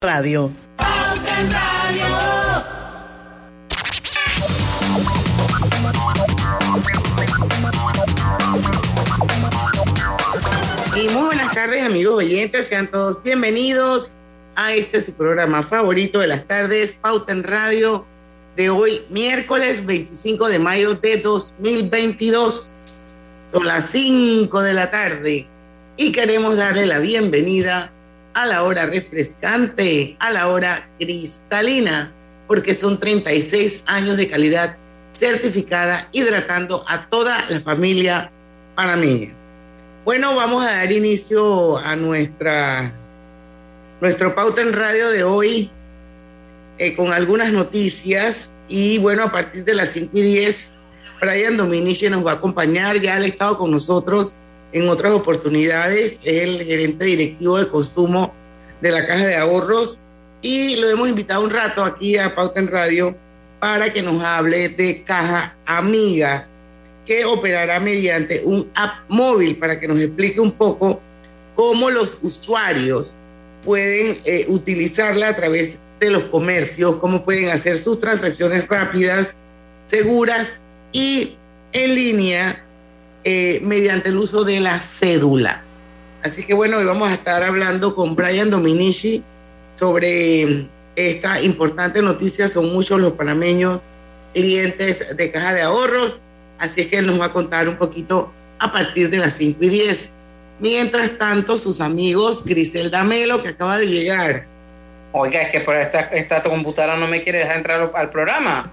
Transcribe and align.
Radio. 0.00 0.52
Y 10.94 11.08
muy 11.08 11.24
buenas 11.24 11.52
tardes 11.52 11.82
amigos 11.82 12.14
oyentes, 12.14 12.68
sean 12.68 12.86
todos 12.86 13.20
bienvenidos 13.24 14.12
a 14.54 14.72
este 14.72 15.00
su 15.00 15.14
programa 15.14 15.64
favorito 15.64 16.20
de 16.20 16.28
las 16.28 16.46
tardes, 16.46 16.92
Pauta 16.92 17.32
en 17.32 17.42
Radio, 17.42 18.06
de 18.54 18.70
hoy, 18.70 19.02
miércoles 19.10 19.84
25 19.84 20.48
de 20.48 20.60
mayo 20.60 20.94
de 20.94 21.16
2022. 21.16 22.84
Son 23.50 23.66
las 23.66 23.90
5 23.90 24.62
de 24.62 24.74
la 24.74 24.92
tarde 24.92 25.48
y 25.96 26.12
queremos 26.12 26.56
darle 26.56 26.86
la 26.86 27.00
bienvenida 27.00 27.92
a 28.38 28.46
la 28.46 28.62
hora 28.62 28.86
refrescante, 28.86 30.16
a 30.20 30.30
la 30.30 30.46
hora 30.46 30.88
cristalina, 30.96 32.12
porque 32.46 32.72
son 32.72 33.00
36 33.00 33.82
años 33.86 34.16
de 34.16 34.28
calidad 34.28 34.76
certificada 35.12 36.08
hidratando 36.12 36.84
a 36.86 37.08
toda 37.08 37.44
la 37.48 37.58
familia 37.58 38.30
panameña. 38.76 39.34
Bueno, 40.04 40.36
vamos 40.36 40.64
a 40.64 40.70
dar 40.70 40.92
inicio 40.92 41.78
a 41.78 41.96
nuestra 41.96 42.94
nuestro 44.00 44.36
pauta 44.36 44.62
en 44.62 44.72
radio 44.72 45.10
de 45.10 45.24
hoy 45.24 45.68
eh, 46.78 46.94
con 46.94 47.12
algunas 47.12 47.52
noticias 47.52 48.52
y 48.68 48.98
bueno, 48.98 49.24
a 49.24 49.32
partir 49.32 49.64
de 49.64 49.74
las 49.74 49.88
5 49.88 50.12
y 50.14 50.22
10, 50.22 50.72
Brian 51.20 51.56
Dominici 51.56 52.08
nos 52.08 52.24
va 52.24 52.30
a 52.30 52.34
acompañar, 52.34 53.00
ya 53.00 53.16
ha 53.16 53.26
estado 53.26 53.58
con 53.58 53.72
nosotros 53.72 54.36
en 54.72 54.88
otras 54.88 55.12
oportunidades, 55.12 56.20
es 56.22 56.42
el 56.44 56.62
gerente 56.64 57.04
directivo 57.04 57.58
de 57.58 57.68
consumo 57.68 58.32
de 58.80 58.90
la 58.90 59.06
Caja 59.06 59.26
de 59.26 59.36
Ahorros 59.36 59.98
y 60.42 60.76
lo 60.76 60.88
hemos 60.88 61.08
invitado 61.08 61.42
un 61.42 61.50
rato 61.50 61.84
aquí 61.84 62.16
a 62.16 62.34
Pauta 62.34 62.60
en 62.60 62.68
Radio 62.68 63.16
para 63.58 63.92
que 63.92 64.02
nos 64.02 64.22
hable 64.22 64.68
de 64.68 65.02
Caja 65.02 65.56
Amiga, 65.66 66.46
que 67.06 67.24
operará 67.24 67.80
mediante 67.80 68.42
un 68.44 68.70
app 68.74 69.08
móvil 69.08 69.56
para 69.56 69.80
que 69.80 69.88
nos 69.88 70.00
explique 70.00 70.38
un 70.38 70.52
poco 70.52 71.00
cómo 71.56 71.90
los 71.90 72.18
usuarios 72.22 73.16
pueden 73.64 74.18
eh, 74.24 74.44
utilizarla 74.48 75.30
a 75.30 75.36
través 75.36 75.78
de 75.98 76.10
los 76.10 76.24
comercios, 76.24 76.96
cómo 76.96 77.24
pueden 77.24 77.48
hacer 77.48 77.78
sus 77.78 77.98
transacciones 77.98 78.68
rápidas, 78.68 79.36
seguras 79.86 80.56
y 80.92 81.36
en 81.72 81.94
línea 81.94 82.64
eh, 83.30 83.60
mediante 83.62 84.08
el 84.08 84.16
uso 84.16 84.42
de 84.42 84.58
la 84.60 84.80
cédula. 84.80 85.62
Así 86.22 86.44
que 86.44 86.54
bueno, 86.54 86.78
hoy 86.78 86.84
vamos 86.84 87.10
a 87.10 87.14
estar 87.14 87.42
hablando 87.42 87.94
con 87.94 88.16
Brian 88.16 88.48
Dominici 88.48 89.22
sobre 89.74 90.66
esta 90.96 91.40
importante 91.42 92.00
noticia. 92.00 92.48
Son 92.48 92.72
muchos 92.72 92.98
los 92.98 93.12
panameños 93.12 93.84
clientes 94.32 95.14
de 95.14 95.30
caja 95.30 95.52
de 95.52 95.62
ahorros 95.62 96.18
Así 96.58 96.80
es 96.80 96.86
que 96.88 96.98
él 96.98 97.06
nos 97.06 97.20
va 97.20 97.26
a 97.26 97.32
contar 97.32 97.68
un 97.68 97.76
poquito 97.76 98.32
a 98.58 98.72
partir 98.72 99.10
de 99.10 99.18
las 99.18 99.34
5 99.34 99.58
y 99.60 99.68
10. 99.68 100.10
Mientras 100.58 101.16
tanto, 101.16 101.56
sus 101.56 101.80
amigos, 101.80 102.44
Griselda 102.44 103.04
Melo, 103.04 103.42
que 103.42 103.50
acaba 103.50 103.78
de 103.78 103.86
llegar. 103.86 104.46
Oiga, 105.12 105.42
es 105.42 105.50
que 105.50 105.60
por 105.60 105.76
esta, 105.76 106.00
esta 106.00 106.42
computadora 106.42 106.96
no 106.96 107.06
me 107.06 107.22
quiere 107.22 107.38
dejar 107.38 107.58
entrar 107.58 107.92
al 107.94 108.10
programa. 108.10 108.70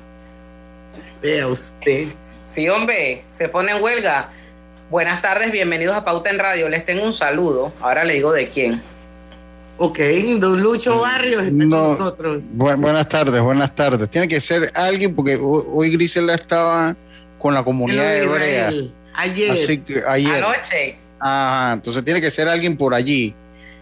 Vea 1.22 1.47
usted. 1.47 2.08
Sí, 2.42 2.67
hombre, 2.69 3.23
se 3.31 3.50
pone 3.50 3.72
en 3.72 3.84
huelga. 3.84 4.31
Buenas 4.89 5.19
tardes, 5.19 5.52
bienvenidos 5.52 5.95
a 5.95 6.05
Pauta 6.05 6.30
en 6.30 6.38
Radio. 6.38 6.69
Les 6.69 6.86
tengo 6.86 7.03
un 7.03 7.14
saludo. 7.14 7.73
Ahora 7.81 8.03
le 8.03 8.14
digo 8.14 8.31
de 8.31 8.47
quién. 8.47 8.83
Ok, 9.78 10.00
don 10.38 10.61
Lucho 10.61 11.00
Barrios 11.00 11.44
está 11.44 11.58
con 11.58 11.69
nosotros. 11.69 12.44
buenas 12.52 13.09
tardes, 13.09 13.41
buenas 13.41 13.73
tardes. 13.73 14.08
Tiene 14.09 14.28
que 14.28 14.39
ser 14.39 14.72
alguien, 14.75 15.16
porque 15.16 15.38
hoy 15.41 15.91
Griselda 15.91 16.36
estaba 16.36 16.95
con 17.39 17.56
la 17.56 17.63
comunidad 17.63 18.03
de 18.03 18.23
hebrea. 18.23 18.72
Ayer. 19.16 19.51
Así 19.51 19.79
que 19.79 20.03
ayer. 20.07 20.44
Anoche. 20.44 20.97
Ah, 21.19 21.72
entonces 21.74 22.06
tiene 22.06 22.22
que 22.22 22.29
ser 22.29 22.47
alguien 22.47 22.78
por 22.78 22.94
allí. 22.94 23.34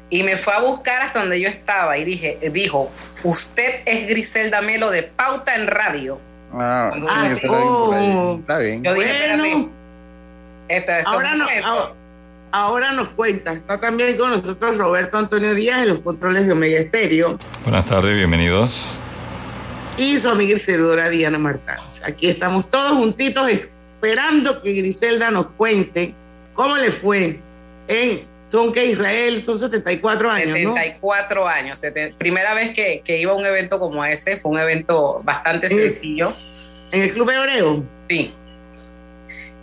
Y 0.09 0.23
me 0.23 0.37
fue 0.37 0.53
a 0.53 0.61
buscar 0.61 1.01
hasta 1.01 1.19
donde 1.19 1.41
yo 1.41 1.49
estaba 1.49 1.97
y 1.97 2.05
dije, 2.05 2.39
dijo, 2.53 2.89
usted 3.23 3.81
es 3.85 4.07
Griselda 4.07 4.61
Melo 4.61 4.89
de 4.89 5.03
Pauta 5.03 5.55
en 5.55 5.67
Radio. 5.67 6.17
Ah, 6.53 6.93
ah 7.09 7.35
oh. 7.49 8.37
está 8.39 8.59
bien. 8.59 8.83
Yo 8.83 8.93
dije, 8.93 9.35
bueno, 9.37 9.82
ahora, 11.05 11.35
no, 11.35 11.45
ahora, 12.51 12.91
nos 12.93 13.09
cuenta. 13.09 13.53
Está 13.53 13.79
también 13.79 14.17
con 14.17 14.31
nosotros 14.31 14.77
Roberto 14.77 15.17
Antonio 15.17 15.53
Díaz 15.53 15.83
en 15.83 15.89
los 15.89 15.99
controles 15.99 16.47
de 16.47 16.53
Omega 16.53 16.79
Estéreo. 16.79 17.37
Buenas 17.63 17.85
tardes, 17.85 18.15
bienvenidos 18.15 18.99
y 19.97 20.17
su 20.17 20.29
amiga 20.29 20.57
servidora 20.57 21.09
Diana 21.09 21.37
Martínez. 21.37 22.01
Aquí 22.03 22.27
estamos 22.27 22.69
todos 22.69 22.97
juntitos 22.97 23.47
esperando 23.49 24.61
que 24.61 24.73
Griselda 24.73 25.31
nos 25.31 25.47
cuente 25.51 26.13
cómo 26.53 26.77
le 26.77 26.91
fue 26.91 27.39
en 27.87 28.33
son 28.47 28.71
que 28.71 28.85
Israel 28.85 29.43
son 29.43 29.57
74 29.57 30.29
años. 30.29 30.53
74 30.53 31.47
años. 31.47 31.81
primera 32.19 32.53
vez 32.53 32.71
que, 32.71 33.01
iba 33.17 33.31
a 33.31 33.35
un 33.35 33.45
evento 33.45 33.79
como 33.79 34.05
ese, 34.05 34.37
fue 34.37 34.51
un 34.51 34.59
evento 34.59 35.23
bastante 35.23 35.69
sencillo. 35.69 36.35
¿En 36.91 37.01
el 37.01 37.11
Club 37.11 37.31
Hebreo? 37.31 37.83
Sí. 38.07 38.33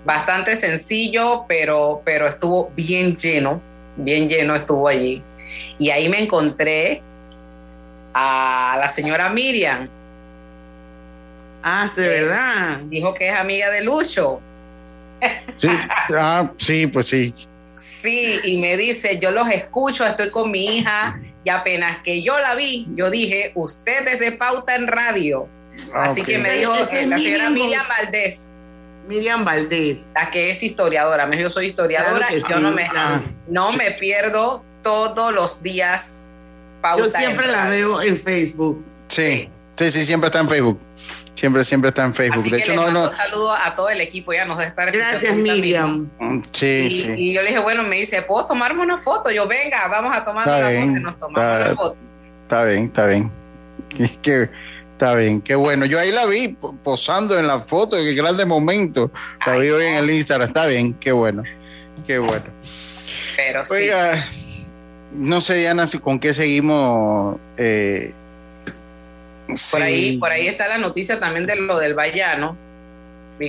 Bastante 0.04 0.56
sencillo, 0.56 1.44
pero, 1.46 2.02
pero 2.04 2.26
estuvo 2.26 2.70
bien 2.74 3.16
lleno, 3.16 3.60
bien 3.96 4.28
lleno 4.28 4.54
estuvo 4.54 4.88
allí. 4.88 5.22
Y 5.78 5.90
ahí 5.90 6.08
me 6.08 6.22
encontré 6.22 7.02
a 8.14 8.76
la 8.80 8.88
señora 8.88 9.28
Miriam, 9.28 9.88
Ah, 11.62 11.90
de 11.94 12.08
verdad. 12.08 12.80
Dijo 12.84 13.12
que 13.14 13.28
es 13.28 13.34
amiga 13.34 13.70
de 13.70 13.82
Lucho. 13.82 14.40
Sí, 15.58 15.68
ah, 16.16 16.50
sí, 16.56 16.86
pues 16.86 17.06
sí. 17.06 17.34
Sí, 17.76 18.40
y 18.44 18.58
me 18.58 18.76
dice, 18.76 19.18
yo 19.18 19.30
los 19.30 19.48
escucho, 19.50 20.06
estoy 20.06 20.30
con 20.30 20.50
mi 20.50 20.78
hija, 20.78 21.18
y 21.44 21.50
apenas 21.50 21.98
que 22.02 22.22
yo 22.22 22.38
la 22.38 22.54
vi, 22.54 22.86
yo 22.94 23.10
dije, 23.10 23.52
usted 23.54 24.06
es 24.08 24.20
de 24.20 24.32
pauta 24.32 24.74
en 24.74 24.86
radio. 24.86 25.48
Ah, 25.94 26.04
Así 26.04 26.22
que 26.22 26.38
me 26.38 26.52
dijo 26.52 26.74
la 26.74 26.86
señora 27.18 27.50
Miriam 27.50 27.86
Valdés. 27.88 28.50
Miriam 29.06 29.44
Valdés. 29.44 30.06
La 30.14 30.30
que 30.30 30.50
es 30.50 30.62
historiadora. 30.62 31.28
Yo 31.34 31.50
soy 31.50 31.66
historiadora 31.66 32.28
y 32.34 32.40
yo 32.48 32.60
no 32.60 32.70
me, 32.70 32.88
no 33.48 33.72
me 33.72 33.92
pierdo 33.92 34.64
todos 34.82 35.32
los 35.32 35.62
días 35.62 36.30
pauta. 36.80 37.04
Yo 37.04 37.10
siempre 37.10 37.46
la 37.48 37.68
veo 37.68 38.00
en 38.02 38.18
Facebook. 38.18 38.84
Sí, 39.08 39.48
sí, 39.76 39.90
sí, 39.90 40.06
siempre 40.06 40.28
está 40.28 40.40
en 40.40 40.48
Facebook. 40.48 40.80
Siempre, 41.34 41.64
siempre 41.64 41.88
está 41.88 42.04
en 42.04 42.12
Facebook. 42.12 42.50
de 42.50 42.58
hecho, 42.58 42.74
no, 42.74 42.90
no. 42.90 43.08
Un 43.08 43.16
saludo 43.16 43.52
a 43.52 43.74
todo 43.74 43.88
el 43.88 44.00
equipo, 44.02 44.32
ya 44.32 44.44
nos 44.44 44.62
estar 44.62 44.92
Gracias, 44.92 45.34
Miriam. 45.34 46.10
Mm, 46.18 46.42
sí, 46.52 46.66
y, 46.66 47.00
sí. 47.00 47.14
Y 47.16 47.32
yo 47.32 47.40
le 47.40 47.48
dije, 47.48 47.60
bueno, 47.60 47.82
me 47.82 47.96
dice, 47.96 48.20
¿puedo 48.20 48.44
tomarme 48.44 48.82
una 48.82 48.98
foto? 48.98 49.30
Yo, 49.30 49.48
venga, 49.48 49.88
vamos 49.88 50.14
a 50.14 50.22
tomar 50.22 50.46
una 50.46 50.68
foto. 50.68 51.00
Nos 51.00 51.18
tomamos 51.18 51.58
está, 51.58 51.66
una 51.66 51.76
foto. 51.76 51.96
Está 52.42 52.64
bien, 52.64 52.84
está 52.84 53.06
bien. 53.06 53.32
Que, 54.22 54.50
está 55.00 55.14
bien, 55.14 55.40
qué 55.40 55.54
bueno. 55.54 55.86
Yo 55.86 55.98
ahí 55.98 56.12
la 56.12 56.26
vi 56.26 56.48
posando 56.84 57.38
en 57.38 57.46
la 57.46 57.58
foto, 57.58 57.96
qué 57.96 58.12
grande 58.12 58.44
momento. 58.44 59.10
La 59.46 59.56
vi 59.56 59.70
hoy 59.70 59.86
en 59.86 59.94
el 59.94 60.10
Instagram. 60.10 60.48
Está 60.48 60.66
bien, 60.66 60.92
qué 60.92 61.10
bueno. 61.10 61.42
Qué 62.06 62.18
bueno. 62.18 62.44
Pero 63.34 63.62
Oiga, 63.70 64.22
no 65.14 65.40
sé, 65.40 65.54
Diana, 65.54 65.86
con 66.02 66.20
qué 66.20 66.34
seguimos. 66.34 67.38
Eh, 67.56 68.12
por 69.70 69.82
ahí, 69.82 70.18
por 70.18 70.30
ahí 70.30 70.48
está 70.48 70.68
la 70.68 70.76
noticia 70.76 71.18
también 71.18 71.46
de 71.46 71.56
lo 71.56 71.78
del 71.78 71.94
Vallano. 71.94 72.56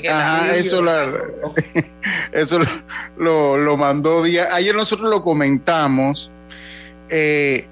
Ajá, 0.09 0.55
eso, 0.55 0.81
eso 2.31 2.59
lo, 3.17 3.57
lo, 3.57 3.75
mandó 3.75 4.23
día. 4.23 4.55
Ayer 4.55 4.73
nosotros 4.73 5.09
lo 5.09 5.21
comentamos. 5.21 6.31
Eh, 7.09 7.67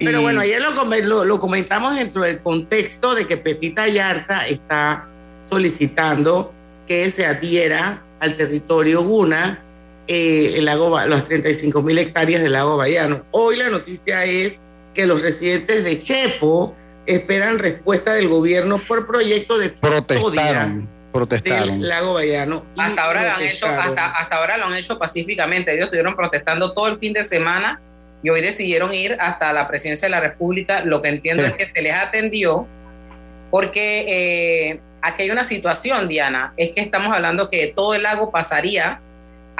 Pero 0.00 0.22
bueno, 0.22 0.40
ayer 0.40 0.62
lo, 0.62 1.24
lo, 1.24 1.38
comentamos 1.38 1.94
dentro 1.94 2.22
del 2.22 2.40
contexto 2.40 3.14
de 3.14 3.26
que 3.26 3.36
Pepita 3.36 3.86
Yarza 3.86 4.48
está 4.48 5.06
solicitando 5.44 6.52
que 6.86 7.10
se 7.10 7.26
adhiera 7.26 8.02
al 8.18 8.36
territorio 8.36 9.02
Guna 9.02 9.62
eh, 10.08 10.54
el 10.56 10.64
lago, 10.64 10.98
las 11.06 11.24
35 11.26 11.82
mil 11.82 11.98
hectáreas 11.98 12.42
del 12.42 12.52
lago 12.52 12.76
Bayano. 12.76 13.22
Hoy 13.30 13.56
la 13.56 13.68
noticia 13.68 14.24
es 14.24 14.60
que 14.94 15.06
los 15.06 15.20
residentes 15.20 15.84
de 15.84 16.00
Chepo 16.00 16.74
esperan 17.06 17.58
respuesta 17.58 18.14
del 18.14 18.28
gobierno 18.28 18.78
por 18.78 19.06
proyecto 19.06 19.58
de 19.58 19.68
protestaron 19.68 20.88
protestaron. 21.12 21.80
del 21.80 21.88
lago 21.88 22.14
Bayano 22.14 22.64
hasta 22.76 23.04
ahora 23.04 23.22
lo 23.22 23.32
han 23.34 23.42
hecho 23.42 23.66
hasta, 23.66 24.36
ahora 24.36 24.56
lo 24.56 24.66
han 24.66 24.74
hecho 24.74 24.98
pacíficamente. 24.98 25.72
Ellos 25.72 25.84
estuvieron 25.84 26.14
protestando 26.16 26.72
todo 26.72 26.88
el 26.88 26.96
fin 26.96 27.12
de 27.12 27.28
semana 27.28 27.80
y 28.22 28.30
hoy 28.30 28.40
decidieron 28.40 28.92
ir 28.92 29.16
hasta 29.20 29.52
la 29.52 29.66
presidencia 29.68 30.06
de 30.06 30.10
la 30.10 30.20
república 30.20 30.82
lo 30.82 31.00
que 31.00 31.08
entiendo 31.08 31.44
es 31.44 31.54
que 31.54 31.68
se 31.68 31.82
les 31.82 31.94
atendió 31.94 32.66
porque 33.50 34.04
eh, 34.72 34.80
aquí 35.02 35.22
hay 35.22 35.30
una 35.30 35.44
situación 35.44 36.08
Diana 36.08 36.52
es 36.56 36.72
que 36.72 36.80
estamos 36.80 37.14
hablando 37.14 37.50
que 37.50 37.68
todo 37.68 37.94
el 37.94 38.02
lago 38.02 38.30
pasaría 38.30 39.00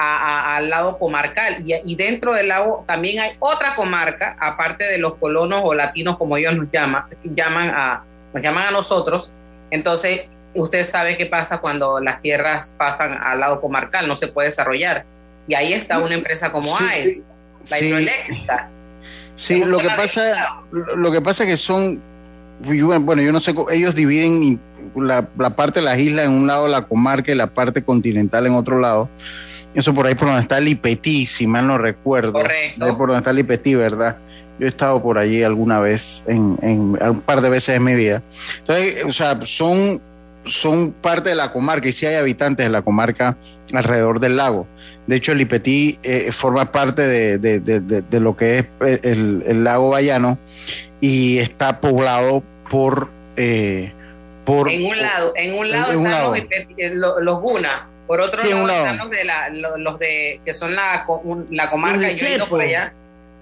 al 0.01 0.69
lado 0.69 0.97
comarcal. 0.97 1.63
Y, 1.65 1.95
dentro 1.95 2.33
del 2.33 2.47
lago 2.47 2.83
también 2.87 3.19
hay 3.19 3.31
otra 3.39 3.75
comarca, 3.75 4.35
aparte 4.39 4.85
de 4.85 4.97
los 4.97 5.15
colonos 5.15 5.61
o 5.63 5.73
latinos, 5.73 6.17
como 6.17 6.37
ellos 6.37 6.55
nos 6.55 6.71
llaman, 6.71 7.03
llaman 7.23 7.69
a, 7.69 8.03
nos 8.33 8.43
llaman 8.43 8.67
a 8.67 8.71
nosotros. 8.71 9.31
Entonces, 9.69 10.21
usted 10.53 10.83
sabe 10.83 11.17
qué 11.17 11.25
pasa 11.25 11.59
cuando 11.59 11.99
las 11.99 12.21
tierras 12.21 12.75
pasan 12.77 13.13
al 13.13 13.39
lado 13.39 13.61
comarcal, 13.61 14.07
no 14.07 14.15
se 14.15 14.27
puede 14.27 14.47
desarrollar. 14.47 15.05
Y 15.47 15.53
ahí 15.53 15.73
está 15.73 15.99
una 15.99 16.15
empresa 16.15 16.51
como 16.51 16.75
AES, 16.77 17.29
la 17.69 17.79
hidroeléctrica. 17.79 18.69
Sí, 19.35 19.63
lo 19.63 19.79
que 19.79 19.89
pasa, 19.89 20.61
lo 20.71 21.11
que 21.11 21.21
pasa 21.21 21.43
es 21.43 21.49
que 21.49 21.57
son, 21.57 22.01
bueno, 22.59 23.21
yo 23.21 23.31
no 23.31 23.39
sé, 23.39 23.55
ellos 23.71 23.95
dividen 23.95 24.59
la, 24.95 25.27
parte 25.55 25.79
de 25.79 25.85
las 25.85 25.99
islas 25.99 26.25
en 26.25 26.31
un 26.31 26.47
lado, 26.47 26.67
la 26.67 26.83
comarca 26.83 27.31
y 27.31 27.35
la 27.35 27.47
parte 27.47 27.81
continental 27.81 28.45
en 28.45 28.53
otro 28.53 28.79
lado. 28.79 29.09
Eso 29.73 29.93
por 29.93 30.05
ahí 30.05 30.15
por 30.15 30.27
donde 30.27 30.41
está 30.41 30.57
el 30.57 30.67
Ipetí, 30.67 31.25
si 31.25 31.47
mal 31.47 31.65
no 31.65 31.77
recuerdo. 31.77 32.33
Correcto. 32.33 32.97
por 32.97 33.07
donde 33.07 33.19
está 33.19 33.31
el 33.31 33.39
Ipetí, 33.39 33.75
¿verdad? 33.75 34.17
Yo 34.59 34.65
he 34.65 34.69
estado 34.69 35.01
por 35.01 35.17
allí 35.17 35.43
alguna 35.43 35.79
vez, 35.79 36.23
en, 36.27 36.57
un 36.61 37.23
par 37.25 37.41
de 37.41 37.49
veces 37.49 37.77
en 37.77 37.83
mi 37.83 37.95
vida. 37.95 38.21
Entonces, 38.59 39.05
o 39.05 39.11
sea, 39.11 39.39
son, 39.45 40.01
son 40.45 40.91
parte 40.91 41.29
de 41.29 41.35
la 41.35 41.51
comarca 41.51 41.87
y 41.87 41.93
sí 41.93 42.05
hay 42.05 42.15
habitantes 42.15 42.65
de 42.65 42.69
la 42.69 42.81
comarca 42.81 43.37
alrededor 43.73 44.19
del 44.19 44.37
lago. 44.37 44.67
De 45.07 45.15
hecho, 45.15 45.31
el 45.31 45.41
Ipetí 45.41 45.99
eh, 46.03 46.31
forma 46.31 46.65
parte 46.65 47.07
de, 47.07 48.19
lo 48.19 48.35
que 48.35 48.59
es 48.59 48.65
el, 49.03 49.63
lago 49.63 49.89
Bayano 49.89 50.37
y 50.99 51.39
está 51.39 51.81
poblado 51.81 52.43
por... 52.69 53.09
Eh, 53.35 53.93
por 54.45 54.69
en 54.69 54.85
un 54.85 54.97
lado, 54.97 55.33
en 55.35 55.53
un 55.53 55.69
lado 55.69 56.33
están 56.35 56.67
Los, 56.95 57.39
Guna, 57.39 57.89
por 58.07 58.21
otro 58.21 58.43
lado, 58.43 58.67
están 58.67 58.97
los 58.97 59.09
de, 59.11 59.23
la, 59.23 59.49
los 59.49 59.99
de 59.99 60.41
que 60.43 60.53
son 60.53 60.75
la, 60.75 61.05
la 61.51 61.69
comarca, 61.69 62.11
yo 62.11 62.27
Chepo. 62.27 62.47
por 62.47 62.61
allá. 62.61 62.91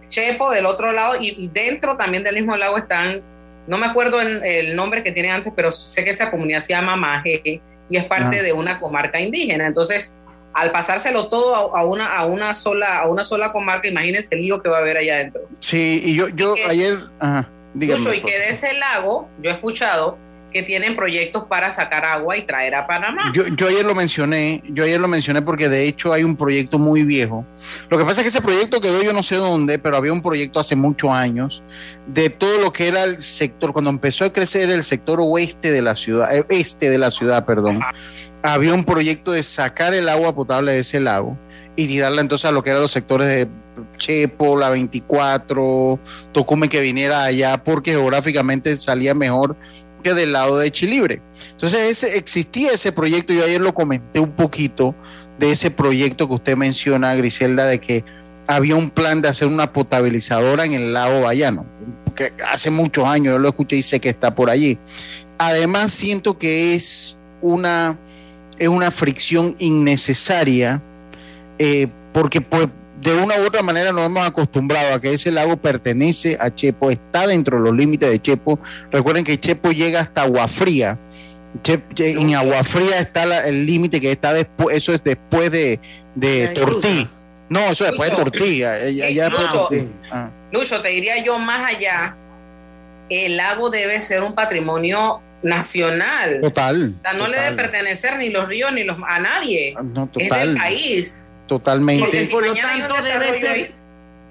Chepo 0.09 0.51
del 0.51 0.65
otro 0.65 0.91
lado 0.91 1.15
y, 1.19 1.49
dentro 1.53 1.95
también 1.95 2.23
del 2.23 2.35
mismo 2.35 2.57
lago 2.57 2.77
están, 2.77 3.21
no 3.69 3.77
me 3.77 3.85
acuerdo 3.85 4.19
el, 4.19 4.75
nombre 4.75 5.03
que 5.03 5.11
tiene 5.11 5.29
antes, 5.29 5.53
pero 5.55 5.71
sé 5.71 6.03
que 6.03 6.09
esa 6.09 6.31
comunidad 6.31 6.59
se 6.59 6.73
llama 6.73 6.95
Maje 6.95 7.61
y 7.87 7.97
es 7.97 8.03
parte 8.05 8.39
ah. 8.39 8.43
de 8.43 8.51
una 8.51 8.79
comarca 8.79 9.19
indígena. 9.19 9.67
Entonces, 9.67 10.17
al 10.53 10.71
pasárselo 10.71 11.29
todo 11.29 11.55
a, 11.55 11.85
una, 11.85 12.17
a, 12.17 12.25
una 12.25 12.55
sola, 12.55 12.99
a 12.99 13.07
una 13.07 13.23
sola 13.23 13.51
comarca, 13.51 13.87
imagínense 13.87 14.33
el 14.33 14.41
lío 14.41 14.61
que 14.61 14.69
va 14.69 14.77
a 14.77 14.79
haber 14.81 14.97
allá 14.97 15.15
adentro. 15.15 15.41
Sí, 15.59 16.01
y 16.03 16.15
yo, 16.15 16.29
yo 16.29 16.55
ayer, 16.67 16.97
ajá, 17.19 17.47
dígame, 17.75 18.17
y 18.17 18.21
que 18.21 18.39
de 18.39 18.49
ese 18.49 18.73
lago, 18.73 19.29
yo 19.39 19.51
he 19.51 19.53
escuchado 19.53 20.17
que 20.51 20.63
tienen 20.63 20.95
proyectos 20.95 21.45
para 21.45 21.71
sacar 21.71 22.05
agua 22.05 22.37
y 22.37 22.43
traer 22.43 22.75
a 22.75 22.87
Panamá. 22.87 23.31
Yo, 23.33 23.47
yo 23.55 23.67
ayer 23.67 23.85
lo 23.85 23.95
mencioné, 23.95 24.63
yo 24.69 24.83
ayer 24.83 24.99
lo 24.99 25.07
mencioné 25.07 25.41
porque 25.41 25.69
de 25.69 25.87
hecho 25.87 26.11
hay 26.13 26.23
un 26.23 26.35
proyecto 26.35 26.79
muy 26.79 27.03
viejo. 27.03 27.45
Lo 27.89 27.97
que 27.97 28.05
pasa 28.05 28.21
es 28.21 28.23
que 28.23 28.29
ese 28.29 28.41
proyecto 28.41 28.81
quedó 28.81 29.01
yo 29.03 29.13
no 29.13 29.23
sé 29.23 29.35
dónde, 29.35 29.79
pero 29.79 29.97
había 29.97 30.13
un 30.13 30.21
proyecto 30.21 30.59
hace 30.59 30.75
muchos 30.75 31.11
años 31.11 31.63
de 32.07 32.29
todo 32.29 32.59
lo 32.59 32.73
que 32.73 32.87
era 32.87 33.03
el 33.03 33.21
sector, 33.21 33.73
cuando 33.73 33.89
empezó 33.89 34.25
a 34.25 34.33
crecer 34.33 34.69
el 34.69 34.83
sector 34.83 35.19
oeste 35.21 35.71
de 35.71 35.81
la 35.81 35.95
ciudad, 35.95 36.35
eh, 36.35 36.45
este 36.49 36.89
de 36.89 36.97
la 36.97 37.11
ciudad, 37.11 37.45
perdón 37.45 37.79
había 38.41 38.73
un 38.73 38.83
proyecto 38.83 39.31
de 39.31 39.43
sacar 39.43 39.93
el 39.93 40.09
agua 40.09 40.33
potable 40.33 40.73
de 40.73 40.79
ese 40.79 40.99
lago 40.99 41.37
y 41.75 41.87
tirarla 41.87 42.21
entonces 42.21 42.45
a 42.45 42.51
lo 42.51 42.63
que 42.63 42.69
eran 42.69 42.81
los 42.81 42.91
sectores 42.91 43.27
de 43.27 43.47
Chepo, 43.97 44.57
la 44.57 44.69
24, 44.69 45.99
Tocume 46.31 46.67
que 46.67 46.81
viniera 46.81 47.23
allá 47.23 47.63
porque 47.63 47.91
geográficamente 47.91 48.75
salía 48.77 49.13
mejor 49.13 49.55
que 50.01 50.13
del 50.13 50.33
lado 50.33 50.57
de 50.57 50.71
Chilibre. 50.71 51.21
Entonces 51.51 51.79
ese, 51.89 52.17
existía 52.17 52.71
ese 52.71 52.91
proyecto, 52.91 53.33
yo 53.33 53.43
ayer 53.43 53.61
lo 53.61 53.73
comenté 53.73 54.19
un 54.19 54.31
poquito 54.31 54.95
de 55.37 55.51
ese 55.51 55.71
proyecto 55.71 56.27
que 56.27 56.33
usted 56.35 56.57
menciona, 56.57 57.15
Griselda, 57.15 57.65
de 57.65 57.79
que 57.79 58.03
había 58.47 58.75
un 58.75 58.89
plan 58.89 59.21
de 59.21 59.29
hacer 59.29 59.47
una 59.47 59.71
potabilizadora 59.71 60.65
en 60.65 60.73
el 60.73 60.93
lago 60.93 61.21
Bayano, 61.21 61.65
hace 62.51 62.69
muchos 62.69 63.05
años 63.05 63.33
yo 63.33 63.39
lo 63.39 63.49
escuché 63.49 63.77
y 63.77 63.83
sé 63.83 63.99
que 63.99 64.09
está 64.09 64.35
por 64.35 64.49
allí. 64.49 64.77
Además 65.37 65.91
siento 65.91 66.37
que 66.37 66.75
es 66.75 67.17
una 67.41 67.97
es 68.57 68.67
una 68.67 68.91
fricción 68.91 69.55
innecesaria 69.57 70.81
eh, 71.57 71.87
porque 72.11 72.41
pues 72.41 72.67
de 73.01 73.13
una 73.13 73.35
u 73.37 73.45
otra 73.45 73.61
manera 73.61 73.91
nos 73.91 74.05
hemos 74.05 74.25
acostumbrado 74.25 74.93
a 74.93 74.99
que 74.99 75.13
ese 75.13 75.31
lago 75.31 75.57
pertenece 75.57 76.37
a 76.39 76.53
Chepo, 76.53 76.91
está 76.91 77.27
dentro 77.27 77.57
de 77.57 77.63
los 77.63 77.75
límites 77.75 78.09
de 78.09 78.21
Chepo. 78.21 78.59
Recuerden 78.91 79.23
que 79.23 79.39
Chepo 79.39 79.71
llega 79.71 80.01
hasta 80.01 80.23
Agua 80.23 80.47
Fría. 80.47 80.97
en 81.63 82.35
Agua 82.35 82.63
Fría 82.63 82.99
está 82.99 83.47
el 83.47 83.65
límite 83.65 84.01
que 84.01 84.11
está 84.11 84.33
después, 84.33 84.75
eso 84.75 84.93
es 84.93 85.01
después 85.03 85.51
de, 85.51 85.79
de 86.15 86.49
Tortí. 86.49 87.07
No, 87.47 87.61
eso 87.69 87.85
es 87.85 87.91
después 87.91 88.09
de 88.09 88.15
Tortí. 88.15 88.63
Ah. 90.11 90.29
Lucho, 90.51 90.81
te 90.81 90.89
diría 90.89 91.23
yo 91.23 91.39
más 91.39 91.75
allá, 91.75 92.15
el 93.09 93.37
lago 93.37 93.69
debe 93.69 94.01
ser 94.01 94.23
un 94.23 94.33
patrimonio 94.33 95.21
nacional. 95.41 96.39
Total. 96.41 96.93
O 96.97 97.01
sea, 97.01 97.13
no 97.13 97.27
le 97.27 97.39
debe 97.39 97.55
pertenecer 97.55 98.17
ni 98.17 98.29
los 98.29 98.47
ríos 98.47 98.73
ni 98.73 98.83
los 98.83 98.97
a 99.07 99.19
nadie. 99.19 99.73
Ah, 99.77 99.83
no, 99.83 100.09
Es 100.15 100.29
del 100.29 100.57
país. 100.57 101.23
Totalmente. 101.49 102.27
por 102.31 102.45
lo 102.45 102.55
tanto 102.55 102.93
debe 103.03 103.41
ser, 103.41 103.73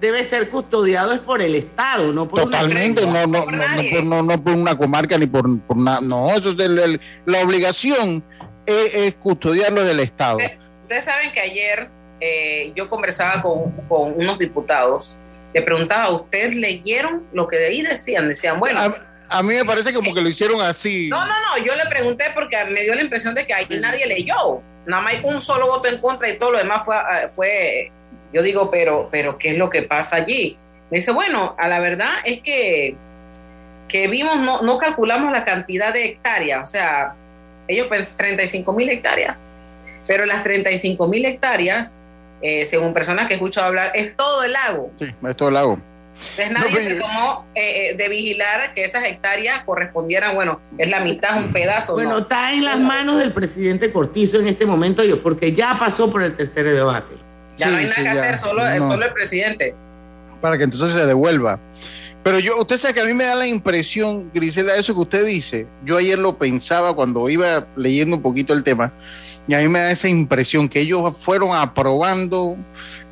debe 0.01 0.25
ser 0.25 0.49
custodiado 0.49 1.13
es 1.13 1.19
por 1.19 1.43
el 1.43 1.55
Estado, 1.55 2.13
no 2.13 2.29
por 2.29 2.45
Totalmente, 2.45 3.05
no, 3.05 3.27
no, 3.27 3.45
no, 3.45 4.23
no, 4.23 4.43
por, 4.43 4.55
una 4.55 4.79
comarca 4.79 5.19
ni 5.19 5.27
por, 5.27 5.61
por 5.63 5.77
nada. 5.77 6.01
No, 6.01 6.31
eso 6.31 6.51
es 6.51 7.01
la 7.27 7.41
obligación 7.43 8.25
es, 8.65 9.15
custodiarlo 9.17 9.85
del 9.85 10.01
Estado. 10.01 10.39
Ustedes, 10.83 11.05
saben 11.05 11.33
que 11.33 11.41
ayer 11.41 11.91
eh, 12.21 12.73
yo 12.75 12.89
conversaba 12.89 13.43
con, 13.43 13.73
con 13.89 14.15
unos 14.15 14.39
diputados 14.39 15.19
le 15.55 15.63
preguntaba, 15.63 16.11
¿ustedes 16.11 16.55
leyeron 16.55 17.27
lo 17.33 17.49
que 17.49 17.57
de 17.57 17.67
ahí 17.67 17.83
decían? 17.83 18.29
Decían, 18.29 18.61
bueno, 18.61 18.81
a 18.81 18.89
mí 19.43 19.55
me 19.55 19.65
parece 19.65 19.93
como 19.93 20.15
que 20.15 20.21
lo 20.21 20.29
hicieron 20.29 20.61
así. 20.61 21.09
No, 21.11 21.27
no, 21.27 21.35
no, 21.41 21.65
yo 21.65 21.75
le 21.75 21.87
pregunté 21.87 22.27
porque 22.35 22.57
me 22.67 22.83
dio 22.83 22.95
la 22.95 23.03
impresión 23.03 23.35
de 23.35 23.47
que 23.47 23.55
ahí 23.55 23.67
nadie 23.81 24.07
leyó. 24.07 24.63
Nada 24.87 25.03
más 25.03 25.15
hay 25.15 25.21
un 25.23 25.41
solo 25.41 25.67
voto 25.67 25.89
en 25.89 25.99
contra 25.99 26.29
y 26.29 26.39
todo 26.39 26.53
lo 26.53 26.59
demás 26.59 26.83
fue, 26.85 26.97
ah, 26.97 27.29
fue 27.29 27.93
yo 28.33 28.43
digo, 28.43 28.71
pero, 28.71 29.09
pero 29.11 29.39
¿qué 29.39 29.51
es 29.51 29.59
lo 29.59 29.71
que 29.71 29.83
pasa 29.83 30.17
allí? 30.17 30.57
Me 30.91 30.99
dice, 30.99 31.13
bueno, 31.13 31.55
a 31.59 31.69
la 31.69 31.81
verdad 31.81 32.17
es 32.25 32.41
que, 32.41 32.97
que 33.89 34.09
vimos, 34.09 34.39
no, 34.41 34.63
no 34.63 34.79
calculamos 34.79 35.33
la 35.33 35.45
cantidad 35.45 35.93
de 35.93 36.07
hectáreas, 36.07 36.63
o 36.63 36.67
sea, 36.67 37.15
ellos 37.67 37.87
pensan 37.89 38.17
35 38.17 38.73
mil 38.73 38.89
hectáreas, 38.89 39.37
pero 40.07 40.25
las 40.27 40.43
35 40.43 41.07
mil 41.09 41.25
hectáreas, 41.25 41.99
eh, 42.41 42.65
según 42.65 42.95
personas 42.95 43.27
que 43.27 43.35
he 43.35 43.37
escuchado 43.37 43.67
hablar, 43.67 43.93
es 43.95 44.17
todo 44.17 44.45
el 44.45 44.53
lago. 44.53 44.91
Sí, 44.97 45.15
es 45.27 45.37
todo 45.37 45.49
el 45.49 45.55
lago. 45.55 45.79
Entonces 46.21 46.51
nadie 46.51 46.81
se 46.81 46.95
tomó 46.97 47.47
eh, 47.55 47.91
eh, 47.91 47.97
de 47.97 48.09
vigilar 48.09 48.75
que 48.75 48.83
esas 48.83 49.05
hectáreas 49.05 49.65
correspondieran, 49.65 50.35
bueno, 50.35 50.61
es 50.77 50.91
la 50.91 51.01
mitad, 51.01 51.39
un 51.39 51.53
pedazo. 51.53 51.95
Bueno, 51.95 52.19
está 52.19 52.53
en 52.53 52.65
las 52.65 52.79
manos 52.79 53.19
del 53.19 53.33
presidente 53.33 53.93
Cortizo 53.93 54.41
en 54.41 54.49
este 54.49 54.67
momento, 54.67 55.03
porque 55.23 55.53
ya 55.53 55.77
pasó 55.79 56.11
por 56.11 56.23
el 56.23 56.35
tercer 56.37 56.65
debate. 56.65 57.15
Ya 57.57 57.71
no 57.71 57.79
hay 57.79 57.87
nada 57.87 58.03
que 58.03 58.09
hacer, 58.09 58.39
solo, 58.39 58.63
solo 58.79 59.07
el 59.07 59.13
presidente. 59.13 59.75
Para 60.41 60.59
que 60.59 60.65
entonces 60.65 60.93
se 60.93 61.07
devuelva. 61.07 61.59
Pero 62.23 62.41
yo, 62.41 62.59
usted 62.61 62.77
sabe 62.77 62.95
que 62.95 63.01
a 63.01 63.05
mí 63.05 63.15
me 63.15 63.25
da 63.25 63.35
la 63.35 63.47
impresión, 63.47 64.31
Grisela, 64.35 64.77
eso 64.77 64.95
que 64.95 65.01
usted 65.01 65.27
dice. 65.27 65.67
Yo 65.85 65.97
ayer 65.97 66.19
lo 66.19 66.37
pensaba 66.37 66.95
cuando 66.95 67.29
iba 67.29 67.67
leyendo 67.77 68.17
un 68.17 68.23
poquito 68.23 68.53
el 68.53 68.63
tema, 68.65 68.93
y 69.47 69.55
a 69.55 69.59
mí 69.61 69.69
me 69.69 69.79
da 69.79 69.91
esa 69.91 70.09
impresión 70.09 70.69
que 70.69 70.81
ellos 70.81 71.17
fueron 71.17 71.57
aprobando 71.57 72.57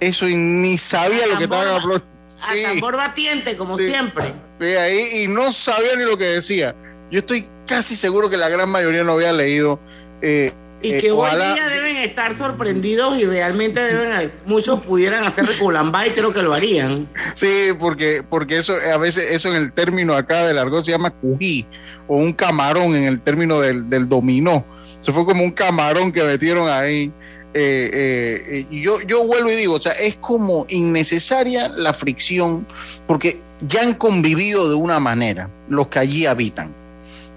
eso 0.00 0.28
y 0.28 0.36
ni 0.36 0.76
sabía 0.76 1.26
lo 1.26 1.38
que 1.38 1.44
estaban 1.44 1.68
aprobando 1.68 2.15
a 2.42 2.70
tambor 2.70 2.96
batiente, 2.96 3.56
como 3.56 3.78
siempre. 3.78 4.34
ahí, 4.60 5.22
y 5.22 5.28
no 5.28 5.52
sabía 5.52 5.96
ni 5.96 6.04
lo 6.04 6.16
que 6.16 6.24
decía. 6.24 6.74
Yo 7.10 7.20
estoy 7.20 7.48
casi 7.66 7.96
seguro 7.96 8.28
que 8.30 8.36
la 8.36 8.48
gran 8.48 8.68
mayoría 8.68 9.04
no 9.04 9.12
había 9.12 9.32
leído. 9.32 9.80
Eh, 10.22 10.52
y 10.82 10.90
que 11.00 11.08
eh, 11.08 11.12
hoy 11.12 11.30
día 11.30 11.68
deben 11.68 11.96
estar 11.96 12.34
sorprendidos 12.36 13.18
y 13.18 13.24
realmente 13.24 13.80
deben, 13.80 14.32
muchos 14.44 14.80
pudieran 14.80 15.24
hacer 15.24 15.46
reculamba 15.46 16.06
y 16.06 16.10
creo 16.10 16.32
que 16.32 16.42
lo 16.42 16.52
harían. 16.52 17.08
Sí, 17.34 17.70
porque, 17.78 18.22
porque 18.28 18.58
eso 18.58 18.74
a 18.74 18.98
veces, 18.98 19.30
eso 19.30 19.48
en 19.48 19.62
el 19.62 19.72
término 19.72 20.14
acá 20.14 20.44
del 20.46 20.58
argot 20.58 20.84
se 20.84 20.90
llama 20.90 21.10
cují, 21.10 21.66
o 22.06 22.16
un 22.16 22.32
camarón 22.32 22.94
en 22.94 23.04
el 23.04 23.20
término 23.20 23.60
del, 23.60 23.88
del 23.88 24.08
dominó. 24.08 24.66
Eso 25.00 25.12
fue 25.12 25.24
como 25.24 25.42
un 25.44 25.52
camarón 25.52 26.12
que 26.12 26.22
metieron 26.22 26.68
ahí. 26.68 27.12
Eh, 27.58 28.50
eh, 28.50 28.66
yo, 28.70 29.00
yo 29.00 29.24
vuelvo 29.24 29.50
y 29.50 29.54
digo, 29.54 29.74
o 29.76 29.80
sea, 29.80 29.92
es 29.92 30.16
como 30.16 30.66
innecesaria 30.68 31.70
la 31.70 31.94
fricción, 31.94 32.66
porque 33.06 33.40
ya 33.66 33.80
han 33.80 33.94
convivido 33.94 34.68
de 34.68 34.74
una 34.74 35.00
manera 35.00 35.48
los 35.70 35.88
que 35.88 35.98
allí 35.98 36.26
habitan, 36.26 36.74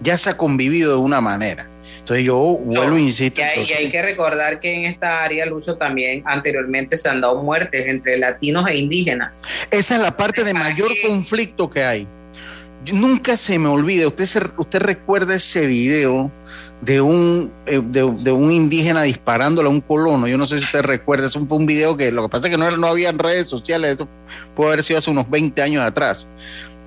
ya 0.02 0.18
se 0.18 0.32
ha 0.32 0.36
convivido 0.36 0.92
de 0.92 0.98
una 0.98 1.22
manera. 1.22 1.70
Entonces 2.00 2.26
yo 2.26 2.38
vuelvo 2.38 2.98
e 2.98 3.02
insisto. 3.02 3.40
Y 3.40 3.72
hay, 3.72 3.90
que 3.90 4.02
recordar 4.02 4.60
que 4.60 4.74
en 4.74 4.86
esta 4.86 5.24
área, 5.24 5.46
Lucho, 5.46 5.78
también 5.78 6.22
anteriormente 6.26 6.98
se 6.98 7.08
han 7.08 7.22
dado 7.22 7.42
muertes 7.42 7.88
entre 7.88 8.18
latinos 8.18 8.70
e 8.70 8.76
indígenas. 8.76 9.44
Esa 9.72 9.96
es 9.96 10.02
la 10.02 10.18
parte 10.18 10.44
de 10.44 10.54
mayor 10.54 10.92
conflicto 11.06 11.70
que 11.70 11.84
hay. 11.84 12.08
Nunca 12.94 13.38
se 13.38 13.60
me 13.60 13.68
olvide, 13.68 14.08
usted, 14.08 14.52
usted 14.58 14.80
recuerda 14.80 15.36
ese 15.36 15.68
video 15.68 16.32
de 16.82 17.02
un, 17.02 17.52
eh, 17.66 17.82
de, 17.84 18.04
un 18.04 18.52
indígena 18.52 19.04
disparándole 19.04 19.68
a 19.68 19.72
un 19.72 19.82
colono. 19.82 20.28
Yo 20.28 20.38
no 20.38 20.48
sé 20.48 20.60
si 20.60 20.64
usted 20.64 20.82
recuerda, 20.82 21.28
es 21.28 21.36
un, 21.36 21.48
un 21.50 21.66
video 21.66 21.98
que 21.98 22.12
lo 22.12 22.24
que 22.24 22.30
pasa 22.30 22.48
es 22.48 22.52
que 22.52 22.58
no, 22.58 22.72
no 22.78 22.88
había 22.88 23.12
redes 23.12 23.48
sociales, 23.48 23.96
eso 23.96 24.08
puede 24.56 24.74
haber 24.74 24.84
sido 24.84 25.00
hace 25.00 25.12
unos 25.12 25.30
20 25.30 25.62
años 25.62 25.84
atrás. 25.84 26.28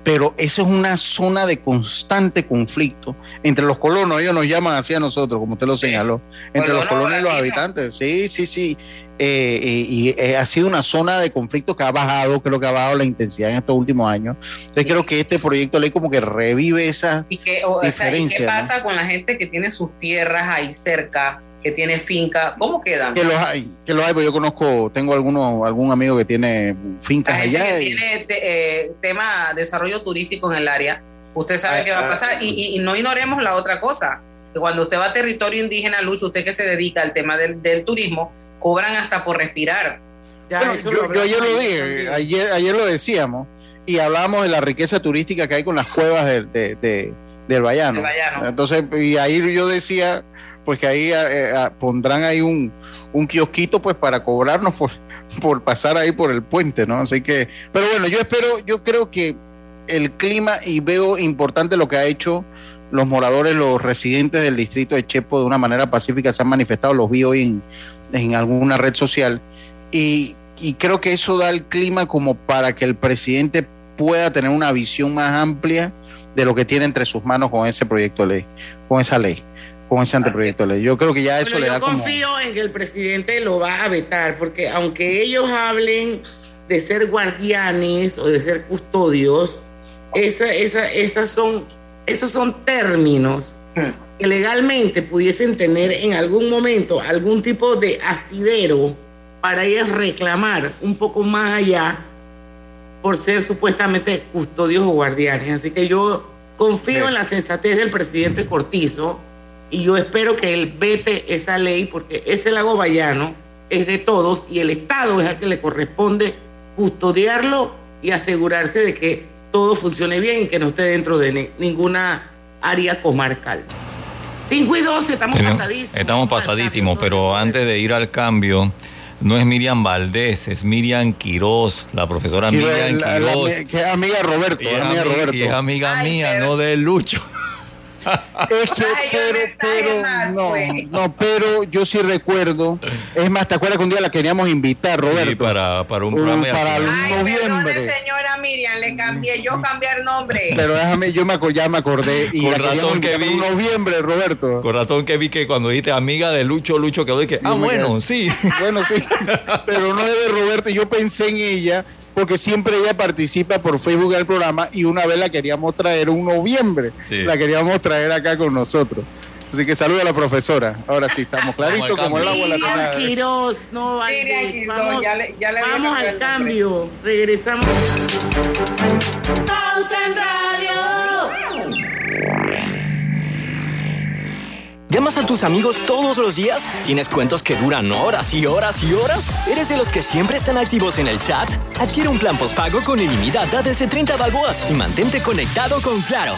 Pero 0.03 0.33
eso 0.37 0.63
es 0.63 0.67
una 0.67 0.97
zona 0.97 1.45
de 1.45 1.61
constante 1.61 2.45
conflicto 2.45 3.15
entre 3.41 3.65
los 3.65 3.77
colonos, 3.77 4.21
ellos 4.21 4.33
nos 4.33 4.45
llaman 4.45 4.75
así 4.75 4.93
a 4.93 4.99
nosotros, 4.99 5.39
como 5.39 5.53
usted 5.53 5.67
lo 5.67 5.77
señaló, 5.77 6.21
entre 6.53 6.73
los 6.73 6.85
colonos 6.87 7.19
y 7.19 7.21
los 7.21 7.33
habitantes. 7.33 7.95
Sí, 7.95 8.27
sí, 8.27 8.45
sí. 8.45 8.77
Eh, 9.19 9.59
eh, 9.61 9.85
y 9.87 10.09
eh, 10.17 10.37
ha 10.37 10.45
sido 10.45 10.67
una 10.67 10.81
zona 10.81 11.19
de 11.19 11.31
conflicto 11.31 11.75
que 11.75 11.83
ha 11.83 11.91
bajado, 11.91 12.41
creo 12.41 12.59
que 12.59 12.65
ha 12.65 12.71
bajado 12.71 12.97
la 12.97 13.03
intensidad 13.03 13.51
en 13.51 13.57
estos 13.57 13.75
últimos 13.75 14.11
años. 14.11 14.35
Entonces 14.61 14.85
creo 14.85 15.05
que 15.05 15.19
este 15.19 15.37
proyecto 15.37 15.77
de 15.77 15.81
ley 15.81 15.91
como 15.91 16.09
que 16.09 16.19
revive 16.19 16.87
esa 16.87 17.25
¿Y 17.29 17.37
qué, 17.37 17.61
o, 17.63 17.79
qué 17.79 18.43
pasa 18.45 18.81
con 18.81 18.95
la 18.95 19.05
gente 19.05 19.37
que 19.37 19.45
tiene 19.45 19.69
sus 19.69 19.97
tierras 19.99 20.49
ahí 20.49 20.73
cerca? 20.73 21.41
Que 21.63 21.71
tiene 21.71 21.99
finca, 21.99 22.55
¿cómo 22.59 22.81
quedan? 22.81 23.13
Que 23.13 23.23
los 23.23 23.35
hay, 23.35 23.67
que 23.85 23.93
los 23.93 24.05
hay, 24.05 24.13
pues 24.13 24.25
yo 24.25 24.31
conozco, 24.31 24.91
tengo 24.93 25.13
alguno, 25.13 25.65
algún 25.65 25.91
amigo 25.91 26.17
que 26.17 26.25
tiene 26.25 26.75
fincas 26.99 27.41
allá. 27.41 27.79
Que 27.79 27.79
tiene 27.79 28.91
tema 29.01 29.53
desarrollo 29.55 30.01
turístico 30.01 30.51
en 30.51 30.59
el 30.59 30.67
área, 30.67 31.01
usted 31.33 31.57
sabe 31.57 31.79
ah, 31.79 31.83
qué 31.85 31.91
va 31.91 31.99
a 31.99 32.07
ah, 32.07 32.09
pasar. 32.09 32.43
y, 32.43 32.77
no 32.79 32.95
ignoremos 32.95 33.41
la 33.41 33.55
otra 33.55 33.79
cosa, 33.79 34.21
que 34.53 34.59
cuando 34.59 34.83
usted 34.83 34.97
va 34.97 35.05
a 35.05 35.13
territorio 35.13 35.63
indígena, 35.63 36.01
Luz, 36.01 36.21
usted 36.21 36.43
que 36.43 36.53
se 36.53 36.63
dedica 36.63 37.01
al 37.01 37.13
tema 37.13 37.37
del, 37.37 37.61
del 37.61 37.85
turismo, 37.85 38.33
cobran 38.59 38.95
hasta 38.95 39.23
por 39.23 39.37
respirar. 39.37 39.99
yo, 40.49 41.21
ayer 41.21 41.39
lo 41.39 41.59
dije, 41.59 42.09
ayer, 42.09 42.51
ayer 42.51 42.75
lo 42.75 42.85
decíamos, 42.85 43.47
y 43.85 43.99
hablábamos 43.99 44.43
de 44.43 44.49
la 44.49 44.61
riqueza 44.61 45.01
turística 45.01 45.47
que 45.47 45.55
hay 45.55 45.63
con 45.63 45.75
las 45.75 45.87
cuevas 45.87 46.25
del, 46.25 46.51
de, 46.51 47.13
del 47.47 47.61
Bayano. 47.61 48.03
Entonces, 48.43 48.83
y 48.93 49.17
ahí 49.17 49.53
yo 49.53 49.67
decía, 49.67 50.23
pues 50.65 50.79
que 50.79 50.87
ahí 50.87 51.11
eh, 51.11 51.15
eh, 51.55 51.69
pondrán 51.79 52.23
ahí 52.23 52.41
un, 52.41 52.71
un 53.11 53.27
kiosquito 53.27 53.81
pues 53.81 53.95
para 53.95 54.23
cobrarnos 54.23 54.73
por, 54.73 54.91
por 55.41 55.61
pasar 55.61 55.97
ahí 55.97 56.11
por 56.11 56.31
el 56.31 56.41
puente, 56.41 56.85
¿no? 56.85 56.99
Así 56.99 57.21
que, 57.21 57.47
pero 57.71 57.85
bueno, 57.91 58.07
yo 58.07 58.19
espero, 58.19 58.59
yo 58.65 58.83
creo 58.83 59.09
que 59.11 59.35
el 59.87 60.11
clima 60.11 60.53
y 60.65 60.79
veo 60.79 61.17
importante 61.17 61.77
lo 61.77 61.87
que 61.87 61.97
ha 61.97 62.05
hecho 62.05 62.45
los 62.91 63.07
moradores, 63.07 63.55
los 63.55 63.81
residentes 63.81 64.43
del 64.43 64.55
distrito 64.55 64.93
de 64.95 65.05
Chepo 65.05 65.39
de 65.39 65.47
una 65.47 65.57
manera 65.57 65.89
pacífica 65.89 66.31
se 66.31 66.43
han 66.43 66.47
manifestado, 66.47 66.93
los 66.93 67.09
vi 67.09 67.23
hoy 67.23 67.41
en, 67.41 67.63
en 68.13 68.35
alguna 68.35 68.77
red 68.77 68.93
social. 68.93 69.41
Y, 69.91 70.35
creo 70.77 71.01
que 71.01 71.11
eso 71.11 71.37
da 71.37 71.49
el 71.49 71.63
clima 71.63 72.05
como 72.05 72.35
para 72.35 72.75
que 72.75 72.85
el 72.85 72.95
presidente 72.95 73.67
pueda 73.97 74.31
tener 74.31 74.51
una 74.51 74.71
visión 74.71 75.13
más 75.13 75.31
amplia 75.31 75.91
de 76.35 76.45
lo 76.45 76.55
que 76.55 76.65
tiene 76.65 76.85
entre 76.85 77.05
sus 77.05 77.25
manos 77.25 77.49
con 77.49 77.67
ese 77.67 77.85
proyecto 77.85 78.25
de 78.25 78.35
ley, 78.35 78.45
con 78.87 79.01
esa 79.01 79.19
ley, 79.19 79.43
con 79.93 80.03
ese 80.03 80.17
anteproyecto 80.17 80.65
de 80.65 80.75
ley. 80.75 80.83
Yo 80.83 80.97
creo 80.97 81.13
que 81.13 81.23
ya 81.23 81.39
eso 81.39 81.59
le 81.59 81.67
da 81.67 81.79
como... 81.79 81.93
Yo 81.93 81.97
confío 81.99 82.39
en 82.39 82.53
que 82.53 82.59
el 82.59 82.71
presidente 82.71 83.39
lo 83.39 83.59
va 83.59 83.83
a 83.83 83.87
vetar, 83.87 84.37
porque 84.37 84.69
aunque 84.69 85.21
ellos 85.21 85.49
hablen 85.49 86.21
de 86.67 86.79
ser 86.79 87.07
guardianes 87.07 88.17
o 88.17 88.27
de 88.27 88.39
ser 88.39 88.63
custodios, 88.63 89.61
esa, 90.13 90.53
esa, 90.53 90.91
esas 90.91 91.29
son, 91.29 91.65
esos 92.05 92.31
son 92.31 92.65
términos 92.65 93.55
hmm 93.75 94.03
que 94.17 94.27
legalmente 94.27 95.01
pudiesen 95.01 95.57
tener 95.57 95.91
en 95.91 96.13
algún 96.13 96.49
momento 96.49 97.01
algún 97.01 97.41
tipo 97.41 97.75
de 97.75 97.99
asidero 98.05 98.95
para 99.41 99.63
ellas 99.63 99.89
reclamar 99.89 100.73
un 100.81 100.95
poco 100.95 101.23
más 101.23 101.53
allá 101.53 101.97
por 103.01 103.17
ser 103.17 103.41
supuestamente 103.41 104.23
custodios 104.31 104.83
o 104.83 104.89
guardianes. 104.91 105.53
Así 105.53 105.71
que 105.71 105.87
yo 105.87 106.29
confío 106.57 107.07
en 107.07 107.15
la 107.15 107.25
sensatez 107.25 107.75
del 107.75 107.89
presidente 107.89 108.45
Cortizo 108.45 109.19
y 109.73 109.81
yo 109.81 109.97
espero 109.97 110.35
que 110.35 110.53
él 110.53 110.71
vete 110.77 111.33
esa 111.33 111.57
ley 111.57 111.85
porque 111.85 112.23
ese 112.27 112.51
lago 112.51 112.77
Bayano 112.77 113.33
es 113.71 113.87
de 113.87 113.97
todos 113.97 114.45
y 114.49 114.59
el 114.59 114.69
Estado 114.69 115.19
es 115.19 115.27
al 115.27 115.37
que 115.37 115.47
le 115.47 115.59
corresponde 115.59 116.35
custodiarlo 116.75 117.73
y 118.03 118.11
asegurarse 118.11 118.79
de 118.79 118.93
que 118.93 119.23
todo 119.51 119.75
funcione 119.75 120.19
bien 120.19 120.43
y 120.43 120.45
que 120.45 120.59
no 120.59 120.67
esté 120.67 120.83
dentro 120.83 121.17
de 121.17 121.51
ninguna 121.57 122.29
área 122.61 123.01
comarcal. 123.01 123.63
5 124.45 124.75
y 124.75 124.81
12, 124.81 125.13
estamos 125.13 125.41
pasadísimos. 125.41 125.95
Estamos 125.95 126.29
pasadísimos, 126.29 126.99
pero 126.99 127.35
antes 127.35 127.65
de 127.65 127.79
ir 127.79 127.93
al 127.93 128.11
cambio, 128.11 128.71
no 129.21 129.37
es 129.37 129.45
Miriam 129.45 129.81
Valdés, 129.81 130.49
es 130.49 130.63
Miriam 130.63 131.13
Quiroz, 131.13 131.87
la 131.93 132.07
profesora 132.07 132.51
Miriam 132.51 132.97
Quiroz. 132.97 133.49
que 133.67 133.77
es 133.77 133.85
amiga 133.85 134.21
Roberto. 134.21 134.61
Y 134.63 134.67
es, 134.67 134.81
amiga, 134.81 135.03
Roberto. 135.03 135.33
Y 135.33 135.43
es 135.43 135.51
amiga 135.51 136.03
mía, 136.03 136.39
no 136.39 136.57
de 136.57 136.77
Lucho. 136.77 137.23
Es 138.49 138.71
que, 138.71 138.83
pero, 139.11 139.39
pero, 139.59 140.31
no, 140.31 140.49
pues. 140.49 140.87
no, 140.89 141.15
pero 141.15 141.63
yo 141.63 141.85
sí 141.85 141.99
recuerdo. 141.99 142.79
Es 143.15 143.29
más, 143.29 143.47
¿te 143.47 143.55
acuerdas 143.55 143.77
que 143.77 143.83
un 143.83 143.89
día 143.89 144.01
la 144.01 144.09
queríamos 144.09 144.49
invitar, 144.49 144.99
Roberto? 144.99 145.29
Sí, 145.29 145.35
para, 145.35 145.87
para 145.87 146.05
un 146.05 146.15
programa. 146.15 146.45
para 146.51 146.79
noviembre. 146.79 147.89
señora 147.89 148.37
Miriam, 148.37 148.79
le 148.79 148.95
cambié, 148.95 149.41
yo 149.41 149.61
cambié 149.61 149.89
el 149.97 150.03
nombre. 150.03 150.53
Pero 150.55 150.73
déjame, 150.73 151.11
yo 151.11 151.25
me, 151.25 151.37
ya 151.53 151.69
me 151.69 151.77
acordé. 151.77 152.29
Y 152.33 152.43
con 152.43 152.55
razón 152.55 153.01
que 153.01 153.17
vi. 153.17 153.29
En 153.29 153.39
noviembre, 153.39 154.01
Roberto. 154.01 154.61
Con 154.61 154.73
razón 154.73 155.05
que 155.05 155.17
vi 155.17 155.29
que 155.29 155.47
cuando 155.47 155.69
dijiste 155.69 155.91
amiga 155.91 156.31
de 156.31 156.43
Lucho, 156.43 156.77
Lucho 156.77 157.05
quedó 157.05 157.21
y 157.21 157.27
que, 157.27 157.39
ah, 157.43 157.53
bueno, 157.53 158.01
sí. 158.01 158.29
Bueno, 158.59 158.81
sí. 158.87 158.95
pero 159.65 159.93
no 159.93 160.01
es 160.01 160.11
de 160.11 160.27
Roberto. 160.29 160.69
Yo 160.69 160.89
pensé 160.89 161.29
en 161.29 161.37
ella 161.37 161.85
porque 162.13 162.37
siempre 162.37 162.77
ella 162.77 162.95
participa 162.95 163.59
por 163.59 163.79
Facebook 163.79 164.13
del 164.13 164.25
programa 164.25 164.69
y 164.71 164.83
una 164.83 165.05
vez 165.05 165.17
la 165.17 165.29
queríamos 165.29 165.75
traer 165.75 166.09
un 166.09 166.25
noviembre, 166.25 166.91
la 167.09 167.37
queríamos 167.37 167.79
traer 167.81 168.11
acá 168.11 168.37
con 168.37 168.53
nosotros. 168.53 169.03
Así 169.53 169.67
que 169.67 169.75
saluda 169.75 170.01
a 170.01 170.05
la 170.05 170.13
profesora. 170.13 170.77
Ahora 170.87 171.07
sí, 171.09 171.21
estamos 171.21 171.55
claritos 171.55 171.95
como 171.95 172.17
el 172.17 172.27
agua 172.27 172.47
la 172.47 172.55
tenga. 172.55 172.91
Quiroz, 172.91 173.69
no 173.71 173.99
Vamos, 174.67 175.03
ya 175.03 175.15
le, 175.15 175.35
ya 175.39 175.51
le 175.51 175.61
vamos 175.61 175.95
al 175.95 176.17
cambio. 176.17 176.89
Regresamos. 177.03 177.67
¿Llamas 184.93 185.17
a 185.17 185.25
tus 185.25 185.43
amigos 185.43 185.77
todos 185.87 186.19
los 186.19 186.35
días? 186.35 186.69
¿Tienes 186.85 187.09
cuentos 187.09 187.41
que 187.41 187.55
duran 187.55 187.91
horas 187.91 188.31
y 188.31 188.45
horas 188.45 188.83
y 188.83 188.93
horas? 188.93 189.47
¿Eres 189.47 189.69
de 189.69 189.75
los 189.75 189.89
que 189.89 190.03
siempre 190.03 190.37
están 190.37 190.55
activos 190.55 190.99
en 190.99 191.07
el 191.07 191.17
chat? 191.17 191.49
Adquiere 191.79 192.09
un 192.09 192.19
plan 192.19 192.37
postpago 192.37 192.79
con 192.83 192.99
ilimitada 192.99 193.63
desde 193.63 193.87
30 193.87 194.17
balboas 194.17 194.63
y 194.69 194.75
mantente 194.75 195.23
conectado 195.23 195.81
con 195.81 195.99
Claro. 196.01 196.35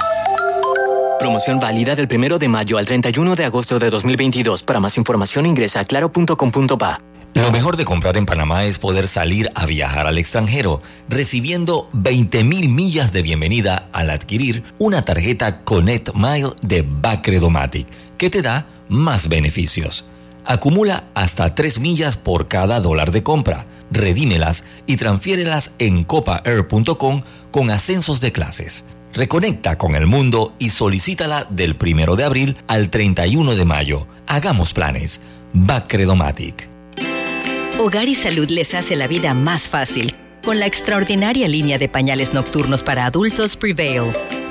Promoción 1.19 1.59
válida 1.59 1.97
del 1.97 2.07
1 2.09 2.37
de 2.37 2.47
mayo 2.47 2.77
al 2.77 2.85
31 2.85 3.35
de 3.35 3.43
agosto 3.43 3.77
de 3.77 3.89
2022. 3.89 4.63
Para 4.63 4.79
más 4.79 4.97
información 4.97 5.45
ingresa 5.45 5.81
a 5.81 5.85
claro.com.pa. 5.85 7.01
Lo 7.33 7.51
mejor 7.51 7.75
de 7.75 7.83
comprar 7.83 8.15
en 8.15 8.25
Panamá 8.25 8.63
es 8.63 8.79
poder 8.79 9.09
salir 9.09 9.49
a 9.55 9.65
viajar 9.65 10.07
al 10.07 10.17
extranjero, 10.17 10.81
recibiendo 11.09 11.89
20 11.91 12.45
mil 12.45 12.69
millas 12.69 13.11
de 13.11 13.21
bienvenida 13.21 13.89
al 13.91 14.09
adquirir 14.09 14.63
una 14.77 15.01
tarjeta 15.01 15.65
Connect 15.65 16.13
Mile 16.15 16.51
de 16.61 16.85
Bacredomatic 16.87 18.04
que 18.17 18.29
te 18.29 18.41
da 18.41 18.67
más 18.89 19.27
beneficios. 19.27 20.05
Acumula 20.45 21.05
hasta 21.13 21.55
3 21.55 21.79
millas 21.79 22.17
por 22.17 22.47
cada 22.47 22.79
dólar 22.79 23.11
de 23.11 23.23
compra. 23.23 23.65
Redímelas 23.91 24.63
y 24.85 24.97
transfiérelas 24.97 25.71
en 25.79 26.03
copaair.com 26.03 27.23
con 27.51 27.69
ascensos 27.69 28.21
de 28.21 28.31
clases. 28.31 28.85
Reconecta 29.13 29.77
con 29.77 29.95
el 29.95 30.07
mundo 30.07 30.53
y 30.59 30.69
solicítala 30.69 31.45
del 31.49 31.77
1 31.81 32.15
de 32.15 32.23
abril 32.23 32.57
al 32.67 32.89
31 32.89 33.55
de 33.55 33.65
mayo. 33.65 34.07
Hagamos 34.27 34.73
planes. 34.73 35.21
Bacredomatic. 35.53 36.67
Hogar 37.79 38.07
y 38.07 38.15
Salud 38.15 38.49
les 38.49 38.73
hace 38.73 38.95
la 38.95 39.07
vida 39.07 39.33
más 39.33 39.63
fácil 39.63 40.13
con 40.43 40.59
la 40.59 40.67
extraordinaria 40.67 41.47
línea 41.47 41.77
de 41.77 41.89
pañales 41.89 42.33
nocturnos 42.33 42.83
para 42.83 43.05
adultos 43.05 43.57
Prevail. 43.57 44.11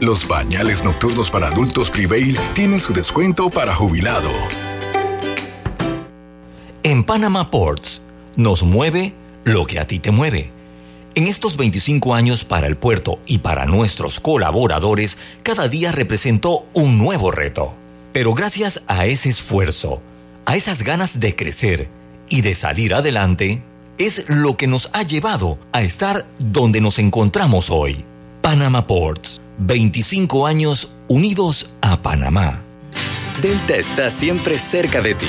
Los 0.00 0.26
bañales 0.26 0.82
nocturnos 0.82 1.30
para 1.30 1.48
adultos 1.48 1.90
Prevail 1.90 2.38
tienen 2.54 2.80
su 2.80 2.94
descuento 2.94 3.50
para 3.50 3.74
jubilado. 3.74 4.30
En 6.82 7.04
Panama 7.04 7.50
Ports 7.50 8.00
nos 8.34 8.62
mueve 8.62 9.12
lo 9.44 9.66
que 9.66 9.78
a 9.78 9.86
ti 9.86 9.98
te 9.98 10.10
mueve. 10.10 10.48
En 11.14 11.26
estos 11.26 11.58
25 11.58 12.14
años 12.14 12.46
para 12.46 12.66
el 12.66 12.78
puerto 12.78 13.18
y 13.26 13.38
para 13.38 13.66
nuestros 13.66 14.20
colaboradores, 14.20 15.18
cada 15.42 15.68
día 15.68 15.92
representó 15.92 16.64
un 16.72 16.96
nuevo 16.96 17.30
reto 17.30 17.74
Pero 18.14 18.32
gracias 18.32 18.80
a 18.86 19.04
ese 19.04 19.28
esfuerzo, 19.28 20.00
a 20.46 20.56
esas 20.56 20.82
ganas 20.82 21.20
de 21.20 21.36
crecer 21.36 21.90
y 22.30 22.40
de 22.40 22.54
salir 22.54 22.94
adelante, 22.94 23.62
es 23.98 24.24
lo 24.30 24.56
que 24.56 24.66
nos 24.66 24.88
ha 24.94 25.02
llevado 25.02 25.58
a 25.72 25.82
estar 25.82 26.24
donde 26.38 26.80
nos 26.80 26.98
encontramos 26.98 27.68
hoy. 27.68 28.02
Panama 28.40 28.86
Ports, 28.86 29.39
25 29.60 30.46
años 30.46 30.90
unidos 31.08 31.66
a 31.80 32.02
Panamá. 32.02 32.60
Delta 33.40 33.76
está 33.76 34.10
siempre 34.10 34.58
cerca 34.58 35.00
de 35.00 35.14
ti 35.14 35.28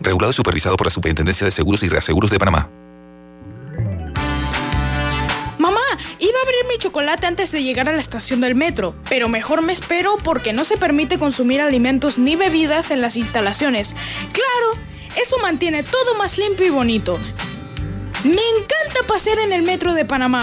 regulado 0.00 0.30
y 0.30 0.34
supervisado 0.34 0.76
por 0.76 0.86
la 0.86 0.90
Superintendencia 0.90 1.44
de 1.44 1.50
Seguros 1.50 1.82
y 1.82 1.88
Reaseguros 1.88 2.30
de 2.30 2.38
Panamá. 2.38 2.70
Mamá, 5.58 5.80
iba 6.18 6.38
a 6.38 6.42
abrir 6.42 6.66
mi 6.68 6.78
chocolate 6.78 7.26
antes 7.26 7.50
de 7.50 7.62
llegar 7.62 7.88
a 7.88 7.92
la 7.92 8.00
estación 8.00 8.40
del 8.40 8.54
metro, 8.54 8.94
pero 9.08 9.28
mejor 9.28 9.62
me 9.62 9.72
espero 9.72 10.16
porque 10.22 10.52
no 10.52 10.64
se 10.64 10.76
permite 10.76 11.18
consumir 11.18 11.60
alimentos 11.60 12.18
ni 12.18 12.36
bebidas 12.36 12.90
en 12.90 13.00
las 13.00 13.16
instalaciones. 13.16 13.96
Claro, 14.32 14.82
eso 15.16 15.38
mantiene 15.38 15.82
todo 15.82 16.14
más 16.16 16.38
limpio 16.38 16.66
y 16.66 16.70
bonito. 16.70 17.18
Me 18.22 18.32
encanta 18.32 19.06
pasear 19.06 19.38
en 19.38 19.52
el 19.52 19.62
metro 19.62 19.94
de 19.94 20.04
Panamá. 20.04 20.42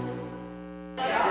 Yeah. 1.03 1.30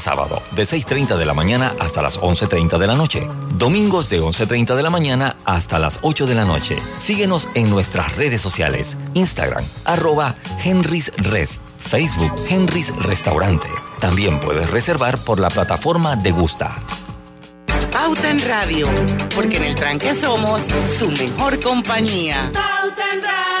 sábado, 0.01 0.41
de 0.55 0.63
6.30 0.63 1.17
de 1.17 1.25
la 1.25 1.33
mañana 1.33 1.73
hasta 1.79 2.01
las 2.01 2.19
11.30 2.19 2.77
de 2.77 2.87
la 2.87 2.95
noche. 2.95 3.27
Domingos 3.55 4.09
de 4.09 4.21
11.30 4.21 4.75
de 4.75 4.83
la 4.83 4.89
mañana 4.89 5.35
hasta 5.45 5.79
las 5.79 5.99
8 6.01 6.27
de 6.27 6.35
la 6.35 6.45
noche. 6.45 6.77
Síguenos 6.97 7.47
en 7.55 7.69
nuestras 7.69 8.17
redes 8.17 8.41
sociales. 8.41 8.97
Instagram, 9.13 9.63
arroba 9.85 10.35
Henry's 10.63 11.13
Rest. 11.17 11.61
Facebook, 11.79 12.33
Henry's 12.49 12.95
Restaurante. 12.97 13.67
También 13.99 14.39
puedes 14.39 14.69
reservar 14.69 15.17
por 15.19 15.39
la 15.39 15.49
plataforma 15.49 16.15
de 16.15 16.31
Gusta. 16.31 16.75
Pauta 17.91 18.29
en 18.29 18.39
Radio, 18.47 18.87
porque 19.35 19.57
en 19.57 19.63
el 19.63 19.75
tranque 19.75 20.13
somos 20.15 20.61
su 20.97 21.09
mejor 21.11 21.59
compañía. 21.59 22.49
Pauta 22.53 23.13
en 23.13 23.21
Radio. 23.21 23.60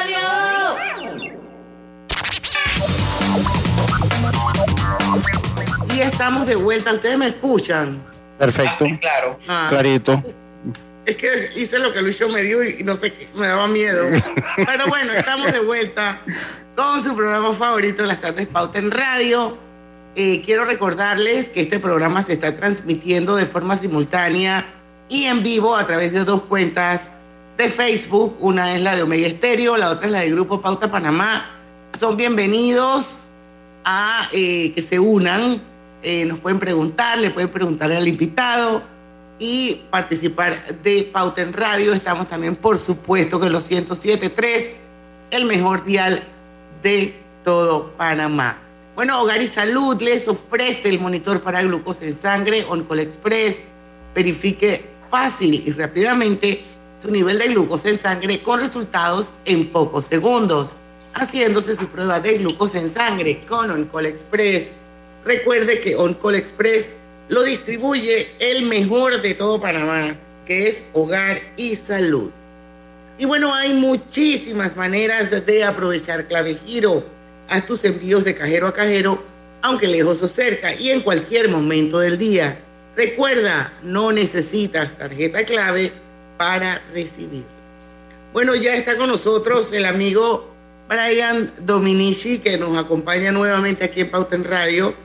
Y 5.95 6.01
estamos 6.01 6.47
de 6.47 6.55
vuelta. 6.55 6.93
¿Ustedes 6.93 7.17
me 7.17 7.27
escuchan? 7.27 8.01
Perfecto. 8.37 8.85
Ah, 8.85 8.99
claro. 8.99 9.39
Ah. 9.47 9.67
Clarito. 9.69 10.23
Es 11.05 11.15
que 11.15 11.49
hice 11.55 11.79
lo 11.79 11.91
que 11.91 12.01
Luis 12.01 12.23
me 12.29 12.43
dio 12.43 12.63
y 12.63 12.83
no 12.83 12.95
sé 12.95 13.11
qué, 13.11 13.27
me 13.35 13.47
daba 13.47 13.67
miedo. 13.67 14.05
Pero 14.55 14.87
bueno, 14.87 15.11
estamos 15.13 15.51
de 15.51 15.59
vuelta 15.59 16.21
con 16.75 17.03
su 17.03 17.15
programa 17.15 17.53
favorito 17.53 18.03
de 18.03 18.07
las 18.07 18.21
tardes 18.21 18.47
Pauta 18.47 18.79
en 18.79 18.91
Radio. 18.91 19.57
Eh, 20.15 20.41
quiero 20.45 20.65
recordarles 20.65 21.49
que 21.49 21.61
este 21.61 21.79
programa 21.79 22.21
se 22.23 22.33
está 22.33 22.55
transmitiendo 22.55 23.35
de 23.35 23.45
forma 23.45 23.77
simultánea 23.77 24.65
y 25.09 25.25
en 25.25 25.43
vivo 25.43 25.75
a 25.75 25.85
través 25.87 26.13
de 26.13 26.23
dos 26.23 26.43
cuentas 26.43 27.11
de 27.57 27.67
Facebook. 27.67 28.37
Una 28.39 28.75
es 28.75 28.81
la 28.81 28.95
de 28.95 29.03
Omega 29.03 29.27
Estéreo, 29.27 29.75
la 29.77 29.89
otra 29.89 30.05
es 30.05 30.11
la 30.11 30.19
del 30.19 30.31
Grupo 30.31 30.61
Pauta 30.61 30.91
Panamá. 30.91 31.49
Son 31.97 32.15
bienvenidos 32.15 33.29
a 33.83 34.29
eh, 34.31 34.71
que 34.73 34.81
se 34.81 34.99
unan. 34.99 35.70
Eh, 36.03 36.25
nos 36.25 36.39
pueden 36.39 36.59
preguntar, 36.59 37.17
le 37.19 37.29
pueden 37.29 37.49
preguntar 37.49 37.91
al 37.91 38.07
invitado 38.07 38.81
y 39.37 39.81
participar 39.89 40.79
de 40.81 41.03
Pauta 41.03 41.41
en 41.41 41.53
Radio. 41.53 41.93
Estamos 41.93 42.27
también, 42.27 42.55
por 42.55 42.77
supuesto, 42.77 43.39
con 43.39 43.51
los 43.51 43.69
107.3, 43.69 44.71
el 45.31 45.45
mejor 45.45 45.83
dial 45.83 46.23
de 46.81 47.15
todo 47.43 47.91
Panamá. 47.97 48.57
Bueno, 48.95 49.21
Hogar 49.21 49.41
y 49.41 49.47
Salud 49.47 50.01
les 50.01 50.27
ofrece 50.27 50.89
el 50.89 50.99
monitor 50.99 51.41
para 51.41 51.63
glucosa 51.63 52.05
en 52.05 52.19
sangre 52.19 52.65
Oncol 52.67 52.99
Express. 52.99 53.63
Verifique 54.13 54.85
fácil 55.09 55.63
y 55.65 55.71
rápidamente 55.71 56.63
su 56.99 57.09
nivel 57.09 57.39
de 57.39 57.47
glucosa 57.47 57.89
en 57.89 57.97
sangre 57.97 58.43
con 58.43 58.59
resultados 58.59 59.33
en 59.45 59.67
pocos 59.69 60.05
segundos, 60.05 60.75
haciéndose 61.13 61.73
su 61.75 61.87
prueba 61.87 62.19
de 62.19 62.37
glucosa 62.37 62.79
en 62.79 62.93
sangre 62.93 63.43
con 63.47 63.71
Oncol 63.71 64.07
Express. 64.07 64.71
Recuerde 65.23 65.79
que 65.81 65.95
Oncol 65.95 66.35
Express 66.35 66.91
lo 67.29 67.43
distribuye 67.43 68.31
el 68.39 68.63
mejor 68.63 69.21
de 69.21 69.33
todo 69.35 69.61
Panamá, 69.61 70.15
que 70.45 70.67
es 70.67 70.85
Hogar 70.93 71.41
y 71.55 71.75
Salud. 71.75 72.31
Y 73.17 73.25
bueno, 73.25 73.53
hay 73.53 73.73
muchísimas 73.73 74.75
maneras 74.75 75.29
de 75.45 75.63
aprovechar 75.63 76.27
Clave 76.27 76.57
Giro. 76.65 77.05
Haz 77.47 77.65
tus 77.67 77.83
envíos 77.85 78.23
de 78.23 78.33
cajero 78.33 78.67
a 78.67 78.73
cajero, 78.73 79.23
aunque 79.61 79.87
lejos 79.87 80.21
o 80.23 80.27
cerca, 80.27 80.73
y 80.73 80.89
en 80.89 81.01
cualquier 81.01 81.49
momento 81.49 81.99
del 81.99 82.17
día. 82.17 82.57
Recuerda, 82.95 83.73
no 83.83 84.11
necesitas 84.11 84.97
tarjeta 84.97 85.45
clave 85.45 85.91
para 86.37 86.81
recibir. 86.93 87.43
Bueno, 88.33 88.55
ya 88.55 88.75
está 88.75 88.97
con 88.97 89.07
nosotros 89.07 89.71
el 89.71 89.85
amigo 89.85 90.51
Brian 90.89 91.51
Dominici, 91.59 92.39
que 92.39 92.57
nos 92.57 92.75
acompaña 92.75 93.31
nuevamente 93.31 93.85
aquí 93.85 94.01
en 94.01 94.09
Pauta 94.09 94.35
en 94.35 94.43
Radio. 94.43 94.95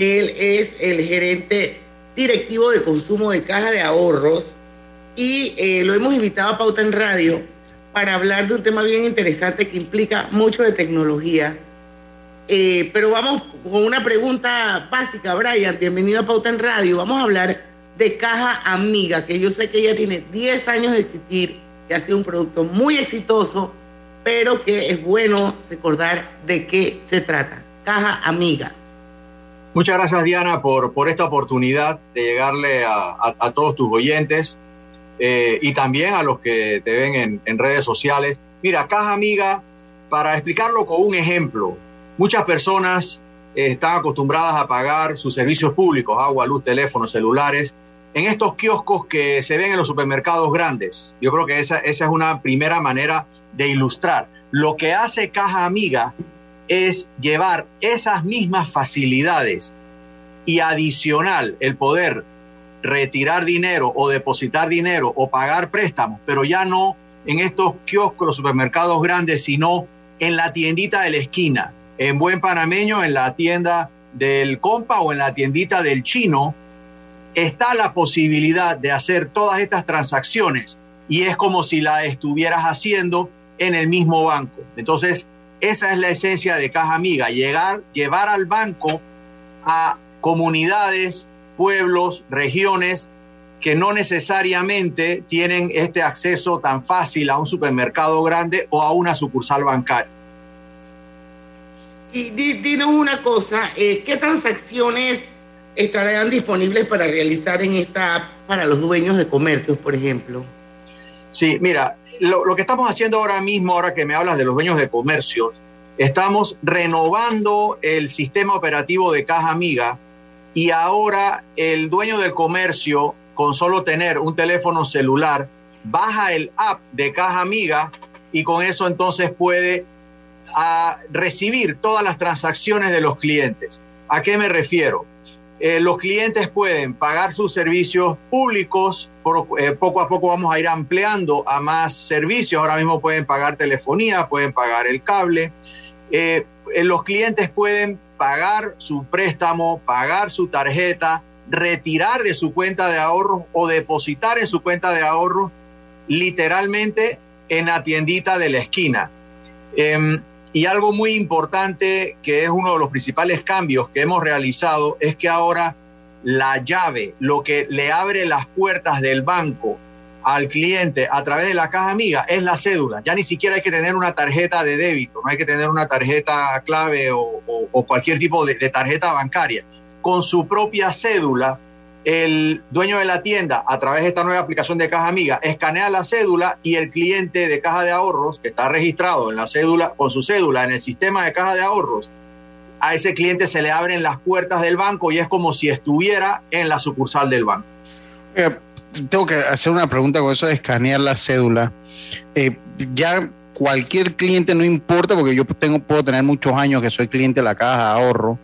Él 0.00 0.34
es 0.38 0.76
el 0.80 1.06
gerente 1.06 1.76
directivo 2.16 2.70
de 2.70 2.80
consumo 2.80 3.30
de 3.30 3.42
caja 3.42 3.70
de 3.70 3.82
ahorros 3.82 4.54
y 5.14 5.52
eh, 5.58 5.84
lo 5.84 5.92
hemos 5.92 6.14
invitado 6.14 6.54
a 6.54 6.58
Pauta 6.58 6.80
en 6.80 6.92
Radio 6.92 7.42
para 7.92 8.14
hablar 8.14 8.48
de 8.48 8.54
un 8.54 8.62
tema 8.62 8.82
bien 8.82 9.04
interesante 9.04 9.68
que 9.68 9.76
implica 9.76 10.28
mucho 10.30 10.62
de 10.62 10.72
tecnología. 10.72 11.54
Eh, 12.48 12.90
pero 12.94 13.10
vamos 13.10 13.42
con 13.62 13.84
una 13.84 14.02
pregunta 14.02 14.88
básica, 14.90 15.34
Brian. 15.34 15.76
Bienvenido 15.78 16.20
a 16.20 16.26
Pauta 16.26 16.48
en 16.48 16.60
Radio. 16.60 16.96
Vamos 16.96 17.20
a 17.20 17.24
hablar 17.24 17.62
de 17.98 18.16
Caja 18.16 18.62
Amiga, 18.72 19.26
que 19.26 19.38
yo 19.38 19.50
sé 19.50 19.68
que 19.68 19.80
ella 19.80 19.94
tiene 19.94 20.24
10 20.32 20.68
años 20.68 20.92
de 20.92 21.00
existir, 21.00 21.58
que 21.88 21.94
ha 21.94 22.00
sido 22.00 22.16
un 22.16 22.24
producto 22.24 22.64
muy 22.64 22.96
exitoso, 22.96 23.74
pero 24.24 24.64
que 24.64 24.88
es 24.88 25.02
bueno 25.02 25.54
recordar 25.68 26.38
de 26.46 26.66
qué 26.66 27.00
se 27.10 27.20
trata. 27.20 27.62
Caja 27.84 28.22
Amiga. 28.24 28.72
Muchas 29.72 29.98
gracias 29.98 30.24
Diana 30.24 30.60
por, 30.62 30.92
por 30.92 31.08
esta 31.08 31.24
oportunidad 31.24 32.00
de 32.12 32.22
llegarle 32.24 32.84
a, 32.84 33.52
todos 33.54 33.76
tus 33.76 33.88
oyentes 33.92 34.58
eh, 35.20 35.60
y 35.62 35.72
también 35.74 36.14
a 36.14 36.24
los 36.24 36.40
que 36.40 36.82
te 36.84 36.92
ven 36.92 37.40
en, 37.44 37.58
redes 37.58 37.84
sociales. 37.84 38.40
Mira, 38.64 38.88
Caja 38.88 39.12
Amiga, 39.12 39.62
para 40.08 40.34
explicarlo 40.34 40.84
con 40.84 41.00
un 41.00 41.14
ejemplo, 41.14 41.76
muchas 42.18 42.44
personas 42.44 43.22
están 43.54 43.98
acostumbradas 43.98 44.56
a 44.56 44.66
pagar 44.66 45.16
sus 45.16 45.34
servicios 45.34 45.72
públicos, 45.72 46.18
agua, 46.20 46.46
luz, 46.46 46.64
teléfonos, 46.64 47.12
celulares, 47.12 47.72
en 48.12 48.24
estos 48.24 48.54
kioscos 48.54 49.06
que 49.06 49.40
se 49.44 49.56
ven 49.56 49.70
en 49.70 49.76
los 49.76 49.86
supermercados 49.86 50.52
grandes. 50.52 51.14
Yo 51.20 51.30
creo 51.30 51.46
que 51.46 51.60
esa, 51.60 51.78
esa 51.78 52.06
es 52.06 52.10
una 52.10 52.42
primera 52.42 52.80
manera 52.80 53.24
de 53.52 53.68
ilustrar. 53.68 54.26
Lo 54.50 54.76
que 54.76 54.94
hace 54.94 55.30
Caja 55.30 55.64
Amiga 55.64 56.12
es 56.70 57.08
llevar 57.20 57.66
esas 57.80 58.24
mismas 58.24 58.70
facilidades 58.70 59.74
y 60.46 60.60
adicional 60.60 61.56
el 61.58 61.76
poder 61.76 62.24
retirar 62.80 63.44
dinero 63.44 63.92
o 63.94 64.08
depositar 64.08 64.68
dinero 64.68 65.12
o 65.16 65.28
pagar 65.28 65.70
préstamos, 65.70 66.20
pero 66.24 66.44
ya 66.44 66.64
no 66.64 66.96
en 67.26 67.40
estos 67.40 67.74
kioscos, 67.84 68.36
supermercados 68.36 69.02
grandes, 69.02 69.44
sino 69.44 69.86
en 70.20 70.36
la 70.36 70.52
tiendita 70.52 71.02
de 71.02 71.10
la 71.10 71.16
esquina, 71.16 71.72
en 71.98 72.20
buen 72.20 72.40
panameño, 72.40 73.02
en 73.02 73.14
la 73.14 73.34
tienda 73.34 73.90
del 74.12 74.60
compa 74.60 75.00
o 75.00 75.10
en 75.10 75.18
la 75.18 75.34
tiendita 75.34 75.82
del 75.82 76.04
chino, 76.04 76.54
está 77.34 77.74
la 77.74 77.92
posibilidad 77.94 78.76
de 78.76 78.92
hacer 78.92 79.26
todas 79.26 79.58
estas 79.58 79.84
transacciones 79.86 80.78
y 81.08 81.22
es 81.22 81.36
como 81.36 81.64
si 81.64 81.80
la 81.80 82.04
estuvieras 82.04 82.62
haciendo 82.62 83.28
en 83.58 83.74
el 83.74 83.88
mismo 83.88 84.24
banco. 84.24 84.62
Entonces, 84.76 85.26
esa 85.60 85.92
es 85.92 85.98
la 85.98 86.08
esencia 86.10 86.56
de 86.56 86.70
Caja 86.70 86.94
Amiga, 86.94 87.28
llegar, 87.28 87.82
llevar 87.92 88.28
al 88.28 88.46
banco 88.46 89.00
a 89.64 89.98
comunidades, 90.20 91.26
pueblos, 91.56 92.24
regiones 92.30 93.08
que 93.60 93.74
no 93.74 93.92
necesariamente 93.92 95.22
tienen 95.28 95.70
este 95.74 96.02
acceso 96.02 96.60
tan 96.60 96.82
fácil 96.82 97.28
a 97.28 97.38
un 97.38 97.46
supermercado 97.46 98.22
grande 98.22 98.66
o 98.70 98.82
a 98.82 98.92
una 98.92 99.14
sucursal 99.14 99.64
bancaria. 99.64 100.10
Y 102.12 102.30
dinos 102.30 102.88
una 102.88 103.22
cosa, 103.22 103.70
eh, 103.76 104.02
¿qué 104.04 104.16
transacciones 104.16 105.20
estarán 105.76 106.28
disponibles 106.30 106.86
para 106.86 107.06
realizar 107.06 107.62
en 107.62 107.74
esta 107.74 108.16
app 108.16 108.22
para 108.46 108.64
los 108.64 108.80
dueños 108.80 109.16
de 109.16 109.28
comercios, 109.28 109.78
por 109.78 109.94
ejemplo? 109.94 110.44
Sí, 111.30 111.58
mira, 111.60 111.96
lo, 112.20 112.54
que 112.56 112.62
estamos 112.62 112.90
haciendo 112.90 113.18
ahora 113.18 113.40
mismo, 113.40 113.72
ahora 113.72 113.94
que 113.94 114.04
me 114.04 114.14
hablas 114.14 114.36
de 114.36 114.44
los 114.44 114.54
dueños 114.54 114.78
de 114.78 114.88
comercios, 114.88 115.52
estamos 115.96 116.58
renovando 116.62 117.78
el 117.82 118.08
sistema 118.08 118.54
operativo 118.54 119.12
de 119.12 119.24
Caja 119.24 119.50
Amiga 119.50 119.98
y 120.54 120.70
ahora 120.70 121.44
el 121.56 121.88
dueño 121.88 122.18
del 122.18 122.34
comercio, 122.34 123.14
con 123.34 123.54
solo 123.54 123.84
tener 123.84 124.18
un 124.18 124.34
teléfono 124.34 124.84
celular, 124.84 125.48
baja 125.84 126.32
el 126.32 126.50
app 126.56 126.80
de 126.92 127.12
Caja 127.12 127.40
Amiga 127.40 127.92
y 128.32 128.42
con 128.42 128.64
eso 128.64 128.86
entonces 128.86 129.30
puede 129.30 129.84
ah, 130.54 130.96
recibir 131.10 131.76
todas 131.76 132.02
las 132.02 132.18
transacciones 132.18 132.90
de 132.90 133.00
los 133.00 133.16
clientes. 133.16 133.80
¿A 134.08 134.22
qué 134.22 134.36
me 134.36 134.48
refiero? 134.48 135.06
Eh, 135.60 135.78
los 135.78 135.98
clientes 135.98 136.48
pueden 136.48 136.94
pagar 136.94 137.34
sus 137.34 137.52
servicios 137.52 138.16
públicos, 138.30 139.10
eh, 139.58 139.72
poco 139.72 140.00
a 140.00 140.08
poco 140.08 140.28
vamos 140.28 140.52
a 140.54 140.58
ir 140.58 140.68
ampliando 140.68 141.48
a 141.48 141.60
más 141.60 141.94
servicios, 141.94 142.60
ahora 142.60 142.76
mismo 142.76 143.00
pueden 143.00 143.26
pagar 143.26 143.56
telefonía, 143.56 144.28
pueden 144.28 144.52
pagar 144.52 144.86
el 144.86 145.02
cable, 145.02 145.52
eh, 146.10 146.46
los 146.82 147.02
clientes 147.02 147.50
pueden 147.50 147.98
pagar 148.16 148.74
su 148.78 149.04
préstamo, 149.04 149.80
pagar 149.84 150.30
su 150.30 150.48
tarjeta, 150.48 151.22
retirar 151.48 152.22
de 152.22 152.34
su 152.34 152.52
cuenta 152.52 152.88
de 152.88 152.98
ahorros 152.98 153.42
o 153.52 153.66
depositar 153.66 154.38
en 154.38 154.46
su 154.46 154.62
cuenta 154.62 154.92
de 154.92 155.02
ahorros 155.02 155.50
literalmente 156.06 157.18
en 157.48 157.66
la 157.66 157.82
tiendita 157.82 158.38
de 158.38 158.48
la 158.50 158.58
esquina. 158.58 159.10
Em, 159.76 160.22
y 160.52 160.66
algo 160.66 160.92
muy 160.92 161.14
importante, 161.14 162.16
que 162.22 162.44
es 162.44 162.50
uno 162.50 162.72
de 162.72 162.78
los 162.78 162.90
principales 162.90 163.42
cambios 163.42 163.88
que 163.88 164.00
hemos 164.00 164.22
realizado, 164.22 164.96
es 165.00 165.16
que 165.16 165.28
ahora 165.28 165.76
la 166.22 166.62
llave, 166.62 167.14
lo 167.18 167.42
que 167.42 167.66
le 167.70 167.92
abre 167.92 168.26
las 168.26 168.46
puertas 168.46 169.00
del 169.00 169.22
banco 169.22 169.78
al 170.22 170.48
cliente 170.48 171.08
a 171.10 171.24
través 171.24 171.46
de 171.48 171.54
la 171.54 171.70
caja 171.70 171.90
amiga 171.90 172.26
es 172.28 172.42
la 172.42 172.56
cédula. 172.56 173.02
Ya 173.04 173.14
ni 173.14 173.24
siquiera 173.24 173.56
hay 173.56 173.62
que 173.62 173.70
tener 173.70 173.94
una 173.94 174.14
tarjeta 174.14 174.62
de 174.64 174.76
débito, 174.76 175.20
no 175.24 175.30
hay 175.30 175.36
que 175.36 175.46
tener 175.46 175.68
una 175.68 175.86
tarjeta 175.86 176.62
clave 176.64 177.10
o, 177.12 177.40
cualquier 177.86 178.18
tipo 178.18 178.44
de 178.44 178.54
tarjeta 178.68 179.12
bancaria. 179.12 179.64
Con 180.02 180.22
su 180.22 180.46
propia 180.46 180.92
cédula, 180.92 181.58
el 182.04 182.62
dueño 182.70 182.98
de 182.98 183.04
la 183.04 183.22
tienda, 183.22 183.62
a 183.66 183.78
través 183.78 184.02
de 184.02 184.08
esta 184.08 184.24
nueva 184.24 184.40
aplicación 184.40 184.78
de 184.78 184.88
Caja 184.88 185.08
Amiga, 185.08 185.38
escanea 185.42 185.90
la 185.90 186.04
cédula 186.04 186.58
y 186.62 186.76
el 186.76 186.90
cliente 186.90 187.48
de 187.48 187.60
Caja 187.60 187.82
de 187.84 187.90
Ahorros, 187.90 188.38
que 188.40 188.48
está 188.48 188.68
registrado 188.68 189.30
en 189.30 189.36
la 189.36 189.46
cédula, 189.46 189.92
con 189.96 190.10
su 190.10 190.22
cédula 190.22 190.64
en 190.64 190.72
el 190.72 190.80
sistema 190.80 191.24
de 191.24 191.32
Caja 191.32 191.54
de 191.54 191.62
Ahorros, 191.62 192.10
a 192.80 192.94
ese 192.94 193.14
cliente 193.14 193.46
se 193.46 193.62
le 193.62 193.70
abren 193.70 194.02
las 194.02 194.18
puertas 194.18 194.62
del 194.62 194.76
banco 194.76 195.12
y 195.12 195.18
es 195.18 195.28
como 195.28 195.52
si 195.52 195.68
estuviera 195.68 196.42
en 196.50 196.68
la 196.68 196.78
sucursal 196.78 197.30
del 197.30 197.44
banco. 197.44 197.66
Eh, 198.34 198.50
tengo 199.08 199.26
que 199.26 199.34
hacer 199.34 199.72
una 199.72 199.88
pregunta 199.88 200.20
con 200.20 200.32
eso 200.32 200.46
de 200.46 200.54
escanear 200.54 201.00
la 201.00 201.16
cédula. 201.16 201.72
Eh, 202.34 202.56
ya 202.94 203.30
cualquier 203.54 204.16
cliente, 204.16 204.54
no 204.54 204.64
importa, 204.64 205.14
porque 205.14 205.34
yo 205.34 205.44
tengo, 205.44 205.78
puedo 205.78 206.02
tener 206.04 206.22
muchos 206.22 206.54
años 206.54 206.82
que 206.82 206.90
soy 206.90 207.08
cliente 207.08 207.40
de 207.40 207.44
la 207.44 207.54
Caja 207.54 207.94
de 207.94 208.00
Ahorro, 208.00 208.38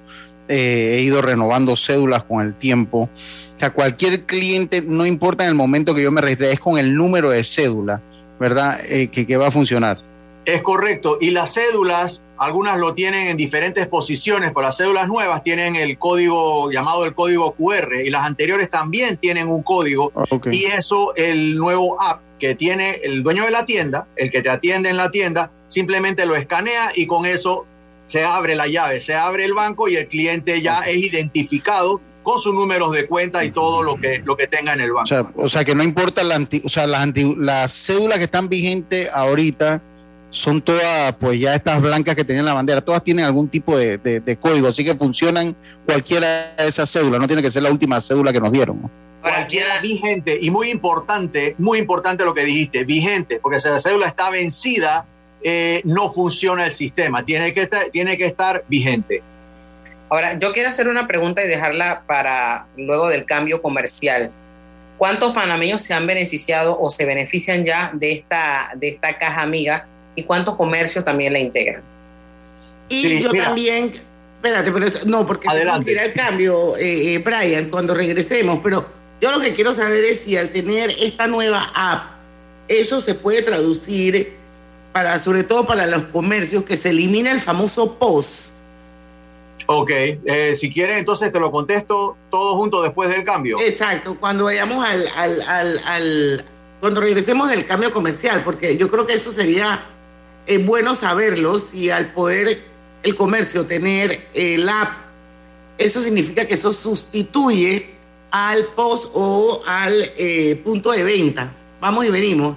eh, 0.49 0.97
he 0.97 1.01
ido 1.01 1.23
renovando 1.23 1.75
cédulas 1.77 2.23
con 2.23 2.47
el 2.47 2.55
tiempo 2.55 3.11
o 3.57 3.59
sea, 3.59 3.71
cualquier 3.71 4.25
cliente, 4.25 4.83
no 4.83 5.07
importa 5.07 5.45
en 5.45 5.49
el 5.49 5.55
momento 5.55 5.95
que 5.95 6.03
yo 6.03 6.13
me 6.13 6.21
registre, 6.21 6.53
es 6.53 6.61
con 6.61 6.79
el 6.79 6.95
número 6.95 7.31
de 7.31 7.43
cédula, 7.43 8.03
¿verdad? 8.39 8.79
Que, 8.81 9.37
va 9.39 9.49
a 9.49 9.51
funcionar. 9.51 9.99
Es 10.47 10.63
correcto. 10.63 11.19
Y 11.21 11.31
las 11.33 11.55
cédulas, 11.55 12.23
algunas 12.39 12.79
lo 12.79 12.95
tienen 12.95 13.27
en 13.27 13.37
diferentes 13.37 13.89
posiciones, 13.89 14.53
pero 14.55 14.63
las 14.63 14.77
cédulas 14.77 15.09
nuevas 15.09 15.43
tienen 15.43 15.75
el 15.75 15.99
código 15.99 16.71
llamado 16.71 17.05
el 17.05 17.15
código 17.15 17.57
QR 17.57 17.97
y 18.05 18.11
las 18.11 18.23
anteriores 18.23 18.71
también 18.71 19.17
tienen 19.17 19.49
un 19.49 19.65
código. 19.65 20.13
Ah, 20.15 20.25
y 20.53 20.67
eso, 20.67 21.15
el 21.17 21.57
nuevo 21.57 22.01
app 22.01 22.23
que 22.39 22.55
tiene 22.55 23.01
el 23.03 23.25
dueño 23.25 23.45
de 23.45 23.51
la 23.51 23.67
tienda, 23.67 24.07
el 24.15 24.31
que 24.31 24.41
te 24.41 24.49
atiende 24.49 24.89
en 24.89 24.97
la 24.97 25.11
tienda, 25.11 25.51
simplemente 25.67 26.27
lo 26.27 26.37
escanea 26.37 26.93
y 26.95 27.09
con 27.09 27.27
eso 27.27 27.67
se 28.07 28.25
abre 28.25 28.55
la 28.55 28.69
llave, 28.69 29.01
se 29.01 29.17
abre 29.17 29.45
el 29.45 29.53
banco 29.53 29.89
y 29.89 29.97
el 29.97 30.07
cliente 30.07 30.63
ya 30.63 30.83
es 30.83 30.97
identificado 30.97 32.01
con 32.23 32.39
sus 32.39 32.55
números 32.55 32.93
de 32.93 33.09
cuenta 33.09 33.45
y 33.45 33.51
todo 33.51 33.83
lo 33.83 33.97
que, 33.97 34.23
lo 34.25 34.37
que 34.37 34.47
tenga 34.47 34.75
en 34.75 34.81
el 34.81 34.93
banco. 34.93 35.33
O 35.35 35.49
sea, 35.49 35.65
que 35.65 35.75
no 35.75 35.83
importa 35.83 36.23
la 36.23 36.39
o 36.63 36.69
sea, 36.69 36.87
las, 36.87 37.09
las 37.37 37.73
cédulas 37.73 38.19
que 38.19 38.25
están 38.25 38.49
vigentes 38.49 39.09
ahorita 39.13 39.83
son 40.37 40.61
todas, 40.61 41.17
pues 41.17 41.41
ya 41.41 41.55
estas 41.55 41.81
blancas 41.81 42.15
que 42.15 42.23
tenían 42.23 42.45
la 42.45 42.53
bandera, 42.53 42.83
todas 42.83 43.03
tienen 43.03 43.25
algún 43.25 43.49
tipo 43.49 43.75
de, 43.79 44.39
código, 44.39 44.69
así 44.69 44.85
que 44.85 44.95
funcionan 44.95 45.57
cualquiera 45.87 46.53
de 46.59 46.67
esas 46.67 46.93
cédulas, 46.93 47.19
no 47.19 47.27
tiene 47.27 47.41
que 47.41 47.51
ser 47.51 47.63
la 47.63 47.71
última 47.71 48.03
cédula 48.03 48.35
que 48.35 48.41
nos 48.41 48.53
dieron. 48.53 48.91
Cualquiera 49.23 49.81
vigente 49.81 50.37
y 50.39 50.51
muy 50.51 50.69
importante, 50.69 51.55
muy 51.57 51.79
importante 51.79 52.23
lo 52.23 52.35
que 52.35 52.45
dijiste, 52.45 52.85
vigente, 52.85 53.39
porque 53.41 53.61
si 53.61 53.69
la 53.69 53.81
cédula 53.81 54.09
está 54.09 54.29
vencida, 54.29 55.07
eh, 55.43 55.81
no 55.85 56.13
funciona 56.13 56.67
el 56.67 56.75
sistema, 56.75 57.25
tiene 57.25 57.55
que, 57.55 57.63
estar, 57.63 57.87
tiene 57.89 58.19
que 58.19 58.27
estar 58.27 58.63
vigente. 58.69 59.23
Ahora, 60.11 60.39
yo 60.39 60.53
quiero 60.53 60.69
hacer 60.69 60.87
una 60.89 61.07
pregunta 61.07 61.43
y 61.43 61.49
dejarla 61.49 62.03
para 62.07 62.67
luego 62.77 63.09
del 63.09 63.25
cambio 63.25 63.63
comercial. 63.63 64.31
¿Cuántos 64.99 65.33
panameños 65.33 65.81
se 65.81 65.95
han 65.95 66.07
beneficiado 66.07 66.79
o 66.79 66.91
se 66.91 67.07
benefician 67.07 67.65
ya 67.65 67.91
de 67.95 68.13
esta, 68.13 68.73
de 68.77 68.89
esta 68.89 69.17
caja 69.17 69.41
amiga 69.41 69.87
y 70.17 70.25
cuántos 70.25 70.57
comercios 70.57 71.05
también 71.05 71.33
la 71.33 71.39
integran? 71.39 71.83
Y 72.89 73.23
yo 73.23 73.33
también, 73.33 73.93
espérate, 74.37 74.73
pero 74.73 74.87
no, 75.07 75.27
porque 75.27 75.49
tengo 75.49 75.85
que 75.85 75.93
ir 75.93 76.01
al 76.01 76.13
cambio, 76.13 76.77
eh, 76.77 77.15
eh, 77.15 77.19
Brian, 77.19 77.69
cuando 77.69 77.95
regresemos, 77.95 78.61
pero 78.63 78.87
yo 79.21 79.31
lo 79.31 79.41
que 79.41 79.55
quiero 79.55 79.75
saber 79.75 80.05
es 80.05 80.21
si 80.21 80.37
al 80.37 80.51
tener 80.51 80.91
esta 80.91 81.27
nueva 81.27 81.71
app 81.75 82.17
eso 82.69 83.01
se 83.01 83.15
puede 83.15 83.43
traducir 83.43 84.35
para, 84.93 85.19
sobre 85.19 85.45
todo 85.45 85.67
para 85.67 85.87
los 85.87 86.05
comercios, 86.05 86.65
que 86.65 86.77
se 86.77 86.91
elimina 86.91 87.31
el 87.31 87.41
famoso 87.41 87.95
POS. 87.99 88.53
Ok, 89.67 89.91
eh, 89.91 90.55
si 90.57 90.71
quieres 90.71 90.99
entonces 90.99 91.33
te 91.33 91.41
lo 91.41 91.51
contesto 91.51 92.17
todo 92.31 92.57
junto 92.57 92.83
después 92.83 93.11
del 93.11 93.25
cambio. 93.25 93.59
Exacto, 93.61 94.17
cuando 94.19 94.45
vayamos 94.45 94.85
al, 94.85 95.05
al, 95.17 95.43
al, 95.43 95.81
al 95.85 96.45
cuando 96.81 97.01
regresemos 97.01 97.49
del 97.49 97.65
cambio 97.67 97.93
comercial, 97.93 98.43
porque 98.45 98.77
yo 98.77 98.89
creo 98.89 99.07
que 99.07 99.15
eso 99.15 99.33
sería 99.33 99.83
eh, 100.47 100.59
bueno 100.59 100.95
saberlo, 100.95 101.59
si 101.59 101.91
al 101.91 102.13
poder 102.13 102.63
el 103.03 103.15
comercio 103.15 103.67
tener 103.67 104.27
el 104.35 104.69
app, 104.69 104.93
eso 105.79 106.01
significa 106.01 106.47
que 106.47 106.55
eso 106.55 106.73
sustituye 106.73 107.91
al 108.31 108.67
POS 108.67 109.11
o 109.15 109.63
al 109.67 109.95
eh, 110.17 110.61
punto 110.65 110.93
de 110.93 111.05
venta. 111.05 111.53
Vamos 111.81 112.07
y 112.07 112.11
venimos. 112.11 112.57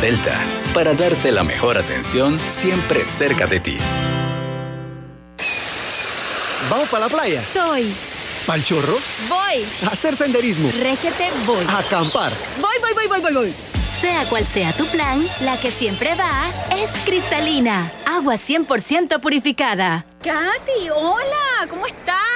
Delta, 0.00 0.38
para 0.74 0.92
darte 0.92 1.32
la 1.32 1.42
mejor 1.42 1.78
atención 1.78 2.38
siempre 2.38 3.04
cerca 3.04 3.46
de 3.46 3.60
ti. 3.60 3.78
¿Vamos 6.68 6.88
para 6.88 7.06
la 7.06 7.08
playa? 7.08 7.42
Soy. 7.42 7.92
¿Pal 8.46 8.62
chorro? 8.62 8.98
Voy. 9.28 9.64
A 9.86 9.92
hacer 9.92 10.14
senderismo. 10.14 10.70
Régete, 10.80 11.30
voy. 11.46 11.64
A 11.68 11.78
acampar. 11.78 12.32
Voy, 12.60 12.76
voy, 12.80 12.92
voy, 12.94 13.06
voy, 13.08 13.20
voy, 13.20 13.32
voy. 13.32 13.54
Sea 14.00 14.24
cual 14.26 14.44
sea 14.44 14.72
tu 14.72 14.84
plan, 14.88 15.18
la 15.42 15.56
que 15.58 15.70
siempre 15.70 16.14
va 16.14 16.44
es 16.76 16.90
cristalina. 17.04 17.90
Agua 18.04 18.34
100% 18.34 19.18
purificada. 19.20 20.04
Katy, 20.22 20.90
hola, 20.94 21.66
¿cómo 21.70 21.86
estás? 21.86 22.35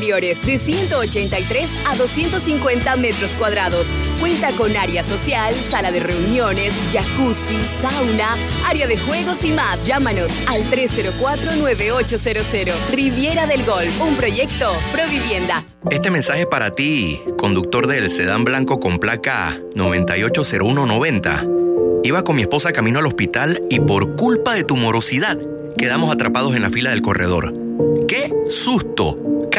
de 0.00 0.58
183 0.58 1.84
a 1.86 1.94
250 1.94 2.96
metros 2.96 3.34
cuadrados. 3.34 3.88
Cuenta 4.18 4.50
con 4.52 4.74
área 4.74 5.04
social, 5.04 5.52
sala 5.52 5.92
de 5.92 6.00
reuniones, 6.00 6.72
jacuzzi, 6.90 7.58
sauna, 7.80 8.34
área 8.66 8.86
de 8.86 8.96
juegos 8.96 9.44
y 9.44 9.52
más. 9.52 9.84
Llámanos 9.84 10.32
al 10.48 10.62
304-9800. 10.70 12.72
Riviera 12.92 13.46
del 13.46 13.66
Golf, 13.66 14.00
un 14.00 14.16
proyecto 14.16 14.72
Provivienda. 14.90 15.66
Este 15.90 16.10
mensaje 16.10 16.40
es 16.40 16.46
para 16.46 16.74
ti, 16.74 17.20
conductor 17.36 17.86
del 17.86 18.08
sedán 18.10 18.44
blanco 18.44 18.80
con 18.80 18.98
placa 18.98 19.60
980190. 19.74 21.46
Iba 22.04 22.24
con 22.24 22.36
mi 22.36 22.42
esposa 22.42 22.72
camino 22.72 23.00
al 23.00 23.06
hospital 23.06 23.62
y 23.68 23.80
por 23.80 24.16
culpa 24.16 24.54
de 24.54 24.64
tu 24.64 24.76
morosidad 24.76 25.36
quedamos 25.76 26.10
atrapados 26.10 26.56
en 26.56 26.62
la 26.62 26.70
fila 26.70 26.88
del 26.90 27.02
corredor. 27.02 27.52
¡Qué 28.08 28.32
susto! 28.48 29.14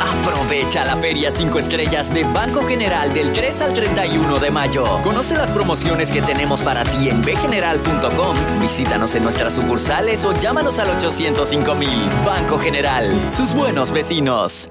Aprovecha 0.00 0.84
la 0.84 0.96
Feria 0.96 1.30
5 1.30 1.58
Estrellas 1.58 2.12
de 2.12 2.24
Banco 2.24 2.62
General 2.66 3.12
del 3.12 3.32
3 3.32 3.62
al 3.62 3.72
31 3.72 4.38
de 4.38 4.50
mayo. 4.50 4.84
Conoce 5.02 5.36
las 5.36 5.50
promociones 5.50 6.12
que 6.12 6.22
tenemos 6.22 6.62
para 6.62 6.84
ti 6.84 7.08
en 7.08 7.22
bgeneral.com. 7.22 8.36
Visítanos 8.60 9.14
en 9.14 9.24
nuestras 9.24 9.54
sucursales 9.54 10.24
o 10.24 10.32
llámanos 10.32 10.78
al 10.78 10.90
805 10.90 11.74
mil. 11.74 12.08
Banco 12.24 12.58
General, 12.58 13.10
sus 13.30 13.54
buenos 13.54 13.90
vecinos. 13.90 14.70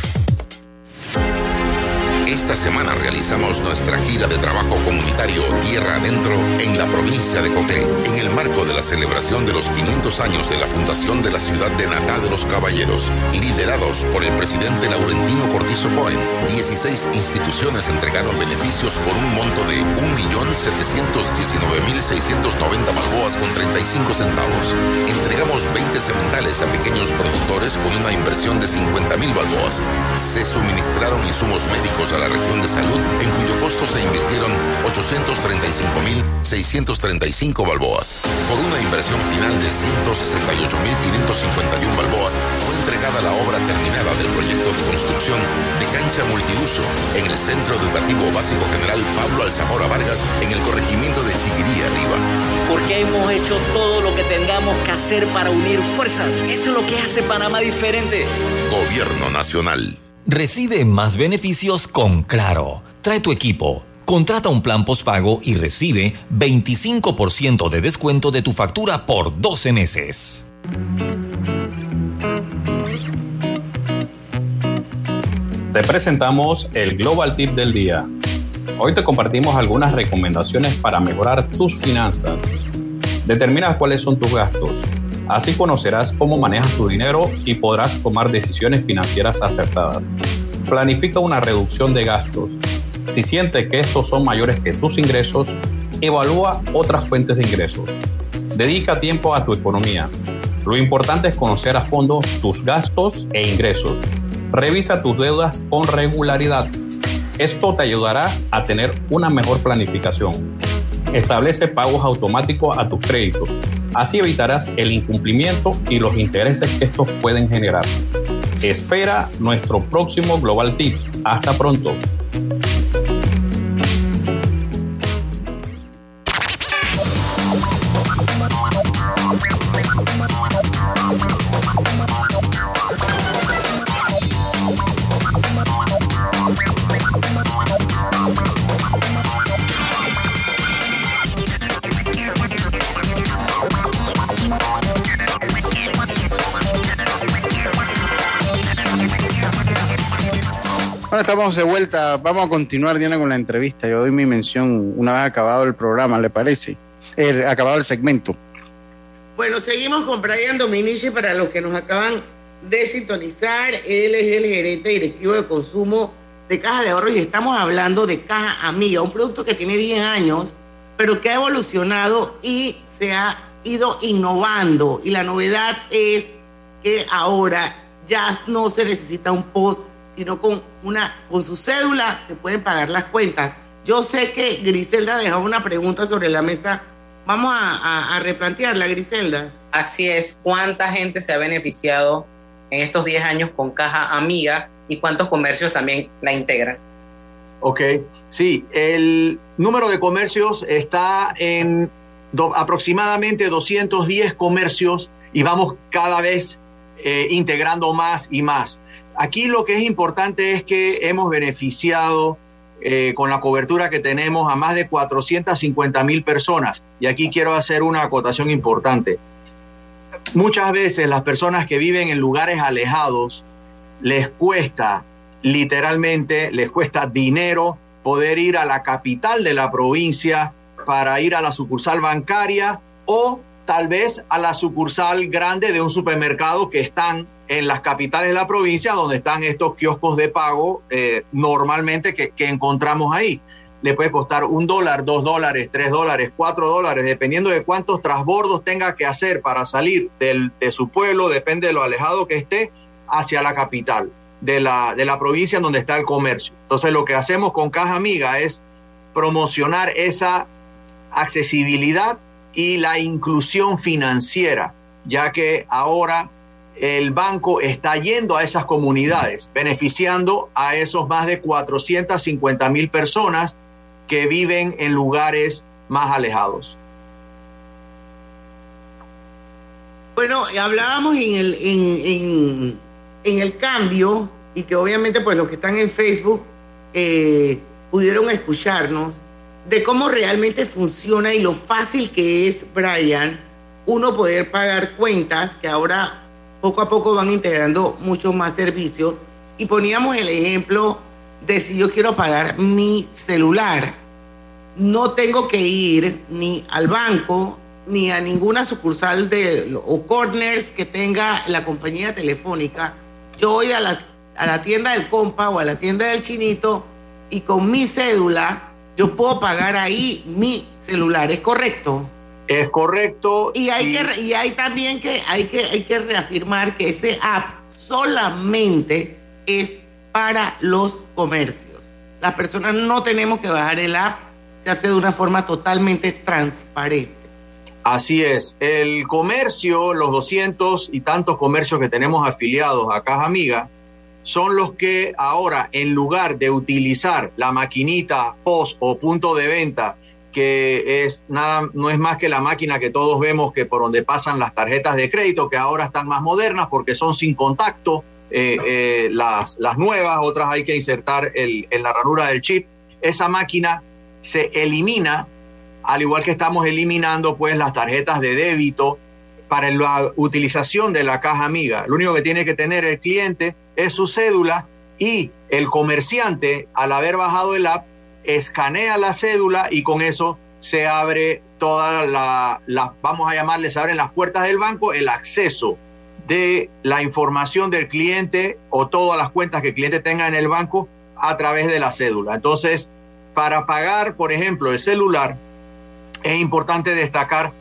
Esta 2.31 2.55
semana 2.55 2.95
realizamos 2.95 3.59
nuestra 3.59 3.99
gira 3.99 4.25
de 4.25 4.37
trabajo 4.37 4.81
comunitario 4.85 5.43
Tierra 5.59 5.97
Adentro 5.97 6.33
en 6.61 6.77
la 6.77 6.87
provincia 6.87 7.41
de 7.41 7.53
Coclé, 7.53 7.83
en 7.83 8.15
el 8.15 8.29
marco 8.29 8.63
de 8.63 8.73
la 8.73 8.81
celebración 8.81 9.45
de 9.45 9.51
los 9.51 9.69
500 9.69 10.21
años 10.21 10.49
de 10.49 10.57
la 10.57 10.65
fundación 10.65 11.21
de 11.21 11.29
la 11.29 11.41
ciudad 11.41 11.69
de 11.71 11.87
Natal 11.87 12.21
de 12.21 12.29
los 12.29 12.45
Caballeros, 12.45 13.11
liderados 13.33 14.05
por 14.13 14.23
el 14.23 14.33
presidente 14.37 14.89
Laurentino 14.89 15.49
Cortizo 15.49 15.93
Cohen. 15.93 16.17
16 16.47 17.09
instituciones 17.11 17.89
entregaron 17.89 18.39
beneficios 18.39 18.97
por 18.99 19.13
un 19.13 19.35
monto 19.35 19.65
de 19.67 19.83
1.719.690 19.99 22.95
balboas 22.95 23.35
con 23.35 23.53
35 23.53 24.13
centavos. 24.13 24.73
Entregamos 25.05 25.67
20 25.73 25.99
sementales 25.99 26.61
a 26.61 26.71
pequeños 26.71 27.11
productores 27.11 27.75
con 27.75 27.93
una 27.97 28.13
inversión 28.13 28.57
de 28.57 28.67
50.000 28.67 29.35
balboas. 29.35 29.83
Se 30.17 30.45
suministraron 30.45 31.27
insumos 31.27 31.67
médicos 31.67 32.13
a 32.13 32.20
la 32.21 32.29
región 32.29 32.61
de 32.61 32.69
salud, 32.69 33.01
en 33.19 33.31
cuyo 33.31 33.59
costo 33.59 33.83
se 33.87 33.99
invirtieron 33.99 34.51
835.635 34.85 37.67
balboas. 37.67 38.15
Por 38.47 38.59
una 38.61 38.79
inversión 38.79 39.19
final 39.33 39.57
de 39.57 39.65
168.551 39.65 41.97
balboas, 41.97 42.37
fue 42.61 42.77
entregada 42.77 43.25
la 43.25 43.33
obra 43.41 43.57
terminada 43.57 44.13
del 44.21 44.29
proyecto 44.37 44.69
de 44.69 44.85
construcción 44.93 45.41
de 45.81 45.89
cancha 45.89 46.21
multiuso 46.25 46.83
en 47.17 47.25
el 47.25 47.37
Centro 47.37 47.73
Educativo 47.73 48.31
Básico 48.31 48.67
General 48.69 49.01
Pablo 49.17 49.41
Alzamora 49.41 49.87
Vargas, 49.87 50.23
en 50.43 50.51
el 50.51 50.61
corregimiento 50.61 51.23
de 51.23 51.33
Chiguiría 51.33 51.87
Arriba. 51.89 52.17
Porque 52.69 53.01
hemos 53.01 53.31
hecho 53.31 53.57
todo 53.73 54.01
lo 54.01 54.15
que 54.15 54.23
tengamos 54.25 54.77
que 54.85 54.91
hacer 54.91 55.25
para 55.33 55.49
unir 55.49 55.81
fuerzas. 55.97 56.29
Eso 56.49 56.69
es 56.69 56.75
lo 56.77 56.85
que 56.85 56.99
hace 56.99 57.23
Panamá 57.23 57.61
diferente. 57.61 58.27
Gobierno 58.69 59.31
Nacional. 59.31 59.97
Recibe 60.25 60.85
más 60.85 61.17
beneficios 61.17 61.87
con 61.87 62.23
Claro. 62.23 62.81
Trae 63.01 63.19
tu 63.19 63.31
equipo 63.31 63.83
Contrata 64.11 64.49
un 64.49 64.61
plan 64.61 64.83
postpago 64.83 65.39
y 65.41 65.53
recibe 65.53 66.13
25% 66.37 67.69
de 67.69 67.79
descuento 67.79 68.29
de 68.29 68.41
tu 68.41 68.51
factura 68.51 69.05
por 69.05 69.39
12 69.39 69.71
meses. 69.71 70.45
Te 75.71 75.81
presentamos 75.83 76.69
el 76.73 76.97
Global 76.97 77.31
Tip 77.31 77.51
del 77.51 77.71
día. 77.71 78.05
Hoy 78.77 78.93
te 78.93 79.01
compartimos 79.01 79.55
algunas 79.55 79.93
recomendaciones 79.93 80.75
para 80.75 80.99
mejorar 80.99 81.49
tus 81.49 81.79
finanzas. 81.79 82.37
Determina 83.25 83.77
cuáles 83.77 84.01
son 84.01 84.19
tus 84.19 84.33
gastos. 84.33 84.81
Así 85.31 85.53
conocerás 85.53 86.11
cómo 86.11 86.37
manejas 86.37 86.75
tu 86.75 86.89
dinero 86.89 87.21
y 87.45 87.53
podrás 87.53 87.97
tomar 88.03 88.29
decisiones 88.31 88.85
financieras 88.85 89.41
acertadas. 89.41 90.09
Planifica 90.67 91.19
una 91.19 91.39
reducción 91.39 91.93
de 91.93 92.03
gastos. 92.03 92.57
Si 93.07 93.23
sientes 93.23 93.69
que 93.69 93.79
estos 93.79 94.09
son 94.09 94.25
mayores 94.25 94.59
que 94.59 94.71
tus 94.71 94.97
ingresos, 94.97 95.55
evalúa 96.01 96.61
otras 96.73 97.07
fuentes 97.07 97.37
de 97.37 97.47
ingresos. 97.47 97.89
Dedica 98.57 98.99
tiempo 98.99 99.33
a 99.33 99.45
tu 99.45 99.53
economía. 99.53 100.09
Lo 100.65 100.75
importante 100.75 101.29
es 101.29 101.37
conocer 101.37 101.77
a 101.77 101.85
fondo 101.85 102.19
tus 102.41 102.63
gastos 102.65 103.25
e 103.31 103.49
ingresos 103.49 104.01
Revisa 104.51 105.01
tus 105.01 105.17
deudas 105.17 105.63
con 105.69 105.87
regularidad. 105.87 106.67
Esto 107.37 107.73
te 107.73 107.83
ayudará 107.83 108.29
a 108.51 108.65
tener 108.65 108.93
una 109.09 109.29
mejor 109.29 109.59
planificación. 109.59 110.33
Establece 111.13 111.69
pagos 111.69 112.03
automáticos 112.03 112.77
a 112.77 112.89
tus 112.89 112.99
créditos. 112.99 113.47
Así 113.95 114.19
evitarás 114.19 114.71
el 114.77 114.91
incumplimiento 114.91 115.71
y 115.89 115.99
los 115.99 116.17
intereses 116.17 116.71
que 116.77 116.85
estos 116.85 117.09
pueden 117.21 117.49
generar. 117.49 117.85
Espera 118.61 119.29
nuestro 119.39 119.83
próximo 119.83 120.39
Global 120.39 120.77
Tip. 120.77 120.95
Hasta 121.23 121.53
pronto. 121.57 121.95
Estamos 151.21 151.55
de 151.55 151.63
vuelta. 151.63 152.17
Vamos 152.17 152.45
a 152.45 152.49
continuar, 152.49 152.97
Diana, 152.97 153.17
con 153.17 153.29
la 153.29 153.35
entrevista. 153.35 153.87
Yo 153.87 153.99
doy 153.99 154.11
mi 154.11 154.25
mención 154.25 154.93
una 154.97 155.13
vez 155.13 155.21
acabado 155.21 155.63
el 155.63 155.75
programa, 155.75 156.19
¿le 156.19 156.29
parece? 156.29 156.75
Eh, 157.15 157.45
acabado 157.47 157.77
el 157.77 157.85
segmento. 157.85 158.35
Bueno, 159.37 159.59
seguimos 159.59 160.03
con 160.03 160.21
Brian 160.21 160.57
Dominici 160.57 161.11
para 161.11 161.33
los 161.35 161.49
que 161.49 161.61
nos 161.61 161.75
acaban 161.75 162.21
de 162.67 162.87
sintonizar. 162.87 163.73
Él 163.73 164.15
es 164.15 164.37
el 164.37 164.45
gerente 164.45 164.89
directivo 164.89 165.33
de 165.33 165.45
consumo 165.45 166.11
de 166.49 166.59
Caja 166.59 166.81
de 166.81 166.89
Ahorros 166.89 167.11
y 167.11 167.19
estamos 167.19 167.57
hablando 167.57 168.07
de 168.07 168.21
Caja 168.21 168.67
Amiga, 168.67 169.01
un 169.01 169.11
producto 169.11 169.45
que 169.45 169.53
tiene 169.53 169.77
10 169.77 170.03
años, 170.03 170.53
pero 170.97 171.21
que 171.21 171.29
ha 171.29 171.35
evolucionado 171.35 172.35
y 172.41 172.77
se 172.87 173.13
ha 173.13 173.37
ido 173.63 173.99
innovando. 174.01 175.01
Y 175.03 175.11
la 175.11 175.23
novedad 175.23 175.77
es 175.91 176.25
que 176.81 177.05
ahora 177.11 177.75
ya 178.07 178.37
no 178.47 178.71
se 178.71 178.85
necesita 178.85 179.31
un 179.31 179.43
post 179.43 179.90
sino 180.21 180.39
con, 180.39 180.61
una, 180.83 181.15
con 181.31 181.41
su 181.41 181.55
cédula 181.55 182.21
se 182.27 182.35
pueden 182.35 182.61
pagar 182.61 182.89
las 182.89 183.05
cuentas. 183.05 183.53
Yo 183.83 184.03
sé 184.03 184.33
que 184.33 184.57
Griselda 184.57 185.17
dejó 185.17 185.39
una 185.39 185.63
pregunta 185.63 186.05
sobre 186.05 186.29
la 186.29 186.43
mesa. 186.43 186.83
Vamos 187.25 187.51
a, 187.51 188.15
a, 188.15 188.19
replantearla, 188.19 188.85
Griselda. 188.85 189.51
Así 189.71 190.07
es. 190.07 190.37
¿Cuánta 190.43 190.89
gente 190.89 191.21
se 191.21 191.33
ha 191.33 191.39
beneficiado 191.39 192.27
en 192.69 192.81
estos 192.81 193.03
10 193.03 193.23
años 193.23 193.49
con 193.55 193.71
Caja 193.71 194.15
Amiga 194.15 194.69
y 194.87 194.99
cuántos 194.99 195.27
comercios 195.27 195.73
también 195.73 196.07
la 196.21 196.33
integran? 196.33 196.77
Ok, 197.61 197.81
sí, 198.29 198.63
el 198.73 199.39
número 199.57 199.89
de 199.89 199.99
comercios 199.99 200.63
está 200.69 201.33
en 201.35 201.89
aproximadamente 202.55 203.49
210 203.49 204.35
comercios 204.35 205.09
y 205.33 205.41
vamos 205.41 205.73
cada 205.89 206.21
vez 206.21 206.59
eh, 207.03 207.25
integrando 207.31 207.91
más 207.91 208.27
y 208.29 208.43
más. 208.43 208.79
Aquí 209.21 209.45
lo 209.45 209.65
que 209.65 209.75
es 209.75 209.83
importante 209.83 210.53
es 210.53 210.63
que 210.63 211.07
hemos 211.07 211.29
beneficiado 211.29 212.39
eh, 212.81 213.13
con 213.15 213.29
la 213.29 213.39
cobertura 213.39 213.91
que 213.91 213.99
tenemos 213.99 214.51
a 214.51 214.55
más 214.55 214.73
de 214.73 214.87
450 214.87 216.03
mil 216.03 216.23
personas. 216.23 216.81
Y 216.99 217.05
aquí 217.05 217.29
quiero 217.29 217.53
hacer 217.53 217.83
una 217.83 218.01
acotación 218.01 218.49
importante. 218.49 219.19
Muchas 220.33 220.71
veces 220.71 221.07
las 221.07 221.21
personas 221.21 221.67
que 221.67 221.77
viven 221.77 222.09
en 222.09 222.17
lugares 222.17 222.59
alejados 222.61 223.45
les 224.01 224.27
cuesta, 224.27 225.03
literalmente, 225.43 226.51
les 226.51 226.71
cuesta 226.71 227.05
dinero 227.05 227.77
poder 228.01 228.39
ir 228.39 228.57
a 228.57 228.65
la 228.65 228.81
capital 228.81 229.43
de 229.43 229.53
la 229.53 229.71
provincia 229.71 230.51
para 230.83 231.21
ir 231.21 231.35
a 231.35 231.43
la 231.43 231.51
sucursal 231.51 232.01
bancaria 232.01 232.79
o 233.05 233.39
tal 233.67 233.87
vez 233.87 234.23
a 234.29 234.39
la 234.39 234.55
sucursal 234.55 235.27
grande 235.27 235.71
de 235.73 235.79
un 235.79 235.91
supermercado 235.91 236.71
que 236.71 236.79
están 236.79 237.27
en 237.51 237.67
las 237.67 237.81
capitales 237.81 238.29
de 238.29 238.33
la 238.33 238.47
provincia, 238.47 238.93
donde 238.93 239.17
están 239.17 239.43
estos 239.43 239.75
kioscos 239.75 240.15
de 240.15 240.29
pago 240.29 240.83
eh, 240.89 241.25
normalmente 241.33 242.13
que, 242.13 242.31
encontramos 242.45 243.13
ahí. 243.13 243.41
Le 243.81 243.93
puede 243.93 244.09
costar 244.09 244.45
un 244.45 244.67
dólar, 244.67 245.03
dos 245.03 245.25
dólares, 245.25 245.67
tres 245.69 245.91
dólares, 245.91 246.31
cuatro 246.33 246.69
dólares, 246.69 247.03
dependiendo 247.03 247.49
de 247.49 247.63
cuántos 247.63 248.01
transbordos 248.01 248.63
tenga 248.63 248.95
que 248.95 249.05
hacer 249.05 249.41
para 249.41 249.65
salir 249.65 250.09
de 250.17 250.71
su 250.71 250.87
pueblo, 250.87 251.27
depende 251.27 251.67
de 251.67 251.73
lo 251.73 251.83
alejado 251.83 252.25
que 252.25 252.35
esté, 252.35 252.71
hacia 253.09 253.41
la 253.41 253.53
capital 253.53 254.09
de 254.39 254.61
la, 254.61 254.95
de 254.95 255.03
la 255.03 255.19
provincia 255.19 255.59
donde 255.59 255.79
está 255.79 255.97
el 255.97 256.05
comercio. 256.05 256.53
Entonces 256.61 256.93
lo 256.93 257.03
que 257.03 257.15
hacemos 257.15 257.51
con 257.51 257.69
Caja 257.69 257.95
Amiga 257.95 258.39
es 258.39 258.61
promocionar 259.13 259.89
esa 259.97 260.47
accesibilidad 261.11 262.17
y 262.53 262.77
la 262.77 262.97
inclusión 262.97 263.77
financiera, 263.77 264.73
ya 265.03 265.33
que 265.33 265.65
ahora 265.67 266.29
el 266.81 267.11
banco 267.11 267.61
está 267.61 267.95
yendo 267.97 268.35
a 268.35 268.43
esas 268.43 268.65
comunidades, 268.65 269.51
beneficiando 269.53 270.49
a 270.55 270.75
esos 270.75 271.07
más 271.07 271.27
de 271.27 271.39
450 271.39 272.69
mil 272.69 272.89
personas 272.89 273.55
que 274.07 274.25
viven 274.25 274.75
en 274.79 274.91
lugares 274.91 275.63
más 275.89 276.11
alejados. 276.11 276.75
Bueno, 280.15 280.43
hablábamos 280.59 281.17
en 281.17 282.79
el, 283.23 283.57
cambio 283.57 284.27
y 284.55 284.63
que 284.63 284.75
obviamente 284.75 285.21
pues 285.21 285.37
los 285.37 285.47
que 285.47 285.55
están 285.55 285.77
en 285.77 285.89
Facebook 285.89 286.41
eh, 286.95 287.59
pudieron 287.91 288.27
escucharnos 288.31 289.15
de 289.69 289.83
cómo 289.83 290.09
realmente 290.09 290.65
funciona 290.65 291.31
y 291.31 291.41
lo 291.41 291.53
fácil 291.53 292.09
que 292.09 292.47
es, 292.47 292.65
Brian, 292.73 293.39
uno 293.85 294.15
poder 294.15 294.49
pagar 294.49 294.95
cuentas 294.95 295.55
que 295.57 295.67
ahora 295.67 296.21
poco 296.61 296.81
a 296.81 296.87
poco 296.87 297.15
van 297.15 297.29
integrando 297.29 297.97
muchos 298.01 298.33
más 298.33 298.55
servicios 298.55 299.19
y 299.57 299.65
poníamos 299.65 300.15
el 300.15 300.29
ejemplo 300.29 300.99
de 301.45 301.59
si 301.59 301.75
yo 301.75 301.91
quiero 301.91 302.15
pagar 302.15 302.59
mi 302.59 303.07
celular, 303.11 303.95
no 304.77 305.11
tengo 305.11 305.47
que 305.47 305.59
ir 305.59 306.21
ni 306.29 306.63
al 306.69 306.87
banco 306.87 307.57
ni 307.87 308.11
a 308.11 308.21
ninguna 308.21 308.63
sucursal 308.63 309.29
de 309.29 309.75
o 309.85 310.03
corners 310.03 310.69
que 310.69 310.85
tenga 310.85 311.43
la 311.47 311.65
compañía 311.65 312.13
telefónica. 312.13 312.93
Yo 313.37 313.51
voy 313.51 313.71
a 313.71 313.79
la, 313.79 314.05
a 314.37 314.45
la 314.45 314.61
tienda 314.61 314.91
del 314.91 315.09
compa 315.09 315.49
o 315.49 315.59
a 315.59 315.65
la 315.65 315.77
tienda 315.77 316.05
del 316.07 316.21
chinito 316.21 316.85
y 317.29 317.41
con 317.41 317.71
mi 317.71 317.87
cédula 317.87 318.69
yo 318.95 319.15
puedo 319.15 319.39
pagar 319.39 319.77
ahí 319.77 320.23
mi 320.27 320.67
celular, 320.79 321.31
¿es 321.31 321.39
correcto? 321.39 322.07
Es 322.51 322.69
correcto. 322.69 323.53
Y 323.55 323.69
hay, 323.69 323.93
que, 323.93 324.21
y 324.21 324.33
hay 324.33 324.51
también 324.51 324.99
que 324.99 325.21
hay, 325.25 325.45
que 325.45 325.63
hay 325.63 325.83
que 325.83 325.99
reafirmar 325.99 326.75
que 326.75 326.89
ese 326.89 327.17
app 327.21 327.45
solamente 327.73 329.17
es 329.45 329.71
para 330.11 330.57
los 330.59 331.05
comercios. 331.15 331.89
Las 332.19 332.33
personas 332.33 332.73
no 332.73 333.03
tenemos 333.03 333.39
que 333.39 333.47
bajar 333.47 333.79
el 333.79 333.95
app, 333.95 334.19
se 334.59 334.69
hace 334.69 334.89
de 334.89 334.93
una 334.93 335.13
forma 335.13 335.45
totalmente 335.45 336.11
transparente. 336.11 337.15
Así 337.83 338.21
es, 338.21 338.57
el 338.59 339.07
comercio, 339.07 339.93
los 339.93 340.11
200 340.11 340.89
y 340.91 341.01
tantos 341.01 341.37
comercios 341.37 341.79
que 341.79 341.87
tenemos 341.87 342.27
afiliados 342.27 342.89
a 342.91 343.01
Caja 343.01 343.25
Amiga, 343.25 343.69
son 344.23 344.57
los 344.57 344.73
que 344.73 345.13
ahora, 345.17 345.69
en 345.71 345.93
lugar 345.93 346.37
de 346.37 346.51
utilizar 346.51 347.31
la 347.37 347.53
maquinita 347.53 348.35
post 348.43 348.75
o 348.81 348.97
punto 348.99 349.33
de 349.35 349.47
venta 349.47 349.95
que 350.31 351.05
es 351.05 351.25
nada, 351.27 351.69
no 351.73 351.89
es 351.89 351.99
más 351.99 352.17
que 352.17 352.29
la 352.29 352.41
máquina 352.41 352.79
que 352.79 352.89
todos 352.89 353.19
vemos 353.19 353.53
que 353.53 353.65
por 353.65 353.81
donde 353.81 354.03
pasan 354.03 354.39
las 354.39 354.53
tarjetas 354.55 354.95
de 354.95 355.09
crédito, 355.09 355.49
que 355.49 355.57
ahora 355.57 355.85
están 355.85 356.07
más 356.07 356.21
modernas 356.21 356.67
porque 356.69 356.95
son 356.95 357.13
sin 357.13 357.35
contacto, 357.35 358.03
eh, 358.29 358.57
eh, 358.65 359.09
las, 359.11 359.57
las 359.59 359.77
nuevas, 359.77 360.19
otras 360.21 360.49
hay 360.49 360.63
que 360.63 360.75
insertar 360.75 361.31
el, 361.35 361.67
en 361.69 361.83
la 361.83 361.93
ranura 361.93 362.27
del 362.27 362.41
chip. 362.41 362.65
Esa 363.01 363.27
máquina 363.27 363.83
se 364.21 364.51
elimina, 364.53 365.27
al 365.83 366.01
igual 366.01 366.23
que 366.23 366.31
estamos 366.31 366.65
eliminando 366.65 367.35
pues 367.35 367.57
las 367.57 367.73
tarjetas 367.73 368.21
de 368.21 368.35
débito 368.35 368.97
para 369.49 369.69
la 369.69 370.13
utilización 370.15 370.93
de 370.93 371.03
la 371.03 371.19
caja 371.19 371.43
amiga. 371.43 371.83
Lo 371.87 371.95
único 371.95 372.13
que 372.13 372.21
tiene 372.21 372.45
que 372.45 372.53
tener 372.53 372.85
el 372.85 372.99
cliente 372.99 373.53
es 373.75 373.91
su 373.91 374.07
cédula 374.07 374.65
y 374.97 375.31
el 375.49 375.65
comerciante, 375.65 376.69
al 376.73 376.93
haber 376.93 377.17
bajado 377.17 377.55
el 377.55 377.67
app, 377.67 377.85
escanea 378.23 378.97
la 378.97 379.13
cédula 379.13 379.67
y 379.71 379.83
con 379.83 380.01
eso 380.01 380.37
se 380.59 380.87
abre 380.87 381.41
toda 381.57 382.05
la, 382.05 382.61
la, 382.67 382.93
vamos 383.01 383.31
a 383.31 383.35
llamarle, 383.35 383.71
se 383.71 383.79
abren 383.79 383.97
las 383.97 384.11
puertas 384.11 384.43
del 384.43 384.57
banco, 384.57 384.93
el 384.93 385.09
acceso 385.09 385.77
de 386.27 386.69
la 386.83 387.01
información 387.01 387.71
del 387.71 387.87
cliente 387.87 388.57
o 388.69 388.87
todas 388.87 389.17
las 389.17 389.31
cuentas 389.31 389.61
que 389.61 389.69
el 389.69 389.73
cliente 389.73 389.99
tenga 389.99 390.27
en 390.27 390.35
el 390.35 390.47
banco 390.47 390.87
a 391.15 391.35
través 391.37 391.67
de 391.67 391.79
la 391.79 391.91
cédula. 391.91 392.35
Entonces, 392.35 392.89
para 393.33 393.65
pagar, 393.65 394.15
por 394.15 394.31
ejemplo, 394.31 394.71
el 394.71 394.79
celular, 394.79 395.37
es 396.23 396.39
importante 396.39 396.93
destacar 396.93 397.51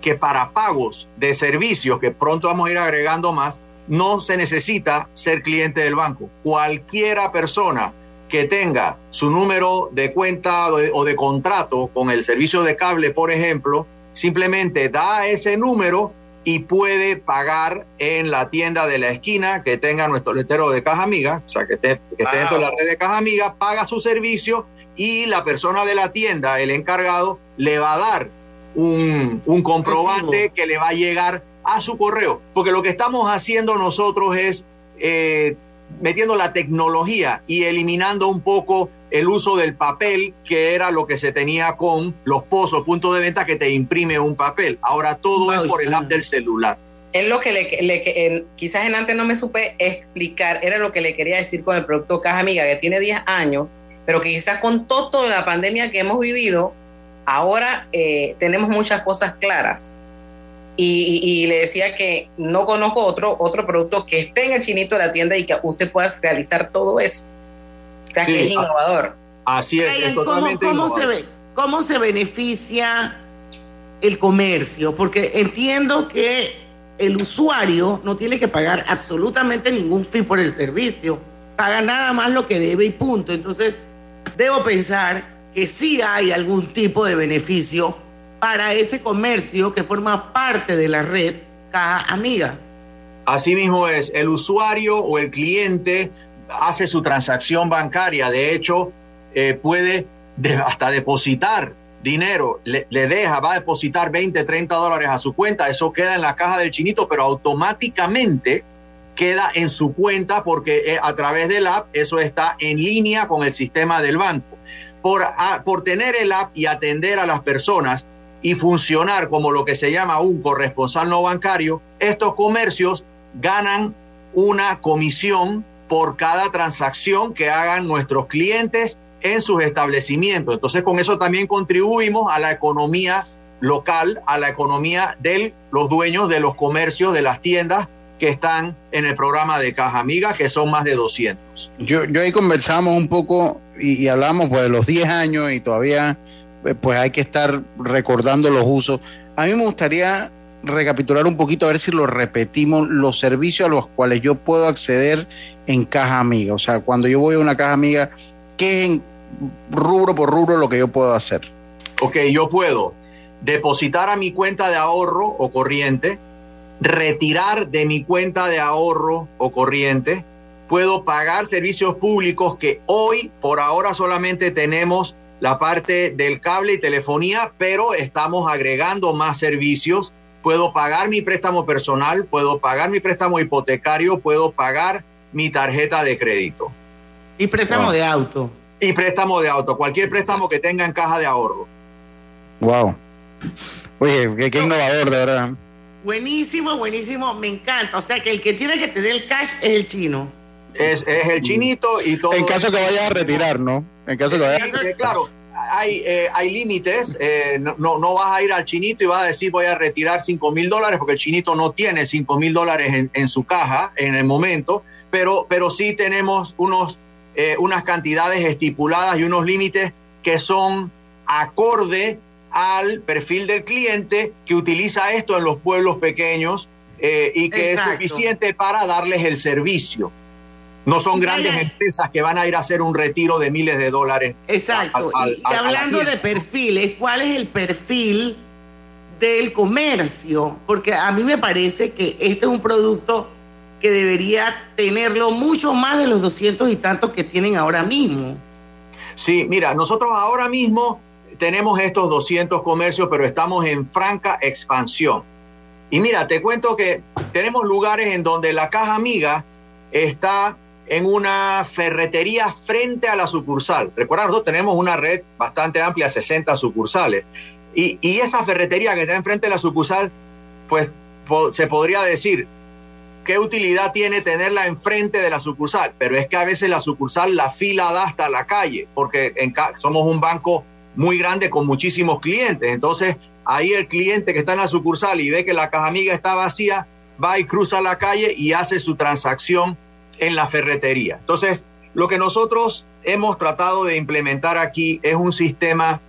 que 0.00 0.14
para 0.14 0.50
pagos 0.50 1.08
de 1.16 1.32
servicios, 1.34 2.00
que 2.00 2.10
pronto 2.10 2.48
vamos 2.48 2.68
a 2.68 2.72
ir 2.72 2.78
agregando 2.78 3.32
más, 3.32 3.58
no 3.88 4.20
se 4.20 4.36
necesita 4.36 5.08
ser 5.14 5.42
cliente 5.42 5.80
del 5.80 5.94
banco. 5.94 6.28
Cualquiera 6.42 7.32
persona 7.32 7.92
que 8.32 8.46
tenga 8.46 8.96
su 9.10 9.30
número 9.30 9.90
de 9.92 10.14
cuenta 10.14 10.72
o 10.72 10.78
de, 10.78 10.90
o 10.90 11.04
de, 11.04 11.14
contrato 11.14 11.90
con 11.92 12.10
el 12.10 12.24
servicio 12.24 12.62
de 12.62 12.76
cable, 12.76 13.10
por 13.10 13.30
ejemplo, 13.30 13.86
simplemente 14.14 14.88
da 14.88 15.26
ese 15.26 15.58
número 15.58 16.14
y 16.42 16.60
puede 16.60 17.16
pagar 17.16 17.84
en 17.98 18.30
la 18.30 18.48
tienda 18.48 18.86
de 18.86 18.98
la 18.98 19.10
esquina 19.10 19.62
que 19.62 19.76
tenga 19.76 20.08
nuestro 20.08 20.32
letrero 20.32 20.70
de 20.70 20.82
Caja 20.82 21.02
Amiga, 21.02 21.42
o 21.44 21.48
sea, 21.50 21.66
que 21.66 21.74
esté, 21.74 22.00
que 22.16 22.22
esté 22.22 22.38
dentro 22.38 22.56
de 22.56 22.62
la 22.62 22.70
red 22.70 22.88
de 22.88 22.96
Caja 22.96 23.18
Amiga, 23.18 23.54
paga 23.58 23.86
su 23.86 24.00
servicio 24.00 24.64
y 24.96 25.26
la 25.26 25.44
persona 25.44 25.84
de 25.84 25.94
la 25.94 26.12
tienda, 26.12 26.58
el 26.58 26.70
encargado, 26.70 27.38
le 27.58 27.78
va 27.80 27.92
a 27.92 27.98
dar 27.98 28.30
un, 28.74 29.42
un 29.44 29.62
comprobante 29.62 30.36
Recibo. 30.36 30.54
que 30.54 30.66
le 30.66 30.78
va 30.78 30.88
a 30.88 30.94
llegar 30.94 31.42
a 31.64 31.82
su 31.82 31.98
correo. 31.98 32.40
Porque 32.54 32.72
lo 32.72 32.82
que 32.82 32.88
estamos 32.88 33.30
haciendo 33.30 33.76
nosotros 33.76 34.38
es 34.38 34.64
eh, 34.98 35.54
metiendo 36.00 36.36
la 36.36 36.52
tecnología 36.52 37.42
y 37.46 37.64
eliminando 37.64 38.28
un 38.28 38.40
poco 38.40 38.90
el 39.10 39.28
uso 39.28 39.56
del 39.56 39.74
papel, 39.74 40.34
que 40.44 40.74
era 40.74 40.90
lo 40.90 41.06
que 41.06 41.18
se 41.18 41.32
tenía 41.32 41.76
con 41.76 42.14
los 42.24 42.44
pozos, 42.44 42.84
puntos 42.84 43.14
de 43.14 43.20
venta 43.20 43.44
que 43.44 43.56
te 43.56 43.70
imprime 43.70 44.18
un 44.18 44.34
papel. 44.34 44.78
Ahora 44.82 45.16
todo 45.16 45.52
es 45.52 45.60
por 45.68 45.82
el 45.82 45.92
app 45.92 46.04
del 46.04 46.24
celular. 46.24 46.78
Es 47.12 47.28
lo 47.28 47.40
que 47.40 47.52
le, 47.52 48.46
quizás 48.56 48.86
en 48.86 48.94
antes 48.94 49.14
no 49.14 49.26
me 49.26 49.36
supe 49.36 49.74
explicar, 49.78 50.60
era 50.62 50.78
lo 50.78 50.92
que 50.92 51.02
le 51.02 51.14
quería 51.14 51.36
decir 51.36 51.62
con 51.62 51.76
el 51.76 51.84
producto 51.84 52.22
Caja 52.22 52.38
Amiga, 52.38 52.66
que 52.66 52.76
tiene 52.76 53.00
10 53.00 53.20
años, 53.26 53.68
pero 54.06 54.22
que 54.22 54.30
quizás 54.30 54.60
con 54.60 54.86
todo 54.86 55.28
la 55.28 55.44
pandemia 55.44 55.90
que 55.90 56.00
hemos 56.00 56.18
vivido, 56.18 56.72
ahora 57.26 57.86
eh, 57.92 58.34
tenemos 58.38 58.70
muchas 58.70 59.02
cosas 59.02 59.34
claras. 59.38 59.92
Y, 60.76 61.20
y, 61.22 61.46
le 61.46 61.58
decía 61.58 61.94
que 61.96 62.28
no 62.38 62.64
conozco 62.64 63.04
otro, 63.04 63.36
otro 63.38 63.66
producto 63.66 64.06
que 64.06 64.20
esté 64.20 64.46
en 64.46 64.52
el 64.52 64.62
chinito 64.62 64.94
de 64.94 65.06
la 65.06 65.12
tienda 65.12 65.36
y 65.36 65.44
que 65.44 65.54
usted 65.62 65.92
pueda 65.92 66.12
realizar 66.22 66.70
todo 66.72 66.98
eso. 66.98 67.24
O 68.08 68.12
sea, 68.12 68.24
sí, 68.24 68.32
que 68.32 68.44
es 68.44 68.50
innovador. 68.52 69.14
Así 69.44 69.80
es, 69.80 69.92
Brian, 69.92 70.08
es 70.08 70.14
totalmente 70.14 70.66
¿cómo, 70.66 70.88
cómo, 70.88 70.98
se 70.98 71.06
ve, 71.06 71.24
¿Cómo 71.54 71.82
se 71.82 71.98
beneficia 71.98 73.20
el 74.00 74.18
comercio? 74.18 74.96
Porque 74.96 75.32
entiendo 75.34 76.08
que 76.08 76.56
el 76.98 77.16
usuario 77.16 78.00
no 78.04 78.16
tiene 78.16 78.38
que 78.38 78.48
pagar 78.48 78.84
absolutamente 78.88 79.70
ningún 79.72 80.04
fee 80.04 80.22
por 80.22 80.38
el 80.38 80.54
servicio. 80.54 81.18
Paga 81.56 81.82
nada 81.82 82.12
más 82.12 82.30
lo 82.30 82.46
que 82.46 82.58
debe 82.58 82.86
y 82.86 82.90
punto. 82.90 83.32
Entonces, 83.32 83.78
debo 84.36 84.62
pensar 84.62 85.24
que 85.54 85.66
sí 85.66 86.00
hay 86.00 86.32
algún 86.32 86.66
tipo 86.68 87.04
de 87.04 87.14
beneficio 87.14 87.96
para 88.42 88.72
ese 88.74 89.00
comercio 89.00 89.72
que 89.72 89.84
forma 89.84 90.32
parte 90.32 90.76
de 90.76 90.88
la 90.88 91.02
red 91.02 91.36
Caja 91.70 92.12
Amiga. 92.12 92.58
Así 93.24 93.54
mismo 93.54 93.86
es, 93.86 94.10
el 94.16 94.28
usuario 94.28 94.98
o 94.98 95.18
el 95.18 95.30
cliente 95.30 96.10
hace 96.48 96.88
su 96.88 97.02
transacción 97.02 97.68
bancaria, 97.68 98.30
de 98.30 98.52
hecho 98.52 98.90
eh, 99.32 99.54
puede 99.54 100.08
de, 100.36 100.56
hasta 100.56 100.90
depositar 100.90 101.72
dinero, 102.02 102.58
le, 102.64 102.84
deja, 102.90 103.38
va 103.38 103.52
a 103.52 103.60
depositar 103.60 104.10
20, 104.10 104.42
30 104.42 104.74
dólares 104.74 105.08
a 105.08 105.18
su 105.18 105.34
cuenta, 105.34 105.68
eso 105.68 105.92
queda 105.92 106.16
en 106.16 106.20
la 106.20 106.34
caja 106.34 106.58
del 106.58 106.72
chinito, 106.72 107.06
pero 107.06 107.22
automáticamente 107.22 108.64
queda 109.14 109.52
en 109.54 109.70
su 109.70 109.94
cuenta 109.94 110.42
porque 110.42 110.94
eh, 110.94 110.98
a 111.00 111.14
través 111.14 111.48
del 111.48 111.68
app 111.68 111.86
eso 111.92 112.18
está 112.18 112.56
en 112.58 112.78
línea 112.78 113.28
con 113.28 113.44
el 113.44 113.52
sistema 113.52 114.02
del 114.02 114.18
banco. 114.18 114.58
Por, 115.00 115.22
a, 115.22 115.62
por 115.64 115.84
tener 115.84 116.16
el 116.16 116.32
app 116.32 116.56
y 116.56 116.66
atender 116.66 117.18
a 117.18 117.26
las 117.26 117.40
personas, 117.40 118.06
y 118.42 118.54
funcionar 118.54 119.28
como 119.28 119.52
lo 119.52 119.64
que 119.64 119.74
se 119.74 119.92
llama 119.92 120.20
un 120.20 120.42
corresponsal 120.42 121.08
no 121.08 121.22
bancario, 121.22 121.80
estos 121.98 122.34
comercios 122.34 123.04
ganan 123.40 123.94
una 124.34 124.80
comisión 124.80 125.64
por 125.88 126.16
cada 126.16 126.50
transacción 126.50 127.34
que 127.34 127.50
hagan 127.50 127.86
nuestros 127.86 128.26
clientes 128.26 128.98
en 129.20 129.40
sus 129.40 129.62
establecimientos. 129.62 130.54
Entonces 130.54 130.82
con 130.82 130.98
eso 130.98 131.18
también 131.18 131.46
contribuimos 131.46 132.32
a 132.32 132.38
la 132.38 132.50
economía 132.50 133.26
local, 133.60 134.20
a 134.26 134.38
la 134.38 134.48
economía 134.48 135.16
de 135.20 135.54
los 135.70 135.88
dueños 135.88 136.28
de 136.28 136.40
los 136.40 136.54
comercios, 136.56 137.14
de 137.14 137.22
las 137.22 137.40
tiendas 137.40 137.88
que 138.18 138.28
están 138.28 138.76
en 138.90 139.04
el 139.04 139.14
programa 139.14 139.58
de 139.58 139.74
Caja 139.74 139.98
Amiga, 139.98 140.32
que 140.32 140.48
son 140.48 140.70
más 140.70 140.84
de 140.84 140.94
200. 140.94 141.70
Yo, 141.78 142.04
yo 142.04 142.20
ahí 142.20 142.32
conversamos 142.32 142.96
un 142.96 143.08
poco 143.08 143.60
y, 143.78 143.94
y 143.94 144.08
hablamos 144.08 144.48
pues, 144.48 144.62
de 144.62 144.68
los 144.68 144.86
10 144.86 145.06
años 145.06 145.52
y 145.52 145.60
todavía 145.60 146.16
pues 146.80 146.98
hay 146.98 147.10
que 147.10 147.20
estar 147.20 147.62
recordando 147.78 148.50
los 148.50 148.64
usos. 148.66 149.00
A 149.36 149.46
mí 149.46 149.54
me 149.54 149.64
gustaría 149.64 150.30
recapitular 150.62 151.26
un 151.26 151.36
poquito, 151.36 151.66
a 151.66 151.68
ver 151.68 151.78
si 151.78 151.90
lo 151.90 152.06
repetimos, 152.06 152.88
los 152.88 153.18
servicios 153.18 153.68
a 153.68 153.70
los 153.70 153.86
cuales 153.88 154.20
yo 154.20 154.36
puedo 154.36 154.66
acceder 154.66 155.26
en 155.66 155.84
caja 155.84 156.20
amiga. 156.20 156.54
O 156.54 156.58
sea, 156.58 156.80
cuando 156.80 157.08
yo 157.08 157.20
voy 157.20 157.34
a 157.34 157.38
una 157.38 157.56
caja 157.56 157.72
amiga, 157.72 158.10
¿qué 158.56 158.80
es 158.80 158.90
en 158.90 159.02
rubro 159.70 160.14
por 160.14 160.30
rubro 160.30 160.56
lo 160.56 160.68
que 160.68 160.78
yo 160.78 160.88
puedo 160.88 161.14
hacer? 161.14 161.42
Ok, 162.00 162.16
yo 162.30 162.48
puedo 162.48 162.94
depositar 163.40 164.08
a 164.08 164.16
mi 164.16 164.32
cuenta 164.32 164.70
de 164.70 164.76
ahorro 164.76 165.26
o 165.26 165.50
corriente, 165.50 166.18
retirar 166.80 167.68
de 167.68 167.86
mi 167.86 168.04
cuenta 168.04 168.46
de 168.46 168.60
ahorro 168.60 169.28
o 169.38 169.52
corriente, 169.52 170.24
puedo 170.68 171.04
pagar 171.04 171.46
servicios 171.46 171.96
públicos 171.96 172.56
que 172.56 172.80
hoy, 172.86 173.30
por 173.40 173.60
ahora, 173.60 173.94
solamente 173.94 174.50
tenemos 174.50 175.14
la 175.42 175.58
parte 175.58 176.10
del 176.10 176.40
cable 176.40 176.74
y 176.74 176.78
telefonía, 176.78 177.50
pero 177.58 177.94
estamos 177.94 178.48
agregando 178.48 179.12
más 179.12 179.40
servicios. 179.40 180.12
Puedo 180.40 180.72
pagar 180.72 181.08
mi 181.08 181.20
préstamo 181.20 181.66
personal, 181.66 182.26
puedo 182.26 182.60
pagar 182.60 182.90
mi 182.90 183.00
préstamo 183.00 183.40
hipotecario, 183.40 184.20
puedo 184.20 184.52
pagar 184.52 185.02
mi 185.32 185.50
tarjeta 185.50 186.04
de 186.04 186.16
crédito. 186.16 186.70
Y 187.38 187.48
préstamo 187.48 187.86
wow. 187.86 187.92
de 187.92 188.04
auto. 188.04 188.50
Y 188.78 188.92
préstamo 188.92 189.40
de 189.40 189.48
auto, 189.48 189.76
cualquier 189.76 190.08
préstamo 190.08 190.48
que 190.48 190.60
tenga 190.60 190.84
en 190.84 190.92
caja 190.92 191.18
de 191.18 191.26
ahorro. 191.26 191.66
Wow. 192.60 192.94
Oye, 193.98 194.36
qué, 194.36 194.48
qué 194.48 194.60
innovador, 194.60 195.10
de 195.10 195.16
verdad. 195.16 195.50
Buenísimo, 196.04 196.76
buenísimo, 196.76 197.34
me 197.34 197.48
encanta. 197.48 197.98
O 197.98 198.02
sea 198.02 198.22
que 198.22 198.30
el 198.30 198.40
que 198.40 198.52
tiene 198.52 198.78
que 198.78 198.86
tener 198.86 199.10
el 199.10 199.26
cash 199.26 199.54
es 199.60 199.70
el 199.70 199.88
chino. 199.88 200.30
Es, 200.72 201.02
es 201.04 201.26
el 201.26 201.42
chinito 201.42 202.00
y 202.00 202.16
todo. 202.16 202.32
En 202.32 202.44
caso 202.44 202.70
que 202.70 202.80
vaya 202.80 203.08
a 203.08 203.10
retirar, 203.10 203.58
¿no? 203.58 203.84
En 204.06 204.16
caso. 204.16 204.36
Sí, 204.36 204.94
claro, 204.96 205.28
hay, 205.70 206.02
eh, 206.04 206.28
hay 206.32 206.50
límites. 206.50 207.16
Eh, 207.20 207.58
no, 207.60 207.98
no 207.98 208.14
vas 208.14 208.32
a 208.32 208.42
ir 208.42 208.52
al 208.52 208.64
chinito 208.64 209.04
y 209.04 209.06
vas 209.06 209.24
a 209.24 209.26
decir 209.26 209.50
voy 209.50 209.66
a 209.66 209.74
retirar 209.74 210.22
5 210.22 210.50
mil 210.52 210.68
dólares 210.68 210.98
porque 210.98 211.12
el 211.12 211.18
chinito 211.18 211.54
no 211.54 211.72
tiene 211.72 212.06
5 212.06 212.38
mil 212.38 212.52
dólares 212.52 212.92
en, 212.92 213.10
en, 213.12 213.28
su 213.28 213.44
caja 213.44 213.92
en 213.96 214.14
el 214.14 214.24
momento, 214.24 214.82
pero, 215.10 215.46
pero 215.48 215.70
sí 215.70 215.94
tenemos 215.94 216.54
unos, 216.56 216.98
eh, 217.34 217.56
unas 217.58 217.84
cantidades 217.84 218.44
estipuladas 218.44 219.18
y 219.18 219.24
unos 219.24 219.44
límites 219.44 219.92
que 220.22 220.38
son 220.38 220.90
acorde 221.26 222.18
al 222.50 223.00
perfil 223.00 223.46
del 223.46 223.64
cliente 223.64 224.32
que 224.44 224.54
utiliza 224.54 225.12
esto 225.12 225.38
en 225.38 225.44
los 225.44 225.58
pueblos 225.58 225.96
pequeños 225.98 226.68
y 227.00 227.50
que 227.50 227.72
Exacto. 227.72 227.90
es 228.04 228.10
suficiente 228.12 228.54
para 228.54 228.86
darles 228.86 229.24
el 229.24 229.36
servicio. 229.36 230.12
No 230.84 230.98
son 230.98 231.20
grandes 231.20 231.54
empresas 231.54 232.10
que 232.10 232.22
van 232.22 232.38
a 232.38 232.46
ir 232.46 232.56
a 232.56 232.58
hacer 232.58 232.82
un 232.82 232.94
retiro 232.94 233.38
de 233.38 233.50
miles 233.50 233.78
de 233.78 233.90
dólares. 233.90 234.34
Exacto. 234.48 235.10
A, 235.14 235.24
a, 235.24 235.28
y, 235.28 235.32
y 235.32 235.54
hablando 235.54 236.00
de 236.00 236.16
perfiles, 236.16 236.94
¿cuál 236.98 237.22
es 237.22 237.36
el 237.36 237.46
perfil 237.46 238.36
del 239.20 239.52
comercio? 239.52 240.56
Porque 240.66 240.92
a 240.94 241.10
mí 241.12 241.22
me 241.22 241.38
parece 241.38 241.92
que 241.92 242.16
este 242.20 242.46
es 242.46 242.46
un 242.46 242.60
producto 242.60 243.28
que 243.80 243.90
debería 243.90 244.70
tenerlo 244.76 245.32
mucho 245.32 245.74
más 245.74 245.98
de 245.98 246.06
los 246.06 246.22
200 246.22 246.70
y 246.70 246.76
tantos 246.76 247.10
que 247.10 247.24
tienen 247.24 247.56
ahora 247.56 247.82
mismo. 247.82 248.36
Sí, 249.16 249.44
mira, 249.48 249.74
nosotros 249.74 250.10
ahora 250.14 250.48
mismo 250.48 251.00
tenemos 251.36 251.80
estos 251.80 252.08
200 252.08 252.62
comercios, 252.62 253.08
pero 253.10 253.24
estamos 253.24 253.66
en 253.66 253.84
franca 253.84 254.38
expansión. 254.40 255.24
Y 255.90 256.00
mira, 256.00 256.26
te 256.26 256.40
cuento 256.40 256.76
que 256.76 257.02
tenemos 257.32 257.64
lugares 257.64 258.14
en 258.14 258.22
donde 258.22 258.52
la 258.52 258.70
caja 258.70 258.94
amiga 258.94 259.44
está 259.90 260.56
en 260.86 261.06
una 261.06 261.64
ferretería 261.64 262.52
frente 262.52 263.08
a 263.08 263.16
la 263.16 263.26
sucursal. 263.26 263.92
Recuerda, 263.96 264.24
nosotros 264.24 264.44
tenemos 264.44 264.74
una 264.74 264.96
red 264.96 265.22
bastante 265.38 265.80
amplia, 265.80 266.08
60 266.08 266.56
sucursales. 266.56 267.24
Y, 267.74 267.98
y 268.00 268.20
esa 268.20 268.44
ferretería 268.44 268.94
que 268.94 269.02
está 269.02 269.16
enfrente 269.16 269.46
de 269.46 269.50
la 269.50 269.58
sucursal, 269.58 270.10
pues 270.68 270.90
se 271.52 271.66
podría 271.66 272.02
decir, 272.02 272.46
¿qué 273.24 273.38
utilidad 273.38 273.92
tiene 273.92 274.20
tenerla 274.20 274.66
enfrente 274.66 275.18
de 275.18 275.30
la 275.30 275.40
sucursal? 275.40 275.92
Pero 275.98 276.16
es 276.16 276.26
que 276.26 276.36
a 276.36 276.44
veces 276.44 276.68
la 276.68 276.80
sucursal, 276.80 277.36
la 277.36 277.50
fila 277.50 277.92
da 277.92 278.04
hasta 278.04 278.28
la 278.28 278.46
calle, 278.46 278.88
porque 278.94 279.34
somos 279.76 280.04
un 280.04 280.20
banco 280.20 280.64
muy 280.96 281.18
grande 281.18 281.48
con 281.48 281.66
muchísimos 281.66 282.20
clientes. 282.20 282.72
Entonces, 282.72 283.16
ahí 283.44 283.72
el 283.72 283.88
cliente 283.88 284.32
que 284.32 284.40
está 284.40 284.52
en 284.52 284.58
la 284.58 284.68
sucursal 284.68 285.20
y 285.20 285.30
ve 285.30 285.44
que 285.44 285.54
la 285.54 285.70
caja 285.70 285.86
amiga 285.86 286.12
está 286.12 286.34
vacía, 286.34 286.86
va 287.22 287.38
y 287.38 287.44
cruza 287.44 287.80
la 287.80 287.98
calle 287.98 288.34
y 288.36 288.52
hace 288.52 288.78
su 288.78 288.96
transacción 288.96 289.76
en 290.22 290.36
la 290.36 290.46
ferretería. 290.46 291.16
Entonces, 291.18 291.64
lo 291.94 292.06
que 292.06 292.16
nosotros 292.16 292.86
hemos 293.02 293.38
tratado 293.38 293.84
de 293.84 293.96
implementar 293.96 294.56
aquí 294.56 295.00
es 295.02 295.16
un 295.16 295.32
sistema 295.32 296.00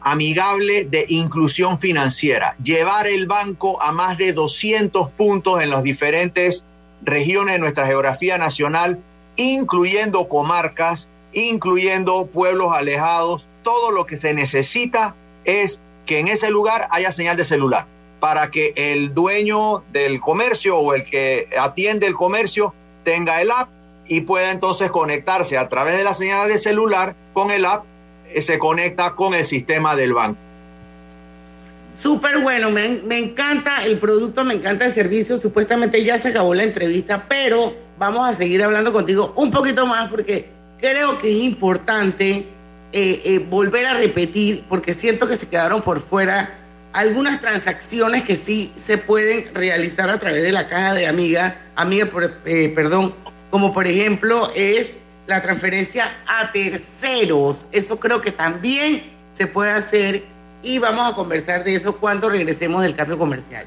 amigable 0.00 0.84
de 0.84 1.04
inclusión 1.08 1.78
financiera, 1.78 2.56
llevar 2.60 3.06
el 3.06 3.28
banco 3.28 3.80
a 3.80 3.92
más 3.92 4.18
de 4.18 4.32
200 4.32 5.10
puntos 5.10 5.62
en 5.62 5.70
las 5.70 5.84
diferentes 5.84 6.64
regiones 7.02 7.54
de 7.54 7.58
nuestra 7.60 7.86
geografía 7.86 8.38
nacional, 8.38 8.98
incluyendo 9.36 10.28
comarcas, 10.28 11.08
incluyendo 11.32 12.26
pueblos 12.26 12.72
alejados. 12.74 13.46
Todo 13.62 13.92
lo 13.92 14.04
que 14.04 14.18
se 14.18 14.34
necesita 14.34 15.14
es 15.44 15.80
que 16.06 16.18
en 16.18 16.26
ese 16.26 16.50
lugar 16.50 16.88
haya 16.90 17.12
señal 17.12 17.36
de 17.36 17.44
celular 17.44 17.86
para 18.18 18.50
que 18.50 18.72
el 18.74 19.14
dueño 19.14 19.84
del 19.92 20.18
comercio 20.18 20.76
o 20.76 20.92
el 20.92 21.04
que 21.04 21.48
atiende 21.56 22.08
el 22.08 22.14
comercio 22.14 22.74
tenga 23.04 23.40
el 23.40 23.50
app 23.50 23.68
y 24.06 24.22
pueda 24.22 24.50
entonces 24.50 24.90
conectarse 24.90 25.56
a 25.56 25.68
través 25.68 25.96
de 25.96 26.04
la 26.04 26.14
señal 26.14 26.48
de 26.48 26.58
celular 26.58 27.14
con 27.32 27.50
el 27.50 27.64
app, 27.64 27.84
eh, 28.28 28.42
se 28.42 28.58
conecta 28.58 29.14
con 29.14 29.34
el 29.34 29.44
sistema 29.44 29.94
del 29.96 30.14
banco. 30.14 30.38
Súper 31.96 32.38
bueno, 32.38 32.70
me, 32.70 33.00
me 33.04 33.18
encanta 33.18 33.84
el 33.84 33.98
producto, 33.98 34.44
me 34.44 34.54
encanta 34.54 34.86
el 34.86 34.92
servicio. 34.92 35.36
Supuestamente 35.36 36.02
ya 36.04 36.18
se 36.18 36.28
acabó 36.28 36.54
la 36.54 36.62
entrevista, 36.62 37.26
pero 37.28 37.74
vamos 37.98 38.28
a 38.28 38.34
seguir 38.34 38.62
hablando 38.62 38.92
contigo 38.92 39.32
un 39.36 39.50
poquito 39.50 39.86
más 39.86 40.08
porque 40.08 40.48
creo 40.80 41.18
que 41.18 41.30
es 41.30 41.42
importante 41.42 42.46
eh, 42.92 43.22
eh, 43.24 43.46
volver 43.48 43.86
a 43.86 43.94
repetir, 43.94 44.64
porque 44.68 44.94
siento 44.94 45.28
que 45.28 45.36
se 45.36 45.48
quedaron 45.48 45.82
por 45.82 46.00
fuera 46.00 46.59
algunas 46.92 47.40
transacciones 47.40 48.24
que 48.24 48.36
sí 48.36 48.72
se 48.76 48.98
pueden 48.98 49.54
realizar 49.54 50.10
a 50.10 50.18
través 50.18 50.42
de 50.42 50.52
la 50.52 50.68
caja 50.68 50.94
de 50.94 51.06
amiga, 51.06 51.56
amiga, 51.76 52.08
eh, 52.44 52.72
perdón, 52.74 53.14
como 53.50 53.72
por 53.72 53.86
ejemplo 53.86 54.50
es 54.54 54.92
la 55.26 55.42
transferencia 55.42 56.10
a 56.26 56.50
terceros. 56.52 57.66
Eso 57.72 58.00
creo 58.00 58.20
que 58.20 58.32
también 58.32 59.02
se 59.30 59.46
puede 59.46 59.70
hacer 59.70 60.24
y 60.62 60.78
vamos 60.78 61.10
a 61.10 61.14
conversar 61.14 61.64
de 61.64 61.74
eso 61.74 61.96
cuando 61.96 62.28
regresemos 62.28 62.82
del 62.82 62.94
cambio 62.94 63.18
comercial. 63.18 63.66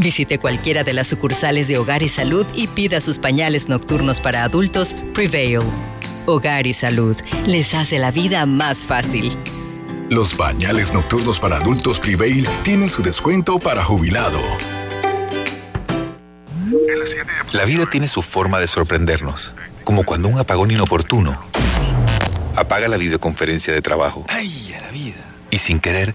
Visite 0.00 0.38
cualquiera 0.38 0.82
de 0.82 0.94
las 0.94 1.08
sucursales 1.08 1.68
de 1.68 1.76
Hogar 1.76 2.02
y 2.02 2.08
Salud 2.08 2.46
y 2.54 2.68
pida 2.68 3.02
sus 3.02 3.18
pañales 3.18 3.68
nocturnos 3.68 4.18
para 4.18 4.44
adultos 4.44 4.96
Prevail. 5.12 5.60
Hogar 6.24 6.66
y 6.66 6.72
Salud 6.72 7.16
les 7.46 7.74
hace 7.74 7.98
la 7.98 8.10
vida 8.10 8.46
más 8.46 8.86
fácil. 8.86 9.36
Los 10.08 10.32
pañales 10.32 10.94
nocturnos 10.94 11.38
para 11.38 11.56
adultos 11.56 12.00
Prevail 12.00 12.48
tienen 12.62 12.88
su 12.88 13.02
descuento 13.02 13.58
para 13.58 13.84
jubilado. 13.84 14.40
La 17.52 17.66
vida 17.66 17.84
tiene 17.84 18.08
su 18.08 18.22
forma 18.22 18.58
de 18.58 18.68
sorprendernos, 18.68 19.52
como 19.84 20.04
cuando 20.04 20.28
un 20.28 20.38
apagón 20.38 20.70
inoportuno 20.70 21.38
apaga 22.56 22.88
la 22.88 22.96
videoconferencia 22.96 23.74
de 23.74 23.82
trabajo. 23.82 24.24
¡Ay, 24.28 24.74
a 24.78 24.80
la 24.80 24.90
vida! 24.92 25.22
Y 25.50 25.58
sin 25.58 25.78
querer, 25.78 26.14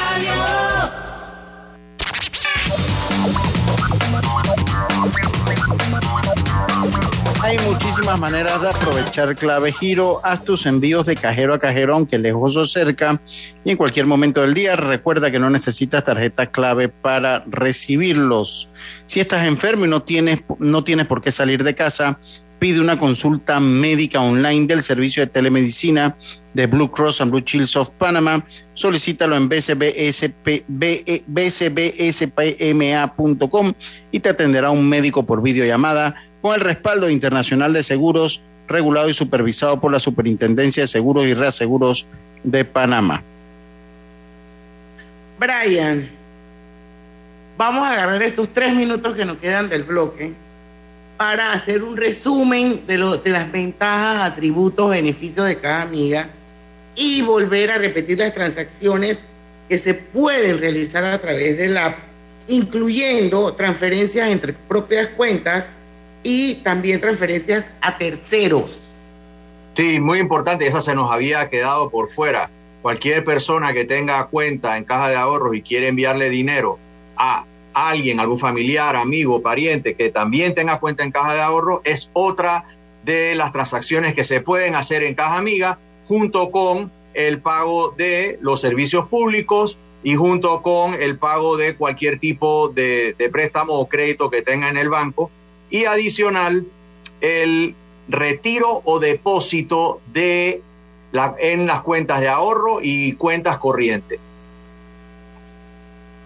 Hay 7.51 7.59
muchísimas 7.67 8.17
maneras 8.17 8.61
de 8.61 8.69
aprovechar 8.69 9.35
clave 9.35 9.73
giro. 9.73 10.21
Haz 10.23 10.45
tus 10.45 10.65
envíos 10.65 11.05
de 11.05 11.17
cajero 11.17 11.53
a 11.53 11.59
cajero, 11.59 11.95
aunque 11.95 12.17
lejos 12.17 12.55
o 12.55 12.65
cerca, 12.65 13.19
y 13.65 13.71
en 13.71 13.75
cualquier 13.75 14.05
momento 14.05 14.39
del 14.39 14.53
día. 14.53 14.77
Recuerda 14.77 15.29
que 15.31 15.37
no 15.37 15.49
necesitas 15.49 16.05
tarjeta 16.05 16.45
clave 16.45 16.87
para 16.87 17.43
recibirlos. 17.47 18.69
Si 19.05 19.19
estás 19.19 19.45
enfermo 19.45 19.83
y 19.83 19.89
no 19.89 20.01
tienes, 20.01 20.39
no 20.59 20.85
tienes 20.85 21.07
por 21.07 21.21
qué 21.21 21.33
salir 21.33 21.65
de 21.65 21.75
casa, 21.75 22.17
pide 22.57 22.79
una 22.79 22.97
consulta 22.97 23.59
médica 23.59 24.21
online 24.21 24.67
del 24.67 24.81
servicio 24.81 25.21
de 25.21 25.27
telemedicina 25.27 26.15
de 26.53 26.67
Blue 26.67 26.89
Cross 26.89 27.19
and 27.19 27.31
Blue 27.31 27.43
Shields 27.45 27.75
of 27.75 27.89
Panama. 27.89 28.45
Solicítalo 28.75 29.35
en 29.35 29.49
bcbspma.com 29.49 30.13
y 34.09 34.19
te 34.21 34.29
atenderá 34.29 34.71
un 34.71 34.87
médico 34.87 35.25
por 35.25 35.41
videollamada 35.41 36.30
con 36.41 36.55
el 36.55 36.61
respaldo 36.61 37.09
internacional 37.09 37.73
de 37.73 37.83
seguros 37.83 38.41
regulado 38.67 39.09
y 39.09 39.13
supervisado 39.13 39.79
por 39.79 39.91
la 39.91 39.99
Superintendencia 39.99 40.83
de 40.83 40.87
Seguros 40.87 41.25
y 41.25 41.33
Reaseguros 41.33 42.07
de 42.43 42.65
Panamá. 42.65 43.21
Brian, 45.39 46.09
vamos 47.57 47.87
a 47.87 47.93
agarrar 47.93 48.21
estos 48.23 48.49
tres 48.49 48.73
minutos 48.73 49.15
que 49.15 49.25
nos 49.25 49.37
quedan 49.37 49.69
del 49.69 49.83
bloque 49.83 50.33
para 51.17 51.53
hacer 51.53 51.83
un 51.83 51.97
resumen 51.97 52.87
de, 52.87 52.97
lo, 52.97 53.17
de 53.17 53.29
las 53.29 53.51
ventajas, 53.51 54.31
atributos, 54.31 54.89
beneficios 54.89 55.45
de 55.45 55.57
cada 55.57 55.83
amiga 55.83 56.29
y 56.95 57.21
volver 57.21 57.71
a 57.71 57.77
repetir 57.77 58.17
las 58.19 58.33
transacciones 58.33 59.19
que 59.69 59.77
se 59.77 59.93
pueden 59.93 60.59
realizar 60.59 61.03
a 61.03 61.19
través 61.21 61.57
de 61.57 61.67
la 61.67 61.87
app, 61.87 61.99
incluyendo 62.47 63.53
transferencias 63.53 64.29
entre 64.29 64.53
propias 64.53 65.09
cuentas 65.09 65.69
y 66.23 66.55
también 66.55 67.01
transferencias 67.01 67.65
a 67.81 67.97
terceros. 67.97 68.79
Sí, 69.73 69.99
muy 69.99 70.19
importante, 70.19 70.67
esa 70.67 70.81
se 70.81 70.95
nos 70.95 71.11
había 71.11 71.49
quedado 71.49 71.89
por 71.89 72.09
fuera. 72.09 72.49
Cualquier 72.81 73.23
persona 73.23 73.73
que 73.73 73.85
tenga 73.85 74.25
cuenta 74.27 74.77
en 74.77 74.83
caja 74.83 75.09
de 75.09 75.15
ahorros 75.15 75.55
y 75.55 75.61
quiere 75.61 75.87
enviarle 75.87 76.29
dinero 76.29 76.77
a 77.15 77.45
alguien, 77.73 78.19
algún 78.19 78.39
familiar, 78.39 78.95
amigo, 78.95 79.41
pariente 79.41 79.95
que 79.95 80.09
también 80.09 80.53
tenga 80.55 80.79
cuenta 80.79 81.03
en 81.03 81.11
caja 81.11 81.35
de 81.35 81.41
ahorro, 81.41 81.81
es 81.85 82.09
otra 82.13 82.65
de 83.05 83.33
las 83.35 83.51
transacciones 83.51 84.13
que 84.13 84.23
se 84.23 84.41
pueden 84.41 84.75
hacer 84.75 85.03
en 85.03 85.15
caja 85.15 85.37
amiga 85.37 85.79
junto 86.05 86.51
con 86.51 86.91
el 87.13 87.39
pago 87.39 87.91
de 87.91 88.37
los 88.41 88.61
servicios 88.61 89.07
públicos 89.07 89.77
y 90.03 90.15
junto 90.15 90.61
con 90.61 90.95
el 90.95 91.17
pago 91.17 91.57
de 91.57 91.75
cualquier 91.75 92.19
tipo 92.19 92.69
de, 92.69 93.15
de 93.17 93.29
préstamo 93.29 93.73
o 93.73 93.87
crédito 93.87 94.29
que 94.29 94.41
tenga 94.41 94.69
en 94.69 94.77
el 94.77 94.89
banco 94.89 95.31
y 95.71 95.85
adicional 95.85 96.67
el 97.21 97.73
retiro 98.07 98.81
o 98.85 98.99
depósito 98.99 100.01
de 100.13 100.61
en 101.39 101.65
las 101.65 101.81
cuentas 101.81 102.21
de 102.21 102.29
ahorro 102.29 102.79
y 102.81 103.13
cuentas 103.13 103.57
corrientes. 103.57 104.19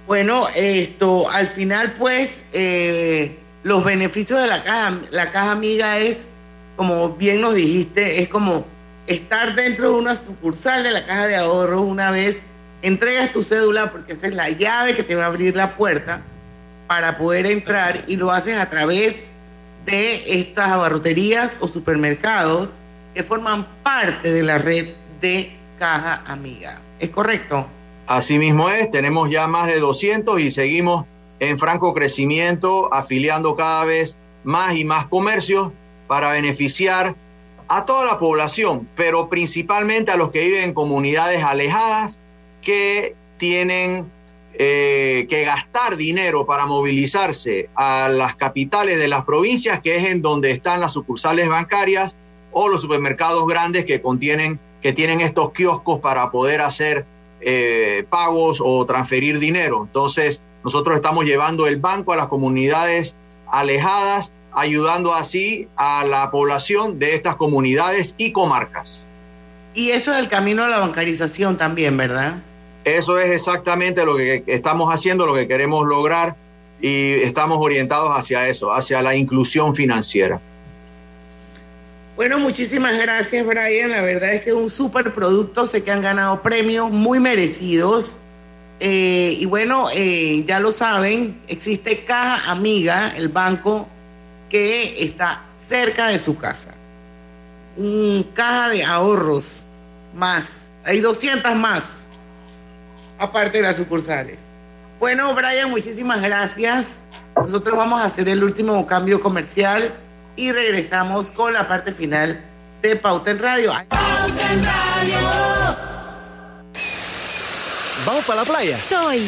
Bueno, 0.08 0.48
esto 0.56 1.30
al 1.32 1.48
final 1.48 1.96
pues 1.98 2.46
eh, 2.54 3.38
los 3.64 3.84
beneficios 3.84 4.39
de 4.41 4.48
la 4.48 4.64
caja, 4.64 5.00
la 5.12 5.32
caja 5.32 5.52
amiga 5.52 5.98
es, 5.98 6.28
como 6.76 7.10
bien 7.10 7.41
nos 7.41 7.56
dijiste, 7.56 8.22
es 8.22 8.30
como 8.30 8.66
estar 9.08 9.56
dentro 9.56 9.91
de 9.91 9.96
una 9.96 10.16
sucursal 10.16 10.84
de 10.84 10.91
la 10.91 11.06
caja 11.06 11.28
de 11.28 11.36
ahorro 11.36 11.82
una 11.82 12.12
vez 12.12 12.43
entregas 12.82 13.32
tu 13.32 13.41
cédula 13.41 13.91
porque 13.91 14.14
esa 14.14 14.28
es 14.28 14.36
la 14.36 14.50
llave 14.50 14.96
que 14.96 15.04
te 15.04 15.16
va 15.16 15.24
a 15.24 15.28
abrir 15.28 15.56
la 15.56 15.76
puerta 15.76 16.22
para 16.88 17.18
poder 17.18 17.48
entrar 17.48 18.04
y 18.08 18.16
lo 18.16 18.32
haces 18.32 18.58
a 18.58 18.70
través 18.70 19.18
de 19.18 19.35
estas 19.88 20.72
abarroterías 20.72 21.58
o 21.60 21.68
supermercados 21.68 22.70
que 23.14 23.24
forman 23.24 23.66
parte 23.84 24.32
de 24.32 24.44
la 24.44 24.58
red 24.58 24.90
de 25.22 25.56
Caja 25.80 26.24
Amiga. 26.26 26.80
¿Es 27.00 27.10
correcto? 27.10 27.68
Así 28.08 28.38
mismo 28.38 28.70
es, 28.70 28.92
tenemos 28.92 29.30
ya 29.30 29.48
más 29.48 29.68
de 29.68 29.80
200 29.80 30.40
y 30.40 30.52
seguimos 30.52 31.06
en 31.40 31.58
franco 31.58 31.94
crecimiento, 31.94 32.94
afiliando 32.94 33.56
cada 33.56 33.84
vez 33.86 34.18
más 34.44 34.76
y 34.76 34.86
más 34.86 35.08
comercios 35.08 35.72
para 36.08 36.32
beneficiar 36.32 37.16
a 37.68 37.86
toda 37.86 38.06
la 38.06 38.20
población, 38.20 38.88
pero 38.96 39.28
principalmente 39.28 40.12
a 40.12 40.18
los 40.18 40.32
que 40.32 40.46
viven 40.46 40.64
en 40.66 40.74
comunidades 40.74 41.44
alejadas 41.44 42.20
que 42.62 43.16
tienen 43.38 44.06
eh, 44.58 45.26
que 45.30 45.43
gastar 45.43 45.97
dinero 45.97 46.45
para 46.45 46.66
movilizarse 46.66 47.70
a 47.76 48.08
las 48.10 48.36
capitales 48.36 48.97
de 48.97 49.08
las 49.08 49.26
provincias, 49.26 49.82
que 49.82 49.97
es 49.97 50.06
en 50.06 50.22
donde 50.22 50.51
están 50.51 50.80
las 50.80 50.93
sucursales 50.93 51.49
bancarias 51.49 52.16
o 52.51 52.70
los 52.70 52.82
supermercados 52.82 53.45
grandes 53.47 53.84
que 53.84 54.01
contienen, 54.01 54.60
que 54.82 54.93
tienen 54.93 55.20
estos 55.20 55.51
kioscos 55.51 55.99
para 55.99 56.32
poder 56.32 56.62
hacer 56.62 57.06
eh, 57.41 58.06
pagos 58.10 58.62
o 58.64 58.86
transferir 58.86 59.39
dinero. 59.39 59.84
Entonces, 59.86 60.41
nosotros 60.64 60.95
estamos 60.95 61.26
llevando 61.26 61.68
el 61.68 61.78
banco 61.78 62.14
a 62.14 62.16
las 62.16 62.28
comunidades 62.28 63.14
alejadas, 63.51 64.32
ayudando 64.53 65.14
así 65.14 65.68
a 65.76 66.06
la 66.06 66.32
población 66.32 66.97
de 66.97 67.14
estas 67.14 67.36
comunidades 67.36 68.16
y 68.18 68.32
comarcas. 68.32 69.10
Y 69.74 69.89
eso 69.89 70.14
es 70.14 70.20
el 70.20 70.30
camino 70.30 70.64
a 70.64 70.70
la 70.70 70.80
bancarización 70.80 71.58
también, 71.58 71.97
¿verdad? 71.97 72.38
Eso 72.86 73.20
es 73.20 73.32
exactamente 73.32 74.06
lo 74.06 74.16
que 74.16 74.44
estamos 74.48 74.94
haciendo, 74.94 75.26
lo 75.26 75.34
que 75.34 75.48
queremos 75.48 75.86
lograr 75.86 76.36
y 76.80 77.14
estamos 77.24 77.58
orientados 77.60 78.12
hacia 78.12 78.48
eso, 78.48 78.72
hacia 78.72 79.02
la 79.02 79.16
inclusión 79.16 79.76
financiera. 79.76 80.40
Bueno, 82.16 82.40
muchísimas 82.40 82.98
gracias, 82.98 83.46
Brian. 83.46 83.90
La 83.90 84.02
verdad 84.02 84.34
es 84.34 84.44
que 84.44 84.52
es 84.52 84.56
un 84.56 84.70
super 84.70 85.14
producto. 85.14 85.68
Sé 85.68 85.84
que 85.84 85.92
han 85.92 86.02
ganado 86.02 86.42
premios 86.42 86.90
muy 86.90 87.20
merecidos. 87.20 88.20
Eh, 88.80 89.36
y 89.40 89.46
bueno, 89.46 89.90
eh, 89.94 90.44
ya 90.46 90.60
lo 90.60 90.72
saben, 90.72 91.42
existe 91.48 92.04
Caja 92.04 92.52
Amiga, 92.52 93.14
el 93.16 93.30
banco 93.30 93.88
que 94.50 95.04
está 95.04 95.46
cerca 95.50 96.08
de 96.08 96.20
su 96.20 96.38
casa. 96.38 96.74
Un 97.78 98.26
caja 98.34 98.70
de 98.70 98.84
ahorros 98.84 99.66
más. 100.16 100.68
Hay 100.84 101.00
200 101.00 101.56
más, 101.56 102.10
aparte 103.18 103.57
de 103.57 103.63
las 103.63 103.78
sucursales. 103.78 104.38
Bueno, 104.99 105.34
Brian, 105.34 105.70
muchísimas 105.70 106.22
gracias. 106.22 107.03
Nosotros 107.36 107.78
vamos 107.78 107.99
a 107.99 108.05
hacer 108.05 108.30
el 108.30 108.43
último 108.43 108.86
cambio 108.88 109.22
comercial 109.22 109.93
y 110.36 110.51
regresamos 110.51 111.32
con 111.32 111.53
la 111.53 111.68
parte 111.68 111.93
final 111.93 112.39
de 112.82 112.95
Pauta 112.95 113.32
en 113.32 113.39
Radio. 113.39 113.74
Pauta 113.89 114.53
en 114.53 114.63
Radio. 114.63 115.20
¿Vamos 118.05 118.24
para 118.26 118.41
la 118.41 118.45
playa? 118.45 118.78
Soy. 118.78 119.28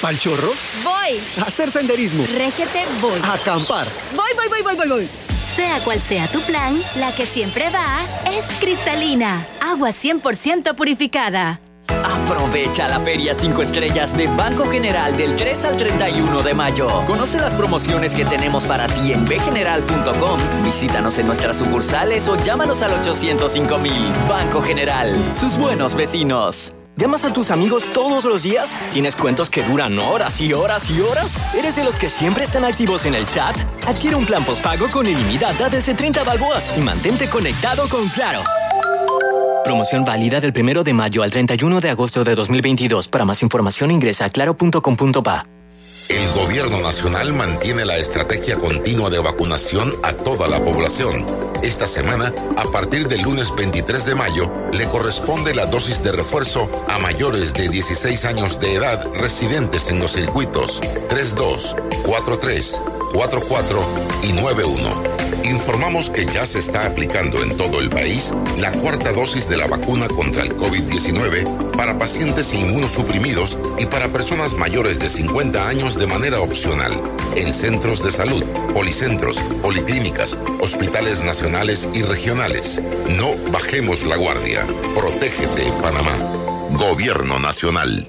¿Pal 0.00 0.18
chorro? 0.18 0.52
Voy. 0.82 1.20
A 1.40 1.48
hacer 1.48 1.70
senderismo. 1.70 2.24
Régete, 2.36 2.84
voy. 3.00 3.20
A 3.22 3.34
acampar. 3.34 3.86
Voy, 4.14 4.30
voy, 4.34 4.48
voy, 4.48 4.62
voy, 4.62 4.76
voy, 4.76 4.88
voy. 4.88 5.08
Sea 5.56 5.78
cual 5.80 6.00
sea 6.00 6.26
tu 6.26 6.40
plan, 6.40 6.74
la 6.96 7.12
que 7.12 7.24
siempre 7.24 7.70
va 7.70 8.00
es 8.30 8.44
cristalina. 8.58 9.46
Agua 9.60 9.90
100% 9.90 10.74
purificada. 10.74 11.60
Aprovecha 11.88 12.88
la 12.88 13.00
Feria 13.00 13.34
5 13.34 13.62
Estrellas 13.62 14.16
de 14.16 14.26
Banco 14.28 14.68
General 14.70 15.16
del 15.16 15.36
3 15.36 15.64
al 15.66 15.76
31 15.76 16.42
de 16.42 16.54
mayo. 16.54 16.88
Conoce 17.06 17.38
las 17.38 17.54
promociones 17.54 18.14
que 18.14 18.24
tenemos 18.24 18.64
para 18.64 18.86
ti 18.86 19.12
en 19.12 19.24
bgeneral.com. 19.24 20.38
Visítanos 20.64 21.18
en 21.18 21.26
nuestras 21.26 21.56
sucursales 21.56 22.28
o 22.28 22.36
llámanos 22.36 22.82
al 22.82 22.92
805 22.94 23.78
mil. 23.78 24.12
Banco 24.28 24.62
General, 24.62 25.14
sus 25.34 25.56
buenos 25.56 25.94
vecinos. 25.94 26.72
¿Llamas 26.96 27.24
a 27.24 27.32
tus 27.32 27.50
amigos 27.50 27.92
todos 27.92 28.24
los 28.24 28.44
días? 28.44 28.76
¿Tienes 28.92 29.16
cuentos 29.16 29.50
que 29.50 29.64
duran 29.64 29.98
horas 29.98 30.40
y 30.40 30.52
horas 30.52 30.88
y 30.90 31.00
horas? 31.00 31.52
¿Eres 31.52 31.74
de 31.74 31.82
los 31.82 31.96
que 31.96 32.08
siempre 32.08 32.44
están 32.44 32.64
activos 32.64 33.04
en 33.04 33.14
el 33.14 33.26
chat? 33.26 33.56
Adquiere 33.84 34.14
un 34.14 34.24
plan 34.24 34.44
postpago 34.44 34.88
con 34.90 35.04
ilimitada 35.04 35.68
desde 35.68 35.94
30 35.94 36.22
balboas 36.22 36.72
y 36.78 36.80
mantente 36.82 37.28
conectado 37.28 37.88
con 37.88 38.08
Claro. 38.10 38.40
Promoción 39.64 40.04
válida 40.04 40.40
del 40.40 40.52
1 40.54 40.84
de 40.84 40.92
mayo 40.92 41.22
al 41.22 41.30
31 41.30 41.80
de 41.80 41.88
agosto 41.88 42.22
de 42.22 42.34
2022. 42.34 43.08
Para 43.08 43.24
más 43.24 43.42
información 43.42 43.90
ingresa 43.90 44.26
a 44.26 44.30
claro.com.pa. 44.30 45.53
El 46.08 46.32
gobierno 46.34 46.80
nacional 46.80 47.32
mantiene 47.32 47.84
la 47.86 47.96
estrategia 47.96 48.56
continua 48.56 49.08
de 49.08 49.20
vacunación 49.20 49.94
a 50.02 50.12
toda 50.12 50.48
la 50.48 50.62
población. 50.62 51.24
Esta 51.62 51.86
semana, 51.86 52.32
a 52.56 52.64
partir 52.64 53.08
del 53.08 53.22
lunes 53.22 53.54
23 53.56 54.04
de 54.04 54.14
mayo, 54.14 54.50
le 54.72 54.86
corresponde 54.86 55.54
la 55.54 55.64
dosis 55.66 56.02
de 56.02 56.12
refuerzo 56.12 56.68
a 56.88 56.98
mayores 56.98 57.54
de 57.54 57.68
16 57.68 58.24
años 58.26 58.60
de 58.60 58.74
edad 58.74 59.02
residentes 59.14 59.88
en 59.88 59.98
los 59.98 60.12
circuitos 60.12 60.80
32, 61.08 61.76
43, 62.04 62.80
44 63.12 63.82
y 64.24 64.32
91 64.32 65.14
informamos 65.44 66.10
que 66.10 66.24
ya 66.26 66.46
se 66.46 66.58
está 66.58 66.86
aplicando 66.86 67.42
en 67.42 67.56
todo 67.56 67.80
el 67.80 67.90
país 67.90 68.32
la 68.58 68.72
cuarta 68.72 69.12
dosis 69.12 69.48
de 69.48 69.56
la 69.56 69.66
vacuna 69.66 70.08
contra 70.08 70.42
el 70.42 70.56
COVID-19 70.56 71.72
para 71.76 71.98
pacientes 71.98 72.52
inmunosuprimidos 72.54 73.58
y 73.78 73.86
para 73.86 74.08
personas 74.08 74.54
mayores 74.54 74.98
de 74.98 75.08
50 75.08 75.68
años 75.68 75.93
de 75.98 76.06
manera 76.06 76.40
opcional 76.40 76.92
en 77.36 77.52
centros 77.52 78.02
de 78.02 78.10
salud, 78.10 78.42
policentros, 78.72 79.38
policlínicas, 79.62 80.38
hospitales 80.60 81.22
nacionales 81.22 81.88
y 81.94 82.02
regionales. 82.02 82.80
No 83.16 83.34
bajemos 83.52 84.04
la 84.06 84.16
guardia. 84.16 84.66
Protégete, 84.94 85.64
Panamá. 85.82 86.16
Gobierno 86.72 87.38
Nacional. 87.38 88.08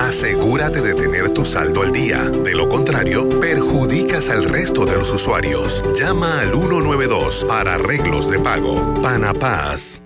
asegúrate 0.00 0.80
de 0.80 0.94
tener 0.94 1.30
tu 1.30 1.44
saldo 1.44 1.82
al 1.82 1.92
día. 1.92 2.24
De 2.24 2.54
lo 2.54 2.68
contrario, 2.68 3.28
perjudicas 3.40 4.28
al 4.28 4.44
resto 4.44 4.84
de 4.84 4.96
los 4.96 5.10
usuarios. 5.12 5.82
Llama 5.98 6.40
al 6.40 6.52
192 6.52 7.44
para 7.46 7.74
arreglos 7.74 8.30
de 8.30 8.38
pago. 8.38 8.94
Panapaz. 9.02 10.02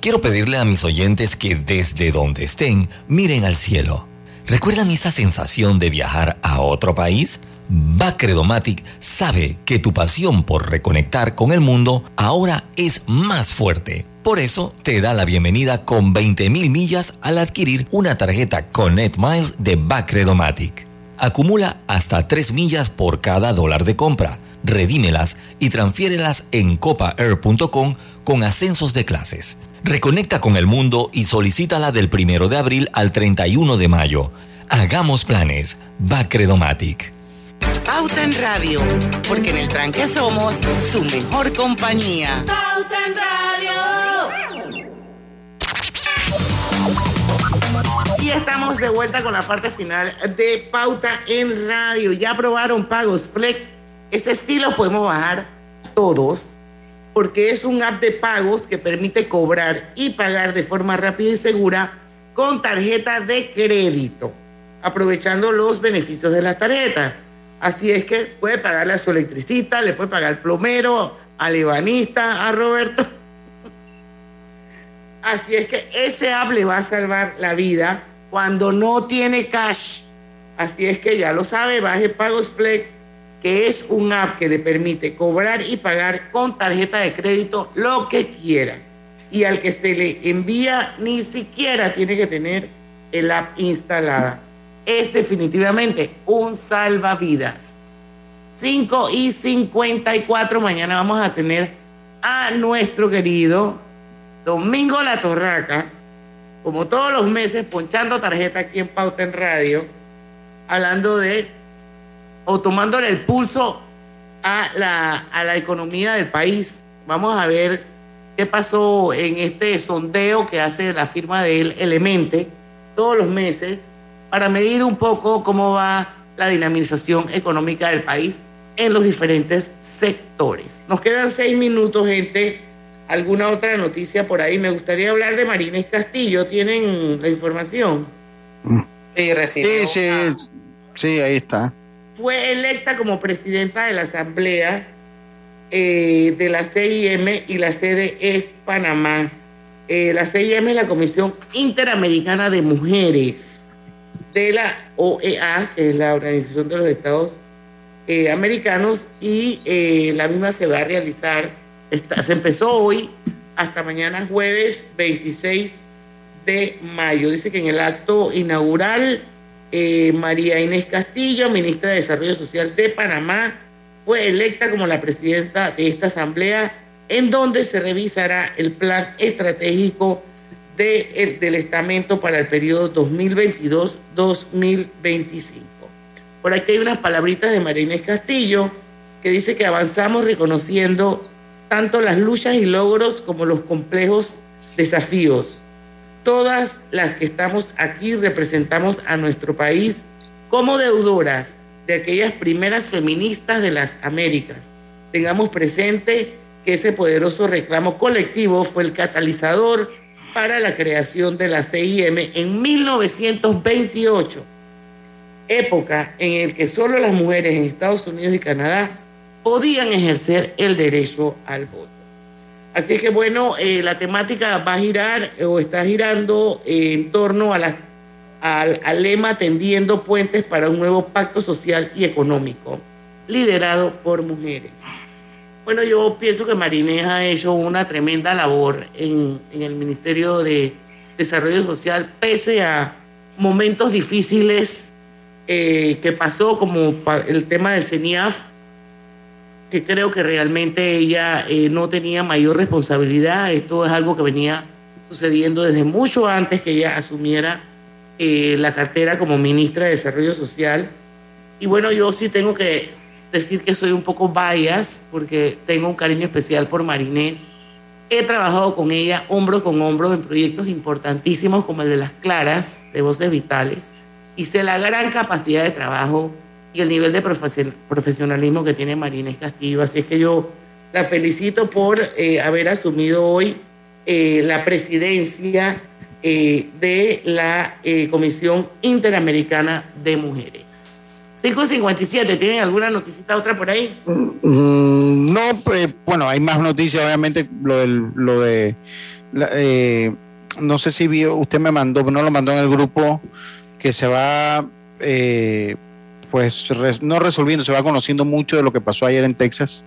Quiero 0.00 0.20
pedirle 0.20 0.56
a 0.56 0.64
mis 0.64 0.82
oyentes 0.84 1.36
que 1.36 1.54
desde 1.54 2.10
donde 2.10 2.44
estén, 2.44 2.88
miren 3.06 3.44
al 3.44 3.56
cielo. 3.56 4.06
¿Recuerdan 4.46 4.90
esa 4.90 5.10
sensación 5.10 5.78
de 5.78 5.90
viajar 5.90 6.38
a 6.42 6.60
otro 6.60 6.94
país? 6.94 7.40
Bacredomatic 7.72 8.82
sabe 8.98 9.56
que 9.64 9.78
tu 9.78 9.92
pasión 9.94 10.42
por 10.42 10.70
reconectar 10.70 11.36
con 11.36 11.52
el 11.52 11.60
mundo 11.60 12.02
ahora 12.16 12.64
es 12.74 13.04
más 13.06 13.54
fuerte. 13.54 14.04
Por 14.24 14.40
eso 14.40 14.74
te 14.82 15.00
da 15.00 15.14
la 15.14 15.24
bienvenida 15.24 15.84
con 15.84 16.12
20.000 16.12 16.68
millas 16.68 17.14
al 17.22 17.38
adquirir 17.38 17.86
una 17.92 18.18
tarjeta 18.18 18.70
Connect 18.70 19.18
Miles 19.18 19.54
de 19.58 19.76
Bacredomatic. 19.76 20.84
Acumula 21.16 21.76
hasta 21.86 22.26
3 22.26 22.52
millas 22.52 22.90
por 22.90 23.20
cada 23.20 23.52
dólar 23.52 23.84
de 23.84 23.94
compra. 23.94 24.38
Redímelas 24.64 25.36
y 25.60 25.70
transfiérelas 25.70 26.44
en 26.50 26.76
copaair.com 26.76 27.94
con 28.24 28.42
ascensos 28.42 28.94
de 28.94 29.04
clases. 29.04 29.58
Reconecta 29.84 30.40
con 30.40 30.56
el 30.56 30.66
mundo 30.66 31.08
y 31.12 31.26
solicítala 31.26 31.92
del 31.92 32.10
1 32.12 32.48
de 32.48 32.56
abril 32.58 32.90
al 32.92 33.12
31 33.12 33.76
de 33.76 33.88
mayo. 33.88 34.32
Hagamos 34.68 35.24
planes. 35.24 35.76
Bacredomatic. 36.00 37.19
Pauta 37.78 38.22
en 38.22 38.32
Radio, 38.40 38.80
porque 39.28 39.50
en 39.50 39.58
el 39.58 39.68
tranque 39.68 40.06
somos 40.06 40.54
su 40.90 41.02
mejor 41.04 41.52
compañía. 41.52 42.34
Pauta 42.46 43.06
en 43.06 43.14
Radio. 43.14 44.30
Y 48.18 48.30
estamos 48.30 48.78
de 48.78 48.88
vuelta 48.88 49.22
con 49.22 49.32
la 49.32 49.42
parte 49.42 49.70
final 49.70 50.14
de 50.36 50.68
Pauta 50.70 51.20
en 51.26 51.68
Radio. 51.68 52.12
Ya 52.12 52.32
aprobaron 52.32 52.86
pagos 52.86 53.28
Flex. 53.32 53.60
Ese 54.10 54.34
sí 54.36 54.58
lo 54.58 54.74
podemos 54.76 55.06
bajar 55.06 55.46
todos, 55.94 56.56
porque 57.12 57.50
es 57.50 57.64
un 57.64 57.82
app 57.82 58.00
de 58.00 58.12
pagos 58.12 58.62
que 58.62 58.78
permite 58.78 59.28
cobrar 59.28 59.92
y 59.94 60.10
pagar 60.10 60.54
de 60.54 60.62
forma 60.62 60.96
rápida 60.96 61.30
y 61.30 61.36
segura 61.36 61.92
con 62.34 62.62
tarjeta 62.62 63.20
de 63.20 63.52
crédito, 63.52 64.32
aprovechando 64.82 65.52
los 65.52 65.80
beneficios 65.80 66.32
de 66.32 66.42
las 66.42 66.58
tarjetas. 66.58 67.14
Así 67.60 67.90
es 67.90 68.06
que 68.06 68.24
puede 68.24 68.56
pagarle 68.56 68.94
a 68.94 68.98
su 68.98 69.10
electricista, 69.10 69.82
le 69.82 69.92
puede 69.92 70.08
pagar 70.08 70.30
al 70.30 70.38
plomero, 70.38 71.18
al 71.36 71.54
ebanista, 71.54 72.48
a 72.48 72.52
Roberto. 72.52 73.06
Así 75.22 75.54
es 75.54 75.66
que 75.66 75.86
ese 75.94 76.32
app 76.32 76.50
le 76.52 76.64
va 76.64 76.78
a 76.78 76.82
salvar 76.82 77.34
la 77.38 77.54
vida 77.54 78.02
cuando 78.30 78.72
no 78.72 79.04
tiene 79.04 79.48
cash. 79.48 80.00
Así 80.56 80.86
es 80.86 80.98
que 80.98 81.18
ya 81.18 81.34
lo 81.34 81.44
sabe, 81.44 81.80
baje 81.80 82.08
Pagos 82.08 82.48
Flex, 82.48 82.86
que 83.42 83.66
es 83.66 83.84
un 83.90 84.10
app 84.12 84.38
que 84.38 84.48
le 84.48 84.58
permite 84.58 85.14
cobrar 85.14 85.60
y 85.60 85.76
pagar 85.76 86.30
con 86.30 86.56
tarjeta 86.56 87.00
de 87.00 87.12
crédito 87.12 87.70
lo 87.74 88.08
que 88.08 88.36
quiera. 88.36 88.78
Y 89.30 89.44
al 89.44 89.60
que 89.60 89.72
se 89.72 89.94
le 89.94 90.30
envía 90.30 90.94
ni 90.98 91.22
siquiera 91.22 91.94
tiene 91.94 92.16
que 92.16 92.26
tener 92.26 92.70
el 93.12 93.30
app 93.30 93.58
instalada 93.58 94.40
es 94.98 95.12
definitivamente 95.12 96.10
un 96.26 96.56
salvavidas. 96.56 97.74
5 98.60 99.10
y 99.10 99.32
54, 99.32 100.60
mañana 100.60 100.96
vamos 100.96 101.20
a 101.20 101.32
tener 101.34 101.72
a 102.20 102.50
nuestro 102.50 103.08
querido 103.08 103.78
Domingo 104.44 105.02
La 105.02 105.20
Torraca, 105.20 105.86
como 106.62 106.86
todos 106.86 107.12
los 107.12 107.26
meses, 107.26 107.64
ponchando 107.64 108.20
tarjeta 108.20 108.60
aquí 108.60 108.80
en 108.80 108.88
Pauta 108.88 109.22
en 109.22 109.32
Radio, 109.32 109.86
hablando 110.68 111.16
de 111.18 111.48
o 112.44 112.60
tomándole 112.60 113.08
el 113.08 113.20
pulso 113.20 113.80
a 114.42 114.68
la, 114.76 115.28
a 115.32 115.44
la 115.44 115.56
economía 115.56 116.14
del 116.14 116.28
país. 116.28 116.80
Vamos 117.06 117.38
a 117.38 117.46
ver 117.46 117.84
qué 118.36 118.44
pasó 118.44 119.12
en 119.14 119.38
este 119.38 119.78
sondeo 119.78 120.46
que 120.46 120.60
hace 120.60 120.92
la 120.92 121.06
firma 121.06 121.42
de 121.42 121.60
él, 121.60 121.76
Elemente, 121.78 122.48
todos 122.96 123.16
los 123.16 123.28
meses, 123.28 123.84
para 124.30 124.48
medir 124.48 124.82
un 124.82 124.96
poco 124.96 125.42
cómo 125.42 125.74
va 125.74 126.14
la 126.36 126.48
dinamización 126.48 127.26
económica 127.32 127.90
del 127.90 128.02
país 128.02 128.40
en 128.76 128.94
los 128.94 129.04
diferentes 129.04 129.70
sectores. 129.82 130.84
Nos 130.88 131.00
quedan 131.00 131.30
seis 131.30 131.56
minutos, 131.56 132.06
gente. 132.06 132.60
¿Alguna 133.08 133.48
otra 133.48 133.76
noticia 133.76 134.26
por 134.26 134.40
ahí? 134.40 134.58
Me 134.58 134.70
gustaría 134.70 135.10
hablar 135.10 135.36
de 135.36 135.44
Marínez 135.44 135.86
Castillo. 135.90 136.46
¿Tienen 136.46 137.20
la 137.20 137.28
información? 137.28 138.06
Sí, 139.16 139.34
recibió. 139.34 139.86
Sí, 139.86 140.00
sí, 140.00 140.46
sí, 140.94 141.20
ahí 141.20 141.36
está. 141.36 141.72
Fue 142.16 142.52
electa 142.52 142.96
como 142.96 143.18
presidenta 143.18 143.86
de 143.86 143.94
la 143.94 144.02
Asamblea 144.02 144.86
eh, 145.72 146.34
de 146.38 146.48
la 146.48 146.62
CIM 146.64 147.42
y 147.48 147.58
la 147.58 147.72
sede 147.72 148.16
es 148.20 148.52
Panamá. 148.64 149.30
Eh, 149.88 150.12
la 150.14 150.24
CIM 150.24 150.68
es 150.68 150.76
la 150.76 150.86
Comisión 150.86 151.34
Interamericana 151.52 152.48
de 152.48 152.62
Mujeres 152.62 153.59
de 154.32 154.52
la 154.52 154.76
OEA, 154.96 155.72
que 155.74 155.90
es 155.90 155.96
la 155.96 156.14
Organización 156.14 156.68
de 156.68 156.76
los 156.76 156.86
Estados 156.86 157.36
eh, 158.06 158.30
Americanos, 158.30 159.06
y 159.20 159.60
eh, 159.64 160.12
la 160.16 160.28
misma 160.28 160.52
se 160.52 160.66
va 160.66 160.78
a 160.78 160.84
realizar, 160.84 161.50
se 162.22 162.32
empezó 162.32 162.72
hoy 162.72 163.10
hasta 163.56 163.82
mañana 163.82 164.26
jueves 164.28 164.86
26 164.96 165.72
de 166.46 166.78
mayo. 166.82 167.30
Dice 167.30 167.50
que 167.50 167.58
en 167.58 167.66
el 167.66 167.80
acto 167.80 168.32
inaugural, 168.32 169.22
eh, 169.72 170.12
María 170.14 170.60
Inés 170.60 170.86
Castillo, 170.86 171.50
ministra 171.50 171.90
de 171.90 171.96
Desarrollo 171.96 172.34
Social 172.34 172.74
de 172.74 172.88
Panamá, 172.88 173.58
fue 174.04 174.28
electa 174.28 174.70
como 174.70 174.86
la 174.86 175.00
presidenta 175.00 175.70
de 175.70 175.88
esta 175.88 176.06
asamblea, 176.06 176.74
en 177.08 177.30
donde 177.30 177.64
se 177.64 177.80
revisará 177.80 178.52
el 178.56 178.72
plan 178.72 179.14
estratégico 179.18 180.22
del 180.84 181.54
estamento 181.54 182.20
para 182.20 182.38
el 182.38 182.46
periodo 182.46 182.92
2022-2025. 182.94 185.52
Por 186.40 186.54
aquí 186.54 186.72
hay 186.72 186.78
unas 186.78 186.96
palabritas 186.98 187.52
de 187.52 187.60
María 187.60 187.82
Inés 187.82 188.02
Castillo 188.02 188.70
que 189.22 189.30
dice 189.30 189.56
que 189.56 189.66
avanzamos 189.66 190.24
reconociendo 190.24 191.28
tanto 191.68 192.00
las 192.00 192.16
luchas 192.16 192.54
y 192.54 192.64
logros 192.64 193.20
como 193.20 193.44
los 193.44 193.60
complejos 193.60 194.36
desafíos. 194.76 195.58
Todas 196.24 196.78
las 196.90 197.14
que 197.14 197.26
estamos 197.26 197.70
aquí 197.76 198.16
representamos 198.16 199.00
a 199.06 199.18
nuestro 199.18 199.54
país 199.54 199.96
como 200.48 200.78
deudoras 200.78 201.58
de 201.86 201.94
aquellas 201.94 202.32
primeras 202.32 202.88
feministas 202.88 203.60
de 203.60 203.70
las 203.70 203.96
Américas. 204.02 204.56
Tengamos 205.12 205.50
presente 205.50 206.36
que 206.64 206.72
ese 206.74 206.92
poderoso 206.92 207.46
reclamo 207.46 207.98
colectivo 207.98 208.64
fue 208.64 208.84
el 208.84 208.94
catalizador 208.94 209.99
para 210.32 210.60
la 210.60 210.76
creación 210.76 211.36
de 211.38 211.48
la 211.48 211.62
CIM 211.62 212.18
en 212.34 212.62
1928, 212.62 214.44
época 215.48 216.14
en 216.18 216.48
la 216.48 216.54
que 216.54 216.66
solo 216.66 216.98
las 216.98 217.12
mujeres 217.12 217.56
en 217.56 217.64
Estados 217.64 218.06
Unidos 218.06 218.34
y 218.34 218.38
Canadá 218.38 218.90
podían 219.42 219.92
ejercer 219.92 220.54
el 220.56 220.76
derecho 220.76 221.36
al 221.46 221.66
voto. 221.66 221.88
Así 222.74 222.98
que 222.98 223.10
bueno, 223.10 223.56
eh, 223.58 223.82
la 223.82 223.98
temática 223.98 224.58
va 224.58 224.74
a 224.74 224.78
girar 224.78 225.32
o 225.44 225.58
está 225.58 225.84
girando 225.84 226.62
eh, 226.64 226.92
en 226.92 227.10
torno 227.10 227.52
a 227.52 227.58
la, 227.58 227.76
al, 228.40 228.80
al 228.84 229.02
lema 229.02 229.38
tendiendo 229.38 230.04
puentes 230.04 230.44
para 230.44 230.70
un 230.70 230.78
nuevo 230.78 231.08
pacto 231.08 231.42
social 231.42 231.90
y 231.96 232.04
económico, 232.04 232.78
liderado 233.26 233.92
por 234.04 234.22
mujeres. 234.22 234.70
Bueno, 235.72 235.84
yo 235.84 236.16
pienso 236.18 236.44
que 236.48 236.56
Marinés 236.56 237.06
ha 237.06 237.24
hecho 237.24 237.52
una 237.52 237.86
tremenda 237.86 238.34
labor 238.34 238.86
en, 238.98 239.38
en, 239.52 239.62
el 239.62 239.76
Ministerio 239.76 240.40
de 240.40 240.72
Desarrollo 241.16 241.62
Social, 241.62 242.10
pese 242.18 242.60
a 242.64 242.96
momentos 243.38 243.92
difíciles 243.92 244.90
eh, 245.46 246.00
que 246.02 246.10
pasó, 246.10 246.58
como 246.58 246.96
el 247.28 247.44
tema 247.44 247.70
del 247.74 247.84
CENIAF, 247.84 248.40
que 249.70 249.84
creo 249.84 250.10
que 250.10 250.24
realmente 250.24 250.96
ella 250.96 251.46
eh, 251.48 251.68
no 251.70 251.88
tenía 251.88 252.24
mayor 252.24 252.56
responsabilidad. 252.56 253.52
Esto 253.52 253.86
es 253.86 253.92
algo 253.92 254.16
que 254.16 254.22
venía 254.24 254.64
sucediendo 255.08 255.62
desde 255.62 255.84
mucho 255.84 256.26
antes 256.26 256.62
que 256.62 256.72
ella 256.72 256.96
asumiera 256.96 257.60
eh, 258.18 258.56
la 258.58 258.74
cartera 258.74 259.20
como 259.20 259.38
ministra 259.38 259.84
de 259.84 259.92
Desarrollo 259.92 260.34
Social. 260.34 260.90
Y 261.60 261.66
bueno, 261.66 261.92
yo 261.92 262.10
sí 262.10 262.28
tengo 262.28 262.54
que 262.54 262.90
decir 263.32 263.62
que 263.62 263.74
soy 263.74 263.92
un 263.92 264.02
poco 264.02 264.28
bias 264.28 265.02
porque 265.10 265.58
tengo 265.66 265.88
un 265.88 265.94
cariño 265.94 266.24
especial 266.24 266.66
por 266.66 266.82
Marinés. 266.82 267.38
He 268.08 268.24
trabajado 268.24 268.74
con 268.74 268.90
ella 268.90 269.24
hombro 269.28 269.62
con 269.62 269.80
hombro 269.82 270.12
en 270.12 270.22
proyectos 270.22 270.66
importantísimos 270.66 271.64
como 271.64 271.82
el 271.82 271.90
de 271.90 271.96
Las 271.96 272.12
Claras, 272.12 272.82
de 272.92 273.02
Voces 273.02 273.30
Vitales, 273.30 273.88
y 274.36 274.46
sé 274.46 274.62
la 274.62 274.78
gran 274.78 275.10
capacidad 275.12 275.62
de 275.62 275.70
trabajo 275.70 276.32
y 276.72 276.80
el 276.80 276.88
nivel 276.88 277.12
de 277.12 277.22
profesionalismo 277.22 278.64
que 278.64 278.74
tiene 278.74 278.96
Marinés 278.96 279.36
Castillo. 279.36 279.82
Así 279.82 280.00
es 280.00 280.06
que 280.06 280.18
yo 280.18 280.50
la 280.92 281.04
felicito 281.04 281.70
por 281.70 282.00
eh, 282.16 282.40
haber 282.40 282.68
asumido 282.68 283.24
hoy 283.26 283.56
eh, 284.06 284.42
la 284.44 284.64
presidencia 284.64 285.80
eh, 286.22 286.68
de 286.78 287.22
la 287.24 287.76
eh, 287.82 288.08
Comisión 288.08 288.68
Interamericana 288.82 289.84
de 290.02 290.16
Mujeres. 290.16 290.89
557, 291.40 292.36
¿tienen 292.36 292.60
alguna 292.60 292.90
noticita 292.90 293.36
otra 293.36 293.56
por 293.56 293.70
ahí? 293.70 293.98
Mm, 294.06 295.26
no, 295.26 295.40
pues, 295.64 295.94
bueno, 296.04 296.28
hay 296.28 296.40
más 296.40 296.60
noticias, 296.60 297.02
obviamente, 297.04 297.48
lo, 297.62 297.78
del, 297.78 298.10
lo 298.14 298.40
de, 298.40 298.76
eh, 299.34 300.14
no 300.60 300.78
sé 300.78 300.92
si 300.92 301.08
vio, 301.08 301.36
usted 301.36 301.58
me 301.58 301.70
mandó, 301.70 302.02
no 302.10 302.22
lo 302.22 302.30
mandó 302.30 302.52
en 302.52 302.58
el 302.58 302.68
grupo, 302.68 303.20
que 303.78 303.92
se 303.92 304.06
va, 304.06 304.66
eh, 305.00 305.76
pues, 306.30 306.68
no 307.00 307.18
resolviendo, 307.18 307.64
se 307.64 307.72
va 307.72 307.82
conociendo 307.82 308.24
mucho 308.24 308.56
de 308.56 308.62
lo 308.62 308.72
que 308.72 308.80
pasó 308.80 309.06
ayer 309.06 309.24
en 309.24 309.34
Texas. 309.34 309.84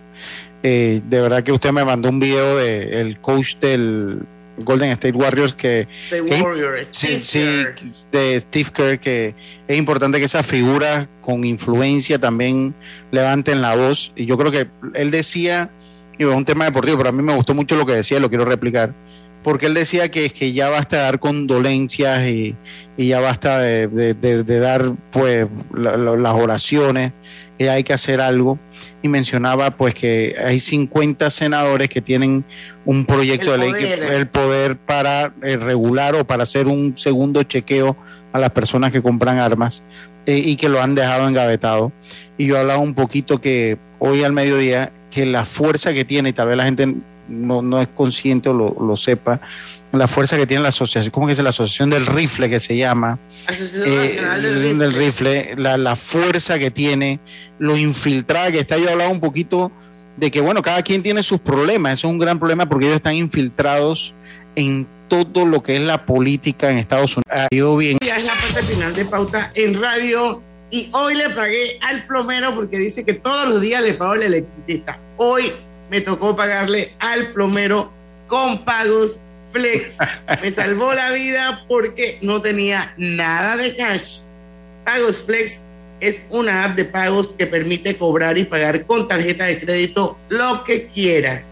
Eh, 0.64 1.02
de 1.08 1.22
verdad 1.22 1.44
que 1.44 1.52
usted 1.52 1.72
me 1.72 1.84
mandó 1.84 2.10
un 2.10 2.20
video 2.20 2.58
del 2.58 2.94
el 2.94 3.20
coach 3.20 3.58
del 3.58 4.26
Golden 4.58 4.92
State 4.92 5.18
Warriors 5.18 5.54
que, 5.54 5.88
The 6.10 6.24
que 6.24 6.42
Warriors, 6.42 6.90
sí, 6.92 7.20
Steve 7.20 7.76
sí, 7.76 7.96
de 8.12 8.42
Steve 8.42 8.70
Kerr 8.74 9.00
que 9.00 9.36
es 9.68 9.78
importante 9.78 10.20
que 10.20 10.26
esa 10.26 10.44
figura 10.44 11.10
con 11.22 11.44
influencia 11.44 12.20
también 12.20 12.76
levanten 13.12 13.62
la 13.62 13.76
voz. 13.76 14.14
Y 14.16 14.26
yo 14.26 14.38
creo 14.38 14.52
que 14.52 14.68
él 14.94 15.12
decía 15.12 15.72
y 16.18 16.24
es 16.24 16.30
un 16.30 16.46
tema 16.46 16.66
deportivo 16.66 16.98
pero 16.98 17.10
a 17.10 17.14
mí 17.14 17.24
me 17.24 17.36
gustó 17.36 17.54
mucho 17.54 17.76
lo 17.76 17.86
que 17.86 17.94
decía 17.94 18.18
y 18.18 18.22
lo 18.22 18.30
quiero 18.30 18.46
replicar 18.46 18.94
porque 19.44 19.66
él 19.66 19.74
decía 19.74 20.10
que, 20.10 20.30
que 20.30 20.54
ya 20.54 20.70
basta 20.70 20.98
de 20.98 21.04
dar 21.04 21.20
condolencias 21.20 22.26
y, 22.28 22.56
y 22.96 23.08
ya 23.10 23.20
basta 23.20 23.60
de, 23.60 23.88
de, 23.90 24.14
de, 24.14 24.44
de 24.44 24.60
dar 24.60 24.94
pues 25.12 25.48
la, 25.74 25.98
la, 25.98 26.16
las 26.16 26.34
oraciones 26.34 27.12
que 27.64 27.70
hay 27.70 27.84
que 27.84 27.94
hacer 27.94 28.20
algo 28.20 28.60
y 29.02 29.08
mencionaba 29.08 29.72
pues 29.72 29.96
que 29.96 30.36
hay 30.44 30.60
50 30.60 31.30
senadores 31.30 31.88
que 31.88 32.02
tienen 32.02 32.44
un 32.86 33.06
proyecto 33.06 33.56
El 33.56 33.62
de 33.62 33.66
ley 33.72 33.74
que 33.74 33.96
poder. 33.96 34.14
el 34.14 34.28
poder 34.28 34.78
para 34.78 35.34
eh, 35.42 35.56
regular 35.56 36.16
o 36.16 36.26
para 36.26 36.44
hacer 36.44 36.68
un 36.68 36.98
segundo 36.98 37.44
chequeo 37.44 37.96
a 38.34 38.40
las 38.40 38.50
personas 38.52 38.92
que 38.92 39.02
compran 39.02 39.40
armas 39.40 39.82
eh, 40.26 40.38
y 40.38 40.58
que 40.58 40.68
lo 40.68 40.82
han 40.82 40.94
dejado 40.94 41.28
engavetado. 41.28 41.94
Y 42.38 42.48
yo 42.48 42.60
hablaba 42.60 42.80
un 42.80 42.96
poquito 42.96 43.40
que 43.40 43.78
hoy 44.00 44.24
al 44.24 44.34
mediodía 44.34 44.92
que 45.10 45.26
la 45.26 45.46
fuerza 45.46 45.94
que 45.94 46.04
tiene, 46.04 46.30
y 46.30 46.34
tal 46.34 46.50
vez 46.50 46.58
la 46.58 46.66
gente 46.66 46.96
no, 47.30 47.62
no 47.62 47.82
es 47.82 47.88
consciente 47.88 48.50
o 48.50 48.54
lo, 48.54 48.76
lo 48.78 48.98
sepa, 48.98 49.40
la 50.00 50.08
fuerza 50.08 50.38
que 50.38 50.48
tiene 50.48 50.64
la 50.64 50.70
asociación, 50.70 51.12
¿cómo 51.12 51.28
que 51.28 51.34
es 51.34 51.40
la 51.40 51.50
asociación 51.52 51.90
del 51.90 52.06
rifle 52.06 52.50
que 52.50 52.60
se 52.60 52.76
llama? 52.76 53.20
Asociación 53.48 53.84
Eh, 53.94 53.98
Nacional 54.06 54.42
del 54.42 54.78
del, 54.80 54.94
Rifle. 54.94 55.54
la, 55.58 55.78
la 55.78 55.96
fuerza 55.96 56.58
que 56.60 56.72
tiene, 56.72 57.20
lo 57.60 57.78
infiltrada 57.78 58.52
que 58.52 58.60
está. 58.60 58.78
Yo 58.78 58.90
hablaba 58.90 59.10
un 59.12 59.20
poquito 59.20 59.72
de 60.18 60.32
que, 60.32 60.42
bueno, 60.42 60.62
cada 60.62 60.82
quien 60.82 61.04
tiene 61.04 61.22
sus 61.24 61.40
problemas. 61.40 61.94
Eso 62.00 62.08
es 62.08 62.12
un 62.14 62.20
gran 62.20 62.40
problema 62.40 62.68
porque 62.68 62.86
ellos 62.86 62.96
están 62.98 63.16
infiltrados 63.16 64.14
en 64.56 64.88
todo 65.08 65.46
lo 65.46 65.62
que 65.62 65.76
es 65.76 65.82
la 65.82 66.06
política 66.06 66.70
en 66.72 66.78
Estados 66.80 67.18
Unidos. 67.18 67.32
Ha 67.32 67.48
ido 67.52 67.78
bien. 67.78 67.98
Ya 68.04 68.18
es 68.18 68.26
la 68.26 68.34
parte 68.40 68.62
final 68.64 68.94
de 68.96 69.06
pauta 69.06 69.52
en 69.54 69.80
radio 69.80 70.42
y 70.72 70.90
hoy 70.92 71.14
le 71.16 71.30
pagué 71.30 71.78
al 71.82 72.04
plomero 72.08 72.56
porque 72.56 72.78
dice 72.78 73.06
que 73.06 73.14
todos 73.14 73.48
los 73.48 73.62
días 73.62 73.84
le 73.84 73.94
pago 73.94 74.16
el 74.16 74.24
electricista. 74.24 74.98
Hoy 75.18 75.52
me 75.92 76.02
tocó 76.02 76.36
pagarle 76.36 76.94
al 77.00 77.28
plomero 77.28 77.92
con 78.28 78.64
pagos 78.66 79.20
flex. 79.54 79.98
Me 80.42 80.52
salvó 80.52 80.94
la 80.94 81.12
vida 81.12 81.64
porque 81.68 82.18
no 82.22 82.42
tenía 82.42 82.94
nada 82.98 83.56
de 83.56 83.76
cash. 83.76 84.22
Pagos 84.84 85.24
flex 85.24 85.62
es 86.02 86.24
una 86.30 86.66
app 86.66 86.76
de 86.76 86.84
pagos 86.84 87.34
que 87.34 87.48
permite 87.48 87.96
cobrar 87.96 88.38
y 88.38 88.44
pagar 88.44 88.86
con 88.86 89.08
tarjeta 89.08 89.46
de 89.46 89.60
crédito 89.60 90.18
lo 90.28 90.64
que 90.66 90.88
quieras. 90.88 91.46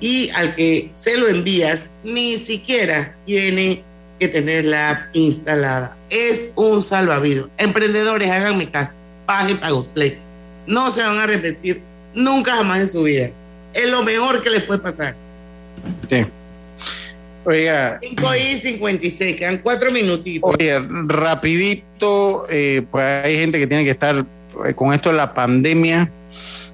y 0.00 0.28
al 0.30 0.54
que 0.54 0.90
se 0.92 1.16
lo 1.16 1.26
envías 1.28 1.88
ni 2.04 2.36
siquiera 2.36 3.14
tiene 3.24 3.82
que 4.18 4.28
tener 4.28 4.64
la 4.64 4.90
app 4.90 5.16
instalada. 5.16 5.96
Es 6.10 6.52
un 6.54 6.82
salvavidas. 6.82 7.46
Emprendedores, 7.58 8.30
háganme 8.30 8.70
caso, 8.70 8.92
paguen 9.26 9.58
Pagoflex. 9.58 10.26
No 10.66 10.90
se 10.90 11.02
van 11.02 11.18
a 11.18 11.26
repetir 11.26 11.80
nunca 12.14 12.56
jamás 12.56 12.80
en 12.80 12.88
su 12.88 13.02
vida. 13.02 13.30
Es 13.72 13.88
lo 13.88 14.02
mejor 14.02 14.42
que 14.42 14.50
les 14.50 14.64
puede 14.64 14.80
pasar. 14.80 15.14
Sí. 16.08 16.26
Oiga. 17.46 18.00
5 18.02 18.34
y 18.34 18.56
56, 18.56 19.36
quedan 19.36 19.58
cuatro 19.58 19.92
minutitos. 19.92 20.52
Oye, 20.52 20.80
rapidito, 21.06 22.44
eh, 22.50 22.84
pues 22.90 23.24
hay 23.24 23.38
gente 23.38 23.60
que 23.60 23.68
tiene 23.68 23.84
que 23.84 23.90
estar 23.90 24.26
eh, 24.66 24.74
con 24.74 24.92
esto 24.92 25.10
de 25.10 25.16
la 25.16 25.32
pandemia. 25.32 26.10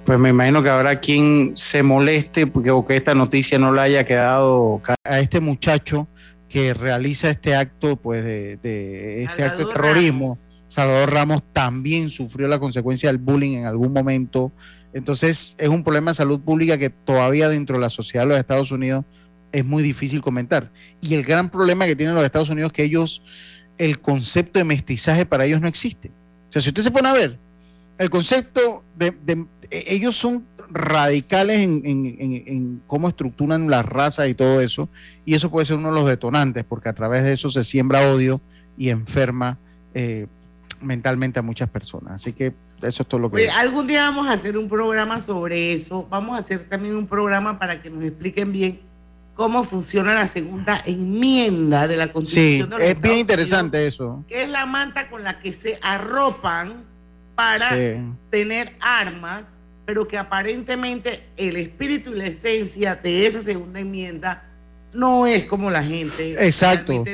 Pues 0.07 0.19
me 0.19 0.31
imagino 0.31 0.63
que 0.63 0.71
habrá 0.71 0.99
quien 0.99 1.53
se 1.57 1.83
moleste 1.83 2.47
porque 2.47 2.71
o 2.71 2.85
que 2.85 2.97
esta 2.97 3.15
noticia 3.15 3.59
no 3.59 3.73
le 3.73 3.83
haya 3.83 4.05
quedado 4.05 4.81
a 5.05 5.21
este 5.21 5.41
muchacho 5.41 6.09
que 6.49 6.75
realiza 6.75 7.31
este 7.31 7.55
acto, 7.55 7.97
pues 7.97 8.25
de, 8.25 9.23
este 9.23 9.45
acto 9.45 9.67
de 9.67 9.73
terrorismo. 9.73 10.39
Salvador 10.69 11.13
Ramos 11.13 11.43
también 11.53 12.09
sufrió 12.09 12.49
la 12.49 12.59
consecuencia 12.59 13.11
del 13.11 13.19
bullying 13.19 13.59
en 13.59 13.67
algún 13.67 13.93
momento. 13.93 14.53
Entonces 14.95 15.55
es 15.59 15.69
un 15.69 15.85
problema 15.85 16.13
de 16.13 16.17
salud 16.17 16.41
pública 16.41 16.79
que 16.79 16.89
todavía 16.89 17.51
dentro 17.51 17.77
de 17.77 17.83
la 17.83 17.91
sociedad 17.91 18.25
de 18.25 18.31
los 18.31 18.39
Estados 18.39 18.73
Unidos 18.73 19.05
es 19.53 19.65
muy 19.65 19.83
difícil 19.83 20.23
comentar. 20.23 20.71
Y 21.01 21.15
el 21.15 21.23
gran 21.23 21.51
problema 21.51 21.87
que 21.87 21.95
tienen 21.95 22.15
los 22.15 22.25
Estados 22.25 22.51
Unidos 22.51 22.71
es 22.71 22.77
que 22.77 22.85
ellos, 22.85 23.23
el 23.79 24.01
concepto 24.01 24.59
de 24.59 24.65
mestizaje 24.65 25.27
para 25.27 25.45
ellos 25.45 25.61
no 25.61 25.69
existe. 25.69 26.11
O 26.49 26.53
sea, 26.53 26.63
si 26.63 26.71
usted 26.71 26.83
se 26.83 26.91
pone 26.91 27.09
a 27.09 27.13
ver, 27.13 27.39
el 27.99 28.11
concepto 28.11 28.83
de, 28.97 29.47
ellos 29.71 30.17
son 30.17 30.45
radicales 30.71 31.59
en, 31.61 32.83
cómo 32.87 33.09
estructuran 33.09 33.69
las 33.69 33.85
razas 33.85 34.29
y 34.29 34.35
todo 34.35 34.61
eso, 34.61 34.89
y 35.25 35.35
eso 35.35 35.51
puede 35.51 35.67
ser 35.67 35.77
uno 35.77 35.89
de 35.89 35.95
los 35.95 36.07
detonantes, 36.07 36.65
porque 36.65 36.89
a 36.89 36.95
través 36.95 37.23
de 37.23 37.33
eso 37.33 37.51
se 37.51 37.63
siembra 37.63 38.11
odio 38.11 38.41
y 38.77 38.89
enferma 38.89 39.59
eh, 39.95 40.27
mentalmente 40.81 41.39
a 41.39 41.43
muchas 41.43 41.69
personas. 41.69 42.15
Así 42.15 42.33
que 42.33 42.55
eso 42.83 43.03
es 43.03 43.09
todo 43.09 43.21
lo 43.21 43.31
que... 43.31 43.49
algún 43.51 43.87
día 43.87 44.03
vamos 44.03 44.27
a 44.27 44.33
hacer 44.33 44.57
un 44.57 44.69
programa 44.69 45.21
sobre 45.21 45.73
eso, 45.73 46.07
vamos 46.11 46.37
a 46.37 46.39
hacer 46.39 46.69
también 46.69 46.97
un 46.97 47.07
programa 47.07 47.59
para 47.59 47.81
que 47.81 47.91
nos 47.91 48.03
expliquen 48.03 48.51
bien 48.51 48.81
cómo 49.35 49.65
funciona 49.65 50.15
la 50.15 50.29
segunda 50.29 50.83
enmienda 50.85 51.89
de 51.89 51.97
la 51.97 52.13
Constitución 52.13 52.71
sí, 52.79 52.87
es 52.87 53.01
bien 53.01 53.19
interesante 53.19 53.87
eso. 53.87 54.25
Que 54.29 54.43
es 54.43 54.51
la 54.51 54.67
manta 54.67 55.09
con 55.09 55.25
la 55.25 55.39
que 55.39 55.53
se 55.53 55.79
arropan 55.83 56.85
para 57.35 57.71
tener 58.31 58.77
armas, 58.81 59.45
pero 59.87 60.07
que 60.07 60.19
aparentemente 60.19 61.25
el 61.37 61.57
espíritu 61.57 62.13
y 62.13 62.19
la 62.19 62.27
esencia 62.27 62.95
de 62.97 63.27
esa 63.27 63.43
segunda 63.43 63.81
enmienda 63.81 64.45
no 64.93 65.27
es 65.27 65.47
como 65.47 65.71
la 65.71 65.83
gente 65.83 66.33
Exacto. 66.47 67.05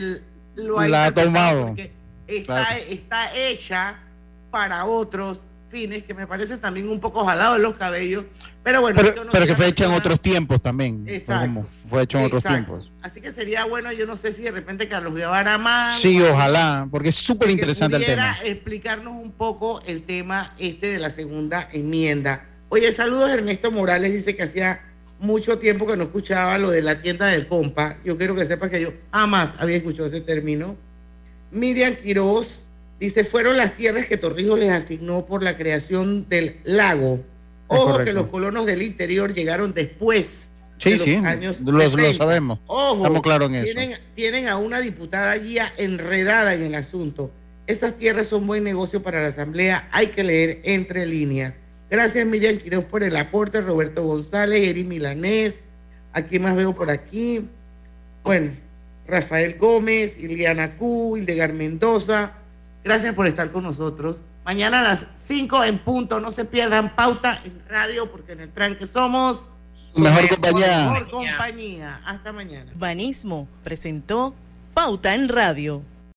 Lo 0.57 0.85
la 0.87 1.07
ha 1.07 1.13
tomado. 1.13 1.75
Está, 2.27 2.77
está 2.79 3.35
hecha 3.37 4.01
para 4.51 4.85
otros 4.85 5.41
fines 5.69 6.03
que 6.03 6.15
me 6.15 6.27
parece 6.27 6.57
también 6.57 6.89
un 6.89 7.01
poco 7.01 7.25
jalado 7.25 7.57
en 7.57 7.63
los 7.63 7.75
cabellos, 7.75 8.25
pero 8.63 8.81
bueno. 8.81 9.01
Pero, 9.33 9.47
que 9.47 9.55
fue 9.55 9.69
hecho 9.69 9.85
en 9.85 9.93
otros 9.93 10.21
tiempos 10.21 10.63
también. 10.63 11.05
Exacto. 11.07 11.67
Fue 11.89 12.03
hecho 12.03 12.19
en 12.19 12.25
otros 12.25 12.45
tiempos. 12.45 12.91
Así 13.03 13.21
que 13.21 13.31
sería 13.31 13.65
bueno, 13.65 13.93
yo 13.93 14.07
no 14.07 14.17
sé 14.17 14.33
si 14.33 14.43
de 14.43 14.51
repente 14.51 14.89
Carlos 14.89 15.15
Guevara 15.15 15.59
más. 15.59 16.01
Sí, 16.01 16.21
ojalá, 16.21 16.89
porque 16.91 17.11
es 17.11 17.17
súper 17.17 17.51
interesante 17.51 17.97
el 17.97 18.05
tema. 18.05 18.37
explicarnos 18.45 19.15
un 19.15 19.33
poco 19.33 19.83
el 19.87 20.03
tema 20.03 20.55
este 20.59 20.89
de 20.89 20.99
la 20.99 21.11
segunda 21.11 21.69
enmienda. 21.73 22.45
Oye, 22.69 22.93
saludos 22.93 23.31
Ernesto 23.31 23.71
Morales, 23.71 24.13
dice 24.13 24.37
que 24.37 24.43
hacía 24.43 24.83
mucho 25.21 25.59
tiempo 25.59 25.87
que 25.87 25.97
no 25.97 26.05
escuchaba 26.05 26.59
lo 26.59 26.71
de 26.71 26.83
la 26.83 27.01
tienda 27.01 27.27
del 27.27 27.49
compa. 27.49 27.97
Yo 28.05 28.17
quiero 28.17 28.35
que 28.35 28.45
sepas 28.45 28.71
que 28.71 28.81
yo 28.81 28.93
jamás 29.13 29.55
había 29.59 29.77
escuchado 29.77 30.09
ese 30.09 30.21
término. 30.21 30.77
Miriam 31.51 31.95
Quiroz 31.95 32.65
Dice, 33.01 33.25
fueron 33.25 33.57
las 33.57 33.77
tierras 33.77 34.07
que 34.07 34.17
Torrijos 34.17 34.59
les 34.59 34.71
asignó 34.71 35.27
por 35.27 35.43
la 35.43 35.57
creación 35.57 36.29
del 36.29 36.57
lago. 36.65 37.21
Ojo 37.69 37.99
que 37.99 38.13
los 38.13 38.29
colonos 38.29 38.67
del 38.67 38.83
interior 38.83 39.35
llegaron 39.35 39.75
después 39.75 40.49
sí, 40.79 40.91
de 40.91 40.97
los 40.97 41.05
sí, 41.05 41.15
años 41.17 41.61
lo, 41.61 42.13
sabemos. 42.13 42.59
Ojo, 42.67 42.97
Estamos 42.97 43.23
claros 43.23 43.49
en 43.49 43.57
eso. 43.57 43.79
Tienen 44.15 44.49
a 44.49 44.57
una 44.57 44.81
diputada 44.81 45.37
guía 45.37 45.73
enredada 45.77 46.55
en 46.55 46.65
el 46.65 46.75
asunto. 46.75 47.31
Esas 47.67 47.99
tierras 47.99 48.27
son 48.27 48.47
buen 48.47 48.65
negocio 48.65 49.03
para 49.03 49.21
la 49.21 49.29
Asamblea. 49.29 49.89
Hay 49.93 50.09
que 50.09 50.25
leer 50.25 50.61
entre 50.65 51.05
líneas. 51.05 51.55
Gracias, 51.91 52.27
Miriam 52.27 52.57
Quiroz, 52.57 52.85
por 52.85 53.03
el 53.03 53.17
aporte. 53.17 53.61
Roberto 53.61 54.03
González, 54.03 54.67
Eri 54.67 54.85
Milanés. 54.85 55.57
Aquí 56.13 56.39
más 56.39 56.57
veo 56.57 56.75
por 56.75 56.91
aquí. 56.91 57.47
Bueno, 58.25 58.53
Rafael 59.07 59.57
Gómez, 59.59 60.17
Iliana 60.19 60.77
Q, 60.77 61.19
Hildegar 61.19 61.53
Mendoza. 61.53 62.38
Gracias 62.89 63.15
por 63.15 63.27
estar 63.27 63.53
con 63.53 63.65
nosotros. 63.65 64.25
Mañana 64.47 64.81
a 64.81 64.83
las 64.83 65.09
5 65.15 65.63
en 65.65 65.79
punto. 65.79 66.21
No 66.21 66.33
se 66.33 66.47
pierdan 66.47 66.97
pauta 66.97 67.39
en 67.45 67.63
radio 67.69 68.11
porque 68.11 68.33
en 68.33 68.41
el 68.41 68.51
tranque 68.51 68.87
somos 68.87 69.51
mejor 69.95 70.27
compañía. 70.31 70.85
Mejor 70.85 71.11
compañía. 71.11 72.01
Hasta 72.07 72.33
mañana. 72.33 72.73
Banismo 72.77 73.47
presentó 73.63 74.35
Pauta 74.73 75.15
en 75.15 75.29
Radio. 75.29 75.83